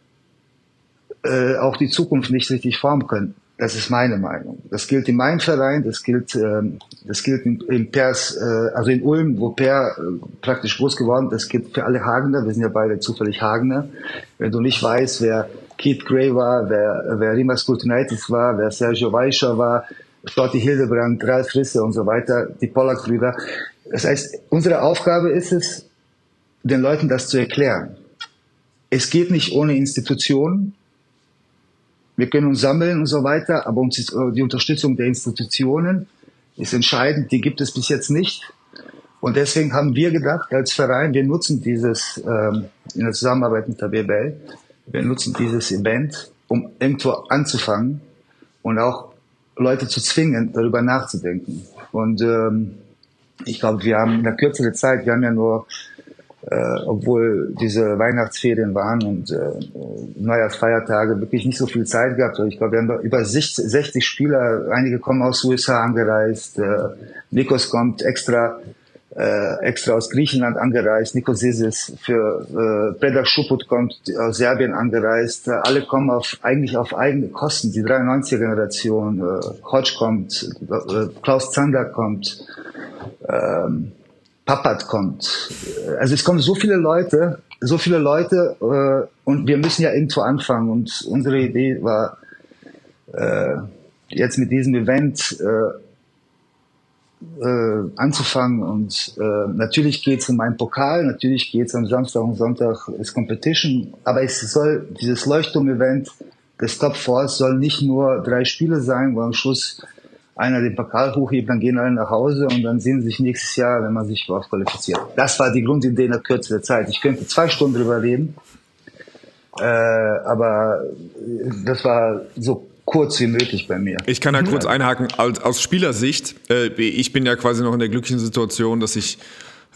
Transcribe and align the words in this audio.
äh, 1.25 1.57
auch 1.57 1.77
die 1.77 1.89
Zukunft 1.89 2.31
nicht 2.31 2.51
richtig 2.51 2.79
formen 2.79 3.07
können. 3.07 3.35
Das 3.59 3.75
ist 3.75 3.91
meine 3.91 4.17
Meinung. 4.19 4.63
Das 4.71 4.87
gilt 4.87 5.09
in 5.09 5.17
meinem 5.17 5.41
Verein, 5.41 5.83
das 5.83 6.05
gilt, 6.05 6.37
ähm, 6.37 6.79
das 7.05 7.25
gilt 7.25 7.45
in, 7.45 7.61
in 7.69 7.91
Pers, 7.91 8.39
äh, 8.41 8.75
also 8.77 8.91
in 8.91 9.03
Ulm, 9.03 9.37
wo 9.41 9.51
Per 9.51 9.97
äh, 9.99 10.27
praktisch 10.41 10.79
groß 10.79 10.97
geworden 10.97 11.27
ist. 11.27 11.33
Das 11.33 11.49
gilt 11.49 11.75
für 11.75 11.85
alle 11.85 12.05
Hagener. 12.05 12.45
Wir 12.45 12.53
sind 12.53 12.63
ja 12.63 12.69
beide 12.69 13.01
zufällig 13.01 13.43
Hagener. 13.43 13.89
Wenn 14.39 14.53
du 14.53 14.61
nicht 14.61 14.81
weißt, 14.81 15.23
wer 15.23 15.51
Keith 15.77 16.05
Gray 16.05 16.33
war, 16.33 16.71
wer, 16.71 17.17
wer 17.19 17.33
Rimas 17.33 17.67
Kultunitis 17.67 18.31
war, 18.31 18.57
wer 18.59 18.71
Sergio 18.71 19.13
Weischer 19.13 19.59
war, 19.59 19.85
Scotty 20.29 20.61
Hildebrand, 20.61 21.25
Ralf 21.25 21.53
Risse 21.57 21.83
und 21.83 21.93
so 21.93 22.07
weiter, 22.07 22.47
die 22.61 22.69
Pollack-Brüder. 22.69 23.37
Das 23.91 24.05
heißt, 24.05 24.39
unsere 24.51 24.83
Aufgabe 24.83 25.31
ist 25.31 25.51
es, 25.51 25.85
den 26.63 26.81
Leuten 26.81 27.09
das 27.09 27.27
zu 27.27 27.39
erklären. 27.39 27.97
Es 28.89 29.11
geht 29.11 29.33
nicht 29.33 29.53
ohne 29.53 29.77
Institutionen, 29.77 30.75
wir 32.19 32.29
können 32.29 32.49
uns 32.49 32.61
sammeln 32.61 32.99
und 32.99 33.07
so 33.07 33.23
weiter, 33.23 33.66
aber 33.69 33.81
uns 33.81 33.97
ist, 33.97 34.12
äh, 34.12 34.33
die 34.33 34.43
Unterstützung 34.43 34.97
der 34.97 35.07
Institutionen 35.07 36.09
ist 36.57 36.75
entscheidend. 36.75 37.31
Die 37.31 37.41
gibt 37.41 37.61
es 37.61 37.73
bis 37.73 37.89
jetzt 37.89 38.11
nicht. 38.11 38.43
Und 39.21 39.37
deswegen 39.37 39.73
haben 39.73 39.95
wir 39.95 40.11
gedacht, 40.11 40.53
als 40.53 40.73
Verein, 40.73 41.14
wir 41.14 41.23
nutzen 41.23 41.62
dieses 41.62 42.21
ähm, 42.27 42.66
in 42.95 43.05
der 43.05 43.12
Zusammenarbeit 43.12 43.69
mit 43.69 43.81
der 43.81 43.89
BBL, 43.89 44.35
wir 44.87 45.03
nutzen 45.03 45.33
dieses 45.39 45.71
Event, 45.71 46.33
um 46.49 46.71
irgendwo 46.81 47.11
anzufangen 47.29 48.01
und 48.62 48.81
auch 48.81 49.12
Leute 49.57 49.87
zu 49.87 50.01
zwingen, 50.01 50.53
darüber 50.53 50.83
nachzudenken. 50.83 51.66
Und 51.93 52.21
ähm, 52.21 52.79
ich 53.45 53.61
glaube, 53.61 53.85
wir 53.85 53.97
haben 53.97 54.14
in 54.14 54.23
der 54.25 54.35
Kürze 54.35 54.64
der 54.64 54.73
Zeit, 54.73 55.07
wir 55.07 55.12
haben 55.12 55.23
ja 55.23 55.31
nur, 55.31 55.66
äh, 56.43 56.57
obwohl 56.86 57.55
diese 57.61 57.99
Weihnachtsferien 57.99 58.74
waren 58.74 59.03
und 59.03 59.30
äh, 59.30 59.36
Neujahrsfeiertage, 60.16 61.20
wirklich 61.20 61.45
nicht 61.45 61.59
so 61.59 61.66
viel 61.66 61.84
Zeit 61.84 62.16
gehabt. 62.16 62.39
Also 62.39 62.49
ich 62.49 62.59
glaube, 62.59 62.72
wir 62.72 62.78
haben 62.78 63.03
über 63.03 63.24
60, 63.24 63.64
60 63.68 64.07
Spieler, 64.07 64.68
einige 64.70 64.99
kommen 64.99 65.22
aus 65.22 65.45
USA 65.45 65.82
angereist, 65.82 66.59
äh, 66.59 66.64
Nikos 67.30 67.70
kommt 67.70 68.03
extra 68.03 68.59
äh, 69.18 69.64
extra 69.64 69.95
aus 69.95 70.11
Griechenland 70.11 70.57
angereist, 70.57 71.14
Nikosis 71.16 71.93
für 72.01 72.47
äh, 72.95 72.99
Predak 73.01 73.26
Schuput 73.26 73.66
kommt 73.66 73.97
aus 74.16 74.36
Serbien 74.36 74.74
angereist. 74.74 75.49
Äh, 75.49 75.53
alle 75.62 75.82
kommen 75.82 76.11
auf 76.11 76.39
eigentlich 76.43 76.76
auf 76.76 76.95
eigene 76.95 77.28
Kosten. 77.28 77.72
Die 77.72 77.82
93er 77.82 78.39
Generation, 78.39 79.18
äh, 79.18 79.64
Hodge 79.64 79.95
kommt, 79.99 80.49
äh, 80.70 81.09
Klaus 81.22 81.51
Zander 81.51 81.86
kommt, 81.86 82.47
ähm, 83.28 83.93
Papat 84.49 84.86
kommt. 84.86 85.51
Also 86.01 86.14
es 86.14 86.24
kommen 86.24 86.38
so 86.38 86.55
viele 86.55 86.76
Leute, 86.76 87.42
so 87.61 87.76
viele 87.76 87.99
Leute 87.99 88.57
äh, 88.62 89.07
und 89.24 89.46
wir 89.46 89.59
müssen 89.59 89.82
ja 89.82 89.92
irgendwo 89.92 90.22
anfangen. 90.22 90.70
Und 90.70 91.05
unsere 91.07 91.38
Idee 91.38 91.76
war 91.82 92.16
äh, 93.12 93.57
jetzt 94.09 94.38
mit 94.38 94.51
diesem 94.51 94.74
Event 94.74 95.36
äh, 95.38 95.68
äh, 97.44 97.90
anzufangen. 97.96 98.62
Und 98.62 99.16
äh, 99.18 99.49
natürlich 99.53 100.03
geht 100.03 100.20
es 100.20 100.30
um 100.30 100.40
einen 100.40 100.57
Pokal, 100.57 101.05
natürlich 101.05 101.53
geht 101.53 101.66
es 101.66 101.74
am 101.74 101.86
Samstag 101.86 102.22
und 102.22 102.36
Sonntag 102.36 102.88
ist 102.99 103.12
Competition, 103.12 103.92
aber 104.05 104.22
es 104.22 104.40
soll 104.40 104.88
dieses 104.99 105.26
Leuchtturm-Event 105.26 106.11
des 106.59 106.78
Top 106.78 106.96
Fours 106.96 107.36
soll 107.36 107.59
nicht 107.59 107.82
nur 107.82 108.22
drei 108.22 108.46
Spiele 108.46 108.80
sein, 108.80 109.14
wo 109.14 109.20
am 109.20 109.34
Schluss 109.34 109.82
einer 110.39 110.61
den 110.61 110.76
Pokal 110.76 111.14
hochhebt, 111.14 111.49
dann 111.49 111.59
gehen 111.59 111.78
alle 111.78 111.91
nach 111.91 112.11
Hause 112.11 112.47
und 112.47 112.62
dann 112.62 112.78
sehen 112.80 113.01
sie 113.01 113.09
sich 113.09 113.18
nächstes 113.18 113.57
Jahr, 113.57 113.82
wenn 113.82 113.93
man 113.93 114.07
sich 114.07 114.24
überhaupt 114.26 114.49
qualifiziert. 114.49 115.01
Das 115.16 115.39
war 115.41 115.53
die 115.53 115.62
Grundidee 115.62 116.05
in 116.05 116.12
der 116.12 116.20
Kürze 116.20 116.55
der 116.55 116.62
Zeit. 116.62 116.89
Ich 116.89 117.01
könnte 117.01 117.26
zwei 117.26 117.49
Stunden 117.49 117.74
drüber 117.74 118.01
reden, 118.01 118.36
äh, 119.59 119.64
aber 119.64 120.84
das 121.64 121.84
war 121.84 122.22
so 122.36 122.68
kurz 122.84 123.18
wie 123.20 123.26
möglich 123.26 123.66
bei 123.66 123.78
mir. 123.78 123.99
Ich 124.07 124.20
kann 124.20 124.32
da 124.32 124.43
kurz 124.43 124.64
einhaken. 124.64 125.09
Aus, 125.18 125.61
Spielersicht, 125.61 126.36
äh, 126.51 126.68
ich 126.68 127.12
bin 127.12 127.26
ja 127.26 127.34
quasi 127.34 127.62
noch 127.64 127.72
in 127.72 127.80
der 127.80 127.89
glücklichen 127.89 128.20
Situation, 128.20 128.78
dass 128.78 128.95
ich 128.95 129.18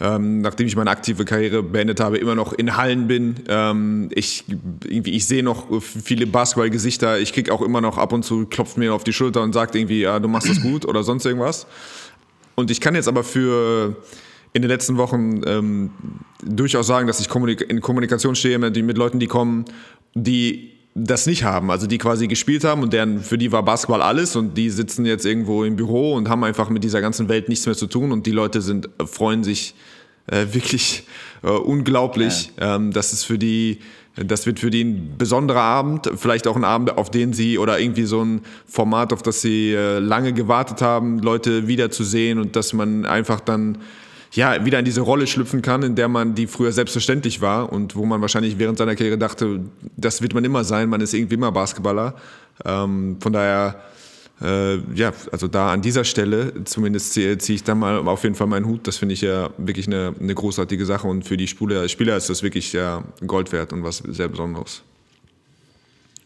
ähm, 0.03 0.41
nachdem 0.41 0.67
ich 0.67 0.75
meine 0.75 0.91
aktive 0.91 1.23
Karriere 1.23 1.63
beendet 1.63 2.01
habe, 2.01 2.17
immer 2.17 2.35
noch 2.35 2.51
in 2.51 2.75
Hallen 2.75 3.07
bin. 3.07 3.35
Ähm, 3.47 4.09
ich 4.13 4.43
irgendwie, 4.85 5.11
ich 5.11 5.25
sehe 5.25 5.43
noch 5.43 5.81
viele 5.81 6.27
Basketballgesichter. 6.27 7.19
Ich 7.19 7.31
kriege 7.31 7.53
auch 7.53 7.61
immer 7.61 7.79
noch 7.79 7.97
ab 7.97 8.11
und 8.11 8.23
zu 8.23 8.45
klopft 8.45 8.77
mir 8.77 8.93
auf 8.93 9.05
die 9.05 9.13
Schulter 9.13 9.41
und 9.41 9.53
sagt 9.53 9.75
irgendwie, 9.75 10.01
ja, 10.01 10.19
du 10.19 10.27
machst 10.27 10.49
das 10.49 10.61
gut 10.61 10.85
oder 10.85 11.03
sonst 11.03 11.25
irgendwas. 11.25 11.67
Und 12.55 12.69
ich 12.69 12.81
kann 12.81 12.95
jetzt 12.95 13.07
aber 13.07 13.23
für 13.23 13.95
in 14.51 14.61
den 14.61 14.69
letzten 14.69 14.97
Wochen 14.97 15.41
ähm, 15.45 15.91
durchaus 16.43 16.85
sagen, 16.85 17.07
dass 17.07 17.21
ich 17.21 17.33
in 17.33 17.79
Kommunikation 17.79 18.35
stehe 18.35 18.59
mit, 18.59 18.75
mit 18.83 18.97
Leuten, 18.97 19.19
die 19.19 19.27
kommen, 19.27 19.63
die 20.15 20.73
das 20.95 21.25
nicht 21.25 21.43
haben, 21.43 21.71
also 21.71 21.87
die 21.87 21.97
quasi 21.97 22.27
gespielt 22.27 22.63
haben 22.65 22.83
und 22.83 22.93
deren 22.93 23.21
für 23.21 23.37
die 23.37 23.51
war 23.51 23.63
Basketball 23.63 24.01
alles 24.01 24.35
und 24.35 24.55
die 24.57 24.69
sitzen 24.69 25.05
jetzt 25.05 25.25
irgendwo 25.25 25.63
im 25.63 25.75
Büro 25.75 26.13
und 26.13 26.29
haben 26.29 26.43
einfach 26.43 26.69
mit 26.69 26.83
dieser 26.83 27.01
ganzen 27.01 27.29
Welt 27.29 27.49
nichts 27.49 27.65
mehr 27.65 27.75
zu 27.75 27.87
tun 27.87 28.11
und 28.11 28.27
die 28.27 28.31
Leute 28.31 28.61
sind 28.61 28.89
äh, 28.99 29.07
freuen 29.07 29.43
sich 29.43 29.73
äh, 30.27 30.45
wirklich 30.51 31.03
äh, 31.43 31.49
unglaublich. 31.49 32.51
Ja. 32.59 32.75
Ähm, 32.75 32.91
das 32.91 33.13
ist 33.13 33.23
für 33.25 33.37
die 33.37 33.79
das 34.15 34.45
wird 34.45 34.59
für 34.59 34.69
die 34.69 34.83
ein 34.83 35.15
besonderer 35.17 35.61
Abend, 35.61 36.11
vielleicht 36.15 36.45
auch 36.45 36.55
ein 36.55 36.63
Abend, 36.63 36.97
auf 36.97 37.09
den 37.09 37.33
sie 37.33 37.57
oder 37.57 37.79
irgendwie 37.79 38.03
so 38.03 38.23
ein 38.23 38.41
Format, 38.67 39.11
auf 39.11 39.23
das 39.23 39.41
sie 39.41 39.73
äh, 39.73 39.97
lange 39.97 40.33
gewartet 40.33 40.83
haben, 40.83 41.17
Leute 41.17 41.67
wiederzusehen 41.67 42.37
und 42.37 42.55
dass 42.55 42.73
man 42.73 43.07
einfach 43.07 43.39
dann 43.39 43.79
ja, 44.33 44.65
wieder 44.65 44.79
in 44.79 44.85
diese 44.85 45.01
Rolle 45.01 45.27
schlüpfen 45.27 45.61
kann, 45.61 45.83
in 45.83 45.95
der 45.95 46.07
man 46.07 46.35
die 46.35 46.47
früher 46.47 46.71
selbstverständlich 46.71 47.41
war 47.41 47.71
und 47.71 47.95
wo 47.95 48.05
man 48.05 48.21
wahrscheinlich 48.21 48.57
während 48.57 48.77
seiner 48.77 48.95
Karriere 48.95 49.17
dachte, 49.17 49.61
das 49.95 50.21
wird 50.21 50.33
man 50.33 50.43
immer 50.43 50.63
sein, 50.63 50.89
man 50.89 51.01
ist 51.01 51.13
irgendwie 51.13 51.35
immer 51.35 51.51
Basketballer. 51.51 52.15
Ähm, 52.65 53.17
von 53.19 53.33
daher, 53.33 53.83
äh, 54.43 54.77
ja, 54.93 55.13
also 55.31 55.47
da 55.47 55.71
an 55.71 55.81
dieser 55.81 56.03
Stelle 56.03 56.51
zumindest 56.65 57.13
ziehe 57.13 57.37
zieh 57.37 57.55
ich 57.55 57.63
da 57.63 57.75
mal 57.75 57.99
auf 58.07 58.23
jeden 58.23 58.35
Fall 58.35 58.47
meinen 58.47 58.65
Hut. 58.65 58.87
Das 58.87 58.97
finde 58.97 59.13
ich 59.13 59.21
ja 59.21 59.49
wirklich 59.57 59.87
eine, 59.87 60.13
eine 60.19 60.35
großartige 60.35 60.85
Sache 60.85 61.07
und 61.07 61.23
für 61.23 61.37
die 61.37 61.47
Spieler, 61.47 61.87
Spieler 61.87 62.17
ist 62.17 62.29
das 62.29 62.43
wirklich 62.43 62.73
ja 62.73 63.03
Gold 63.25 63.51
wert 63.51 63.73
und 63.73 63.83
was 63.83 63.97
sehr 63.97 64.27
Besonderes. 64.27 64.83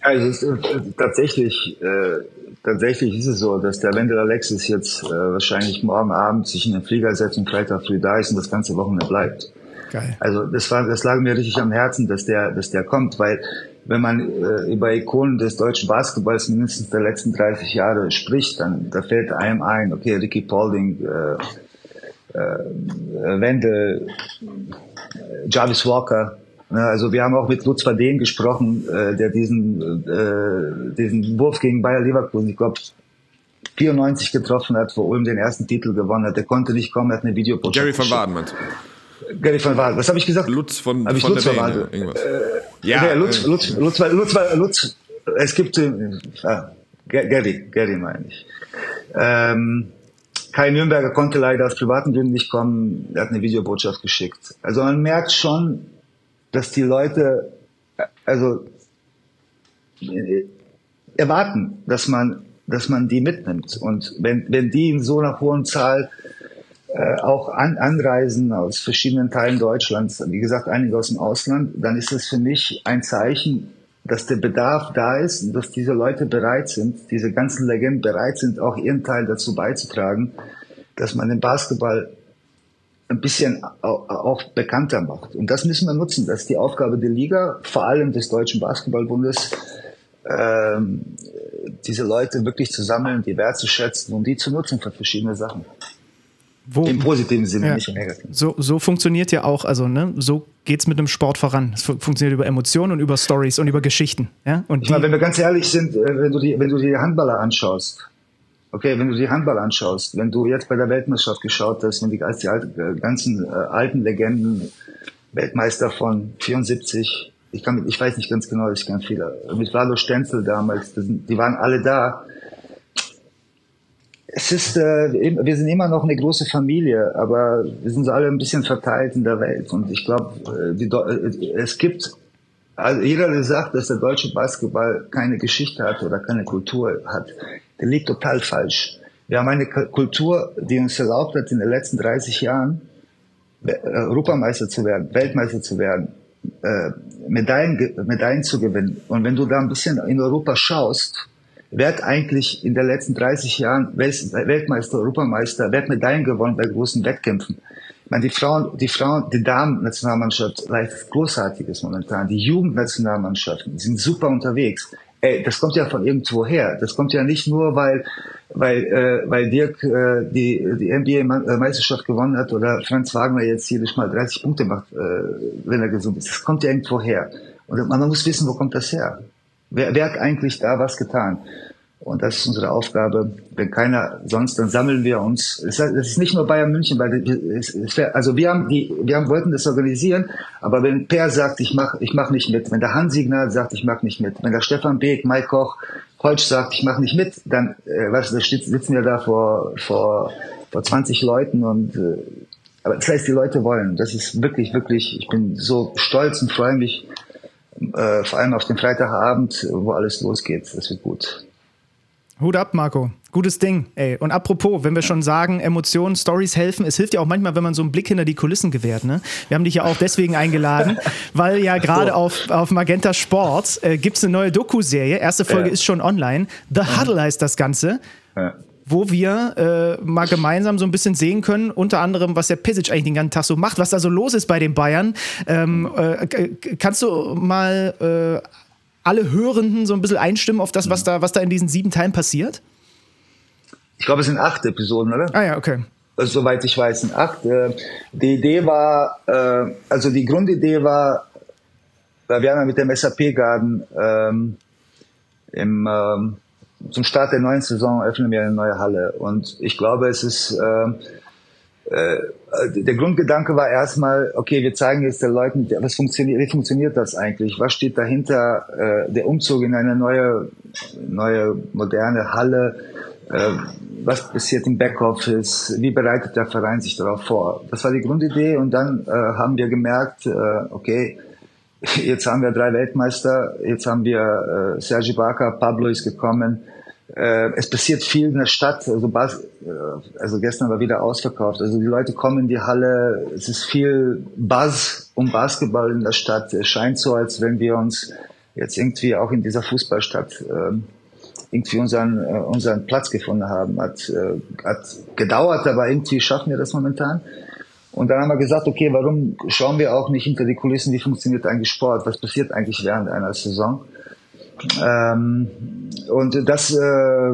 Also 0.02 0.28
es 0.28 0.44
ist 0.44 0.66
äh, 0.66 0.82
tatsächlich, 0.98 1.78
äh, 1.82 2.20
tatsächlich 2.64 3.18
ist 3.18 3.28
es 3.28 3.40
so, 3.40 3.58
dass 3.58 3.80
der 3.80 3.94
Wendel 3.94 4.18
Alexis 4.20 4.68
jetzt 4.68 5.04
äh, 5.04 5.10
wahrscheinlich 5.10 5.84
morgen 5.84 6.12
Abend 6.12 6.48
sich 6.48 6.66
in 6.66 6.74
den 6.74 6.84
Flieger 6.84 7.14
setzt 7.16 7.38
und 7.38 7.50
Freitag 7.50 7.86
früh 7.86 8.00
da 8.00 8.18
ist 8.18 8.30
und 8.32 8.38
das 8.38 8.50
ganze 8.50 8.76
Wochenende 8.76 9.06
bleibt. 9.06 9.52
Geil. 9.92 10.18
Also 10.20 10.46
das 10.46 10.70
war, 10.72 10.88
das 10.88 11.04
lag 11.04 11.20
mir 11.20 11.36
richtig 11.36 11.58
am 11.58 11.72
Herzen, 11.72 12.08
dass 12.08 12.26
der, 12.26 12.52
dass 12.52 12.70
der 12.70 12.84
kommt, 12.84 13.20
weil 13.20 13.42
wenn 13.88 14.02
man 14.02 14.20
äh, 14.20 14.72
über 14.72 14.94
Ikonen 14.94 15.38
des 15.38 15.58
deutschen 15.58 15.88
Basketballs 15.88 16.50
mindestens 16.50 16.90
der 16.90 17.02
letzten 17.02 17.34
30 17.34 17.74
Jahre 17.74 18.12
spricht, 18.12 18.60
dann 18.60 18.90
da 18.92 19.02
fällt 19.02 19.32
einem 19.32 19.62
ein, 19.62 19.94
okay, 19.94 20.16
Ricky 20.16 20.42
Paulding, 20.42 21.00
äh, 21.02 22.38
äh, 22.38 23.40
Wendel, 23.40 24.08
äh, 24.42 25.48
Jarvis 25.50 25.86
Walker, 25.86 26.38
Ne, 26.70 26.84
also 26.84 27.14
wir 27.14 27.24
haben 27.24 27.34
auch 27.34 27.48
mit 27.48 27.64
Lutz 27.64 27.84
Verdehn 27.84 28.18
gesprochen, 28.18 28.84
äh, 28.90 29.16
der 29.16 29.30
diesen, 29.30 30.04
äh, 30.06 30.96
diesen 30.98 31.40
Wurf 31.40 31.62
gegen 31.62 31.82
Bayer 31.82 32.02
Leverkusen, 32.02 32.50
ich 32.50 32.58
glaube, 32.58 32.82
94 33.78 34.34
getroffen 34.34 34.76
hat, 34.76 34.92
wo 34.98 35.04
Ulm 35.04 35.24
den 35.24 35.38
ersten 35.38 35.66
Titel 35.66 35.94
gewonnen 35.94 36.26
hat. 36.26 36.36
Der 36.36 36.44
konnte 36.44 36.74
nicht 36.74 36.92
kommen, 36.92 37.12
er 37.12 37.18
hat 37.18 37.24
eine 37.24 37.36
Videobotschaft 37.36 37.86
Gary 37.86 37.98
van 37.98 38.10
Waden, 38.10 38.46
Gary 39.42 39.64
van 39.64 39.78
Waden. 39.78 39.98
Was 39.98 40.10
habe 40.10 40.18
ich 40.18 40.26
gesagt? 40.26 40.50
Lutz 40.50 40.80
von, 40.80 41.08
hab 41.08 41.16
ich 41.16 41.22
von 41.22 41.34
Lutz 41.34 41.44
der 41.44 41.56
van 41.56 41.74
Waden. 41.74 41.94
Äh, 41.94 42.10
ja, 42.84 43.04
okay, 43.04 43.14
Lutz, 43.16 43.44
äh, 43.44 43.48
Lutz, 43.48 43.70
Lutz, 43.70 44.00
Lutz, 44.00 44.12
Lutz, 44.12 44.34
Lutz, 44.34 44.56
Lutz, 44.56 44.98
es 45.38 45.56
gibt, 45.56 45.78
äh, 45.78 45.92
ah, 46.44 46.72
Gary, 47.08 47.68
Gary 47.72 47.98
meine 47.98 48.26
ich. 48.28 48.46
Ähm, 49.14 49.92
Kai 50.52 50.72
Nürnberger 50.72 51.12
konnte 51.12 51.38
leider 51.38 51.66
aus 51.66 51.76
privaten 51.76 52.14
Gründen 52.14 52.34
nicht 52.34 52.50
kommen. 52.50 53.10
Er 53.14 53.24
hat 53.24 53.30
eine 53.30 53.42
Videobotschaft 53.42 54.02
geschickt. 54.02 54.56
Also 54.62 54.82
man 54.84 55.02
merkt 55.02 55.32
schon, 55.32 55.86
dass 56.52 56.72
die 56.72 56.82
Leute 56.82 57.52
also 58.26 58.66
äh, 60.02 60.46
erwarten, 61.16 61.84
dass 61.86 62.08
man, 62.08 62.46
dass 62.66 62.90
man 62.90 63.08
die 63.08 63.22
mitnimmt. 63.22 63.78
Und 63.78 64.14
wenn, 64.20 64.46
wenn 64.50 64.72
die 64.72 64.90
in 64.90 65.02
so 65.02 65.20
einer 65.20 65.40
hohen 65.40 65.66
Zahl 65.66 66.10
äh, 66.88 67.16
auch 67.22 67.50
an, 67.50 67.78
anreisen 67.78 68.54
aus 68.54 68.80
verschiedenen 68.80 69.30
Teilen 69.30 69.60
Deutschlands, 69.60 70.24
wie 70.28 70.40
gesagt, 70.40 70.68
einige 70.68 70.98
aus 70.98 71.10
dem 71.10 71.20
Ausland, 71.20 71.74
dann 71.78 71.98
ist 71.98 72.12
das 72.12 72.28
für 72.28 72.38
mich 72.38 72.82
ein 72.86 73.04
Zeichen, 73.04 73.74
dass 74.06 74.26
der 74.26 74.38
Bedarf 74.38 74.94
da 74.94 75.18
ist 75.18 75.44
und 75.44 75.54
dass 75.54 75.72
diese 75.72 75.92
Leute 75.92 76.26
bereit 76.26 76.70
sind, 76.70 77.12
diese 77.12 77.32
ganzen 77.34 77.68
Legenden 77.68 78.02
bereit 78.02 78.38
sind, 78.38 78.60
auch 78.60 78.78
ihren 78.78 79.04
Teil 79.04 79.26
dazu 79.26 79.54
beizutragen, 79.54 80.32
dass 80.96 81.14
man 81.14 81.28
den 81.30 81.42
Basketball 81.42 82.10
ein 83.10 83.22
bisschen 83.22 83.64
auch 83.82 84.44
bekannter 84.54 85.02
macht. 85.02 85.36
Und 85.36 85.50
das 85.50 85.66
müssen 85.66 85.88
wir 85.88 85.94
nutzen. 85.94 86.26
Das 86.26 86.42
ist 86.42 86.50
die 86.50 86.58
Aufgabe 86.58 86.98
der 86.98 87.10
Liga, 87.10 87.60
vor 87.64 87.88
allem 87.88 88.12
des 88.12 88.30
Deutschen 88.30 88.60
Basketballbundes, 88.60 89.52
ähm, 90.30 91.02
diese 91.86 92.04
Leute 92.04 92.44
wirklich 92.44 92.72
zu 92.72 92.84
sammeln, 92.84 93.24
die 93.24 93.38
wertzuschätzen 93.38 94.14
und 94.14 94.26
die 94.26 94.36
zu 94.36 94.52
nutzen 94.52 94.80
für 94.80 94.92
verschiedene 94.92 95.36
Sachen. 95.36 95.66
Wo, 96.70 96.86
Im 96.86 97.00
positiven 97.00 97.46
Sinne, 97.46 97.68
ja. 97.68 97.76
nicht 97.76 97.88
im 97.88 97.94
negativen. 97.94 98.34
So, 98.34 98.54
so 98.58 98.78
funktioniert 98.78 99.32
ja 99.32 99.46
auch, 99.46 99.64
also 99.64 99.88
ne, 99.88 100.14
so 100.18 100.46
geht 100.66 100.82
es 100.82 100.88
mit 100.88 100.98
einem 100.98 101.08
Sport 101.08 101.38
voran. 101.38 101.72
Es 101.74 101.84
funktioniert 101.84 102.34
über 102.34 102.46
Emotionen 102.46 102.92
und 102.92 103.00
über 103.00 103.16
Stories 103.16 103.58
und 103.58 103.68
über 103.68 103.80
Geschichten. 103.80 104.28
Ja? 104.46 104.66
Und 104.68 104.84
ich 104.84 104.90
meine, 104.90 105.04
wenn 105.04 105.12
wir 105.12 105.20
ganz 105.20 105.40
ehrlich 105.40 105.70
sind, 105.70 105.96
äh, 105.96 106.04
wenn 106.06 106.32
du 106.32 106.40
die, 106.40 106.60
wenn 106.60 106.68
du 106.68 106.78
die 106.78 106.96
Handballer 106.96 107.40
anschaust, 107.40 108.10
Okay, 108.70 109.00
wenn 109.00 109.08
du 109.08 109.16
die 109.16 109.30
Handball 109.30 109.58
anschaust, 109.60 110.18
wenn 110.18 110.30
du 110.30 110.46
jetzt 110.46 110.68
bei 110.68 110.76
der 110.76 110.90
Weltmeisterschaft 110.90 111.42
geschaut 111.42 111.84
hast, 111.84 112.04
wenn 112.04 112.10
die, 112.10 112.22
als 112.22 112.40
die 112.40 112.50
alten, 112.50 113.00
ganzen 113.00 113.46
äh, 113.46 113.48
alten 113.48 114.04
Legenden, 114.04 114.72
Weltmeister 115.32 115.90
von 115.90 116.34
74, 116.40 117.32
ich 117.52 117.64
kann, 117.64 117.88
ich 117.88 118.00
weiß 118.00 118.18
nicht 118.18 118.30
ganz 118.30 118.50
genau, 118.50 118.70
ich 118.72 118.86
kenne 118.86 119.00
viele, 119.00 119.40
mit 119.56 119.70
Vlado 119.70 119.96
Stenzel 119.96 120.44
damals, 120.44 120.94
die 120.96 121.38
waren 121.38 121.56
alle 121.56 121.82
da. 121.82 122.26
Es 124.28 124.52
ist, 124.52 124.76
äh, 124.76 124.82
wir 125.42 125.56
sind 125.56 125.70
immer 125.70 125.88
noch 125.88 126.04
eine 126.04 126.16
große 126.16 126.46
Familie, 126.46 127.16
aber 127.16 127.64
wir 127.82 127.92
sind 127.92 128.10
alle 128.10 128.28
ein 128.28 128.38
bisschen 128.38 128.64
verteilt 128.64 129.16
in 129.16 129.24
der 129.24 129.40
Welt 129.40 129.72
und 129.72 129.90
ich 129.90 130.04
glaube, 130.06 130.34
äh, 130.78 130.84
äh, 130.84 131.54
es 131.56 131.78
gibt 131.78 132.12
Also 132.78 133.02
jeder, 133.02 133.28
der 133.30 133.44
sagt, 133.44 133.74
dass 133.74 133.88
der 133.88 133.98
deutsche 133.98 134.32
Basketball 134.34 135.08
keine 135.10 135.38
Geschichte 135.38 135.84
hat 135.84 136.04
oder 136.04 136.20
keine 136.20 136.44
Kultur 136.44 137.02
hat, 137.06 137.28
der 137.82 137.88
liegt 137.88 138.08
total 138.08 138.40
falsch. 138.40 139.00
Wir 139.28 139.40
haben 139.40 139.48
eine 139.48 139.66
Kultur, 139.66 140.54
die 140.62 140.78
uns 140.78 141.00
erlaubt 141.00 141.36
hat, 141.36 141.52
in 141.52 141.60
den 141.60 141.70
letzten 141.70 141.98
30 141.98 142.42
Jahren 142.42 142.82
äh, 143.66 143.74
Europameister 143.84 144.70
zu 144.70 144.86
werden, 144.86 145.10
Weltmeister 145.12 145.62
zu 145.62 145.80
werden, 145.80 146.10
äh, 146.62 146.92
Medaillen, 147.28 147.96
Medaillen 148.06 148.44
zu 148.44 148.60
gewinnen. 148.60 149.02
Und 149.08 149.24
wenn 149.24 149.36
du 149.36 149.48
da 149.48 149.60
ein 149.60 149.70
bisschen 149.70 149.98
in 150.08 150.22
Europa 150.22 150.56
schaust, 150.56 151.28
wer 151.72 152.04
eigentlich 152.04 152.66
in 152.66 152.74
den 152.74 152.88
letzten 152.88 153.14
30 153.14 153.60
Jahren 153.60 153.98
Weltmeister, 153.98 155.00
Europameister, 155.00 155.72
wer 155.72 155.82
hat 155.82 155.90
Medaillen 155.90 156.24
gewonnen 156.24 156.58
bei 156.58 156.66
großen 156.66 157.04
Wettkämpfen? 157.04 157.58
Ich 158.06 158.12
meine, 158.12 158.24
die 158.24 158.30
Frauen, 158.30 158.78
die 158.78 158.88
Frauen, 158.88 159.30
die 159.32 159.44
Damen-Nationalmannschaft 159.44 160.70
leistet 160.70 161.10
Großartiges 161.12 161.84
momentan. 161.84 162.30
Die 162.30 162.38
Jugendnationalmannschaften 162.38 163.78
sind 163.78 164.00
super 164.00 164.30
unterwegs. 164.30 164.96
Ey, 165.20 165.44
das 165.44 165.60
kommt 165.60 165.76
ja 165.76 165.90
von 165.90 166.08
irgendwo 166.08 166.46
her. 166.46 166.78
Das 166.80 166.96
kommt 166.96 167.12
ja 167.12 167.24
nicht 167.24 167.48
nur, 167.48 167.76
weil, 167.76 168.06
weil, 168.54 168.86
äh, 168.86 169.30
weil 169.30 169.50
Dirk 169.50 169.84
äh, 169.84 170.24
die, 170.32 170.66
die 170.80 170.94
NBA-Meisterschaft 170.94 172.06
gewonnen 172.06 172.38
hat 172.38 172.54
oder 172.54 172.82
Franz 172.88 173.14
Wagner 173.14 173.44
jetzt 173.44 173.70
jedes 173.70 173.98
Mal 173.98 174.10
30 174.10 174.44
Punkte 174.44 174.64
macht, 174.64 174.94
äh, 174.94 174.96
wenn 175.66 175.82
er 175.82 175.90
gesund 175.90 176.18
ist. 176.18 176.30
Das 176.30 176.44
kommt 176.46 176.64
ja 176.64 176.70
irgendwo 176.70 177.02
her. 177.02 177.30
Und 177.68 177.90
man 177.90 178.08
muss 178.08 178.26
wissen, 178.26 178.48
wo 178.48 178.54
kommt 178.54 178.74
das 178.74 178.94
her? 178.94 179.20
Wer, 179.70 179.94
wer 179.94 180.06
hat 180.06 180.18
eigentlich 180.18 180.60
da 180.60 180.80
was 180.80 180.98
getan? 180.98 181.40
Und 182.00 182.22
das 182.22 182.38
ist 182.38 182.48
unsere 182.48 182.72
Aufgabe. 182.72 183.32
Wenn 183.56 183.72
keiner 183.72 184.22
sonst, 184.26 184.58
dann 184.60 184.70
sammeln 184.70 185.04
wir 185.04 185.20
uns. 185.20 185.62
Es 185.68 185.80
ist 185.80 186.18
nicht 186.18 186.36
nur 186.36 186.46
Bayern 186.46 186.72
München, 186.72 187.00
weil 187.00 187.28
es, 187.58 187.74
es 187.74 187.98
wär, 187.98 188.16
also 188.16 188.38
wir 188.38 188.50
haben 188.50 188.70
die, 188.70 188.94
wir 189.02 189.16
haben 189.16 189.30
wollten 189.30 189.52
das 189.52 189.66
organisieren, 189.66 190.30
aber 190.62 190.84
wenn 190.84 191.08
Per 191.08 191.30
sagt, 191.32 191.60
ich 191.60 191.74
mach, 191.74 192.00
ich 192.00 192.14
mach 192.14 192.30
nicht 192.30 192.50
mit, 192.50 192.72
wenn 192.72 192.80
der 192.80 192.94
Hansignal 192.94 193.50
sagt, 193.50 193.74
ich 193.74 193.84
mach 193.84 194.04
nicht 194.04 194.22
mit, 194.22 194.42
wenn 194.44 194.52
der 194.52 194.62
Stefan 194.62 195.00
Beek, 195.00 195.26
Mike 195.26 195.48
Koch, 195.48 195.78
Holsch 196.20 196.44
sagt, 196.44 196.76
ich 196.76 196.84
mach 196.84 197.00
nicht 197.00 197.16
mit, 197.16 197.42
dann, 197.46 197.76
äh, 197.86 198.12
weißt 198.12 198.34
da 198.34 198.40
sitzen 198.40 198.94
wir 198.94 199.02
da 199.02 199.18
vor 199.18 199.74
vor 199.78 200.32
vor 200.72 200.84
20 200.84 201.24
Leuten 201.24 201.64
und 201.64 201.96
äh, 201.96 202.18
aber 202.84 202.96
das 202.96 203.10
heißt, 203.10 203.28
die 203.28 203.34
Leute 203.34 203.66
wollen. 203.66 203.98
Das 203.98 204.14
ist 204.14 204.42
wirklich, 204.42 204.74
wirklich. 204.74 205.18
Ich 205.20 205.28
bin 205.28 205.58
so 205.58 205.92
stolz 205.98 206.42
und 206.42 206.54
freue 206.54 206.76
mich 206.76 207.06
äh, 207.80 208.24
vor 208.24 208.40
allem 208.40 208.54
auf 208.54 208.66
den 208.66 208.78
Freitagabend, 208.78 209.68
wo 209.72 209.92
alles 209.92 210.22
losgeht. 210.22 210.72
Das 210.76 210.90
wird 210.90 211.04
gut. 211.04 211.46
Hut 212.40 212.56
ab, 212.56 212.74
Marco. 212.76 213.10
Gutes 213.32 213.58
Ding, 213.58 213.88
ey. 213.96 214.16
Und 214.18 214.32
apropos, 214.32 214.84
wenn 214.84 214.96
wir 214.96 215.02
schon 215.02 215.22
sagen, 215.22 215.60
Emotionen, 215.60 216.16
Stories 216.16 216.56
helfen, 216.56 216.86
es 216.86 216.96
hilft 216.96 217.16
ja 217.16 217.20
auch 217.20 217.26
manchmal, 217.26 217.56
wenn 217.56 217.64
man 217.64 217.74
so 217.74 217.82
einen 217.82 217.92
Blick 217.92 218.08
hinter 218.08 218.26
die 218.26 218.36
Kulissen 218.36 218.70
gewährt. 218.70 219.04
Ne? 219.04 219.22
Wir 219.48 219.56
haben 219.56 219.64
dich 219.64 219.76
ja 219.76 219.84
auch 219.86 219.98
deswegen 219.98 220.36
eingeladen, 220.36 221.00
weil 221.34 221.64
ja 221.64 221.78
gerade 221.80 222.14
auf, 222.14 222.50
auf 222.50 222.70
Magenta 222.70 223.14
Sport 223.14 223.80
äh, 223.82 223.98
gibt 223.98 224.18
es 224.18 224.24
eine 224.24 224.34
neue 224.34 224.52
Doku-Serie. 224.52 225.18
Erste 225.18 225.46
Folge 225.46 225.70
ja. 225.70 225.74
ist 225.74 225.84
schon 225.84 226.00
online. 226.00 226.46
The 226.70 226.82
Huddle 226.82 227.20
heißt 227.20 227.42
das 227.42 227.58
Ganze. 227.58 228.00
Ja. 228.36 228.54
Wo 228.90 229.10
wir 229.10 229.98
äh, 230.00 230.04
mal 230.04 230.28
gemeinsam 230.28 230.80
so 230.80 230.86
ein 230.86 230.92
bisschen 230.92 231.14
sehen 231.14 231.42
können, 231.42 231.72
unter 231.72 232.00
anderem, 232.00 232.36
was 232.38 232.48
der 232.48 232.56
Pisic 232.56 232.90
eigentlich 232.90 233.04
den 233.04 233.16
ganzen 233.16 233.32
Tag 233.32 233.44
so 233.44 233.58
macht, 233.58 233.80
was 233.80 233.90
da 233.90 234.00
so 234.00 234.08
los 234.08 234.34
ist 234.34 234.46
bei 234.46 234.60
den 234.60 234.74
Bayern. 234.74 235.14
Ähm, 235.46 235.92
äh, 235.98 236.26
kannst 236.78 237.02
du 237.02 237.36
mal 237.36 237.94
äh, 238.44 238.48
alle 239.04 239.32
Hörenden 239.32 239.86
so 239.86 239.94
ein 239.94 240.02
bisschen 240.02 240.18
einstimmen 240.18 240.62
auf 240.62 240.72
das, 240.72 240.90
was 240.90 241.04
da, 241.04 241.22
was 241.22 241.32
da 241.32 241.42
in 241.42 241.50
diesen 241.50 241.68
sieben 241.68 241.92
Teilen 241.92 242.14
passiert? 242.14 242.62
Ich 243.98 244.06
glaube, 244.06 244.22
es 244.22 244.28
sind 244.28 244.38
acht 244.38 244.66
Episoden, 244.66 245.14
oder? 245.14 245.34
Ah 245.34 245.44
ja, 245.44 245.58
okay. 245.58 245.84
Also, 246.16 246.42
soweit 246.42 246.64
ich 246.66 246.78
weiß, 246.78 247.02
sind 247.02 247.16
acht. 247.16 247.46
Äh, 247.46 247.74
die 248.12 248.36
Idee 248.36 248.66
war, 248.66 249.20
äh, 249.28 249.74
also 249.90 250.10
die 250.10 250.26
Grundidee 250.26 250.84
war, 250.84 251.28
wir 252.28 252.36
haben 252.36 252.44
ja 252.44 252.66
mit 252.66 252.78
dem 252.78 252.94
SAP-Garden 252.94 253.84
ähm, 253.98 254.58
im, 255.54 255.88
ähm, 255.88 256.38
zum 256.92 257.04
Start 257.04 257.32
der 257.32 257.40
neuen 257.40 257.62
Saison 257.62 258.04
öffnen 258.04 258.32
wir 258.32 258.42
eine 258.42 258.52
neue 258.52 258.78
Halle. 258.78 259.14
Und 259.18 259.58
ich 259.60 259.78
glaube, 259.78 260.08
es 260.10 260.24
ist 260.24 260.52
äh, 260.52 260.94
äh, 261.90 262.18
der 262.76 262.96
Grundgedanke 262.96 263.56
war 263.56 263.70
erstmal, 263.70 264.34
okay, 264.36 264.62
wir 264.62 264.74
zeigen 264.74 265.04
jetzt 265.04 265.22
den 265.22 265.32
Leuten, 265.32 265.70
was 265.80 265.96
funktioniert, 265.96 266.40
wie 266.40 266.50
funktioniert 266.50 266.98
das 266.98 267.16
eigentlich? 267.16 267.60
Was 267.60 267.74
steht 267.74 267.98
dahinter? 267.98 269.08
Äh, 269.08 269.12
der 269.12 269.26
Umzug 269.26 269.64
in 269.64 269.74
eine 269.74 269.96
neue, 269.96 270.50
neue 271.08 271.56
moderne 271.74 272.34
Halle. 272.34 272.76
Äh, 273.32 273.52
was 274.04 274.32
passiert 274.32 274.68
im 274.68 274.78
Backoffice? 274.78 275.78
Wie 275.80 275.92
bereitet 275.92 276.36
der 276.36 276.46
Verein 276.46 276.82
sich 276.82 276.98
darauf 276.98 277.24
vor? 277.24 277.64
Das 277.72 277.84
war 277.84 277.92
die 277.92 278.02
Grundidee 278.02 278.58
und 278.58 278.72
dann 278.72 279.06
äh, 279.06 279.12
haben 279.12 279.58
wir 279.58 279.68
gemerkt, 279.68 280.26
äh, 280.26 280.32
okay, 280.70 281.20
jetzt 281.96 282.26
haben 282.26 282.42
wir 282.42 282.52
drei 282.52 282.74
Weltmeister, 282.74 283.56
jetzt 283.64 283.86
haben 283.86 284.04
wir 284.04 284.76
äh, 284.78 284.82
Sergi 284.82 285.14
Barker, 285.14 285.52
Pablo 285.60 285.88
ist 285.88 286.04
gekommen, 286.04 286.64
äh, 287.16 287.52
es 287.56 287.70
passiert 287.70 288.04
viel 288.04 288.28
in 288.28 288.38
der 288.38 288.46
Stadt. 288.46 288.88
Also, 288.88 289.08
Bas 289.08 289.42
äh, 289.66 290.20
also 290.20 290.40
gestern 290.40 290.70
war 290.70 290.80
wieder 290.80 291.02
ausverkauft. 291.02 291.62
Also 291.62 291.80
die 291.80 291.86
Leute 291.86 292.14
kommen 292.14 292.40
in 292.40 292.48
die 292.48 292.60
Halle. 292.60 293.32
Es 293.34 293.48
ist 293.48 293.64
viel 293.64 294.26
Buzz 294.36 295.12
um 295.16 295.32
Basketball 295.32 295.92
in 295.92 296.02
der 296.02 296.12
Stadt. 296.12 296.54
Es 296.54 296.68
scheint 296.68 297.00
so, 297.00 297.16
als 297.16 297.40
wenn 297.40 297.60
wir 297.60 297.78
uns 297.78 298.14
jetzt 298.56 298.78
irgendwie 298.78 299.16
auch 299.16 299.32
in 299.32 299.42
dieser 299.42 299.62
Fußballstadt 299.62 300.42
äh, 300.42 300.78
irgendwie 301.52 301.80
unseren, 301.80 302.20
äh, 302.20 302.40
unseren 302.40 302.86
Platz 302.86 303.10
gefunden 303.10 303.48
haben. 303.48 303.80
Hat, 303.80 304.10
äh, 304.10 304.42
hat 304.66 304.86
gedauert, 305.16 305.66
aber 305.66 305.88
irgendwie 305.88 306.20
schaffen 306.20 306.50
wir 306.50 306.58
das 306.58 306.74
momentan. 306.74 307.22
Und 307.98 308.10
dann 308.10 308.22
haben 308.22 308.30
wir 308.30 308.38
gesagt, 308.38 308.68
okay, 308.68 308.94
warum 308.94 309.36
schauen 309.48 309.80
wir 309.80 309.96
auch 309.96 310.10
nicht 310.10 310.26
hinter 310.26 310.46
die 310.46 310.54
Kulissen, 310.54 310.94
wie 310.94 311.00
funktioniert 311.00 311.48
eigentlich 311.48 311.70
Sport? 311.70 312.06
Was 312.06 312.20
passiert 312.20 312.52
eigentlich 312.52 312.86
während 312.86 313.10
einer 313.10 313.34
Saison? 313.34 313.86
Ähm, 314.80 315.48
und 316.08 316.48
das, 316.48 316.76
äh, 316.76 317.32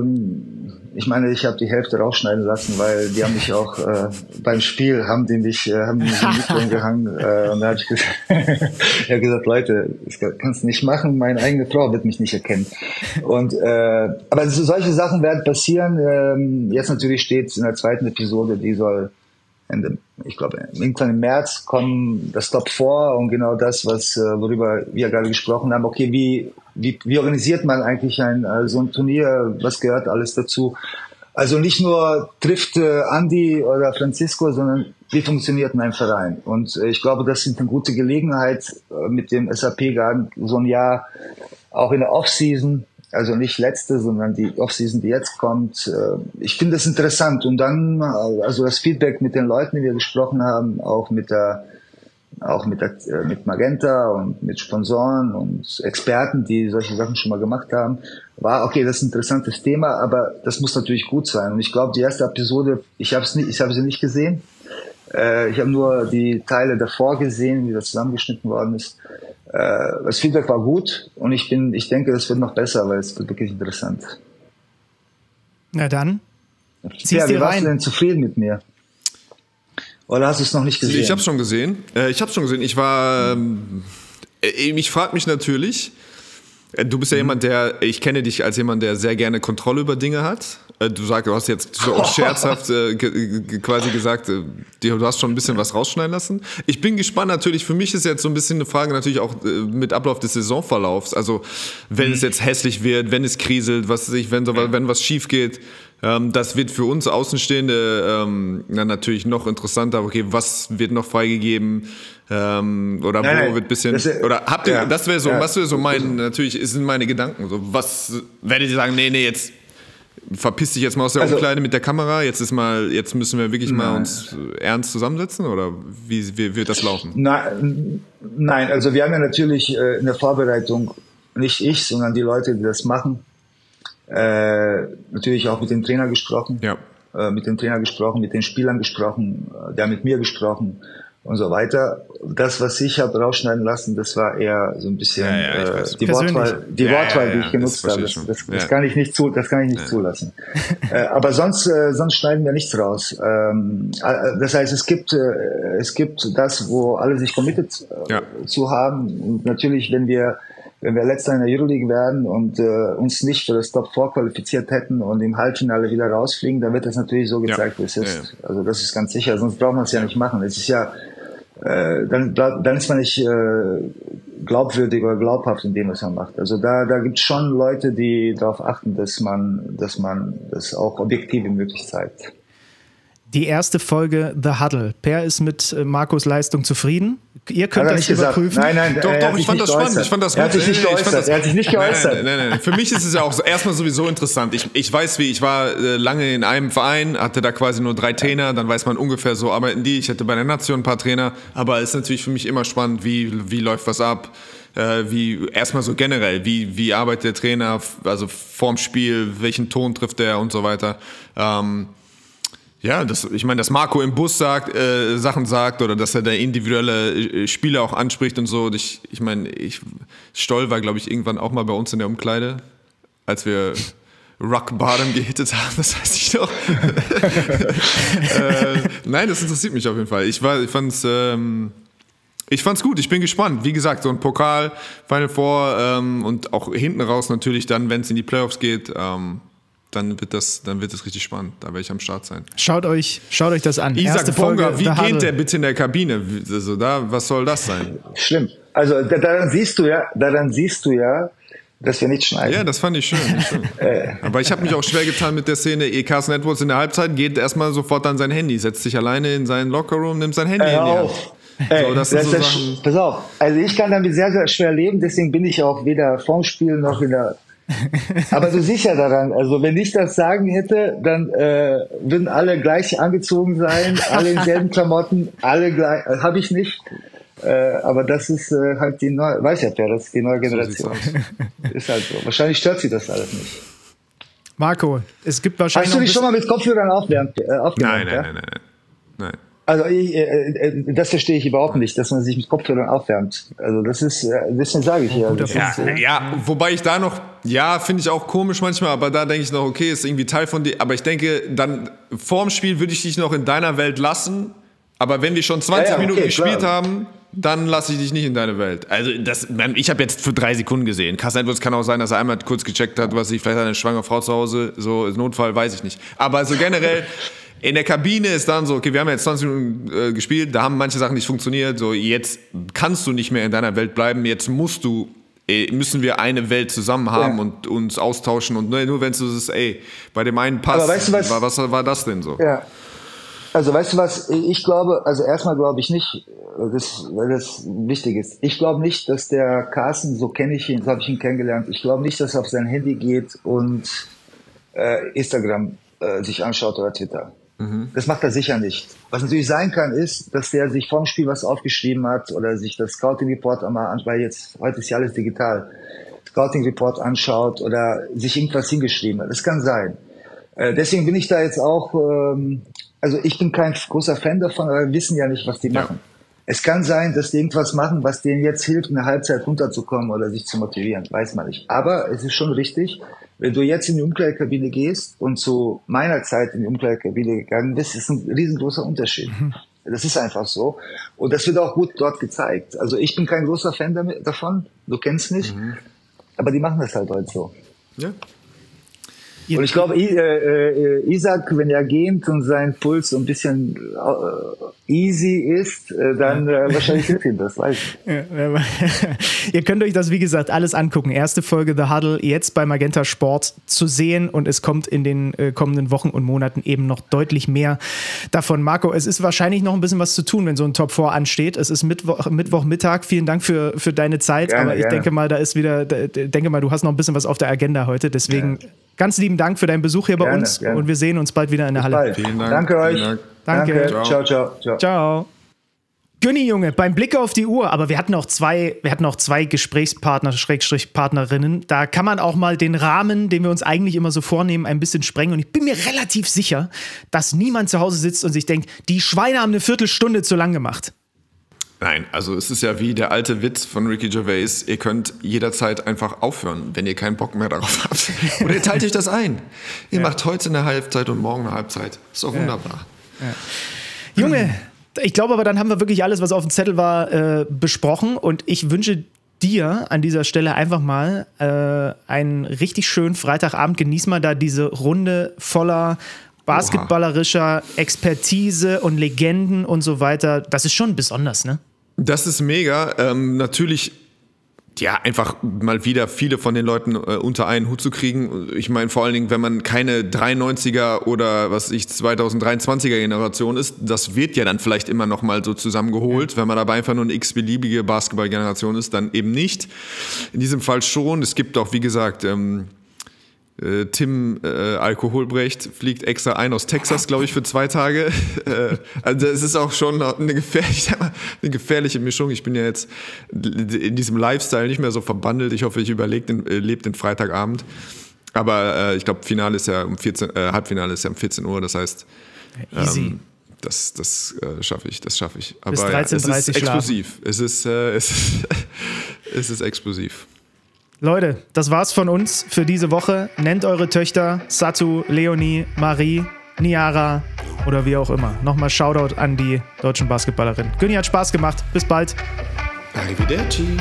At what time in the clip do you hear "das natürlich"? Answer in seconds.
166.86-167.30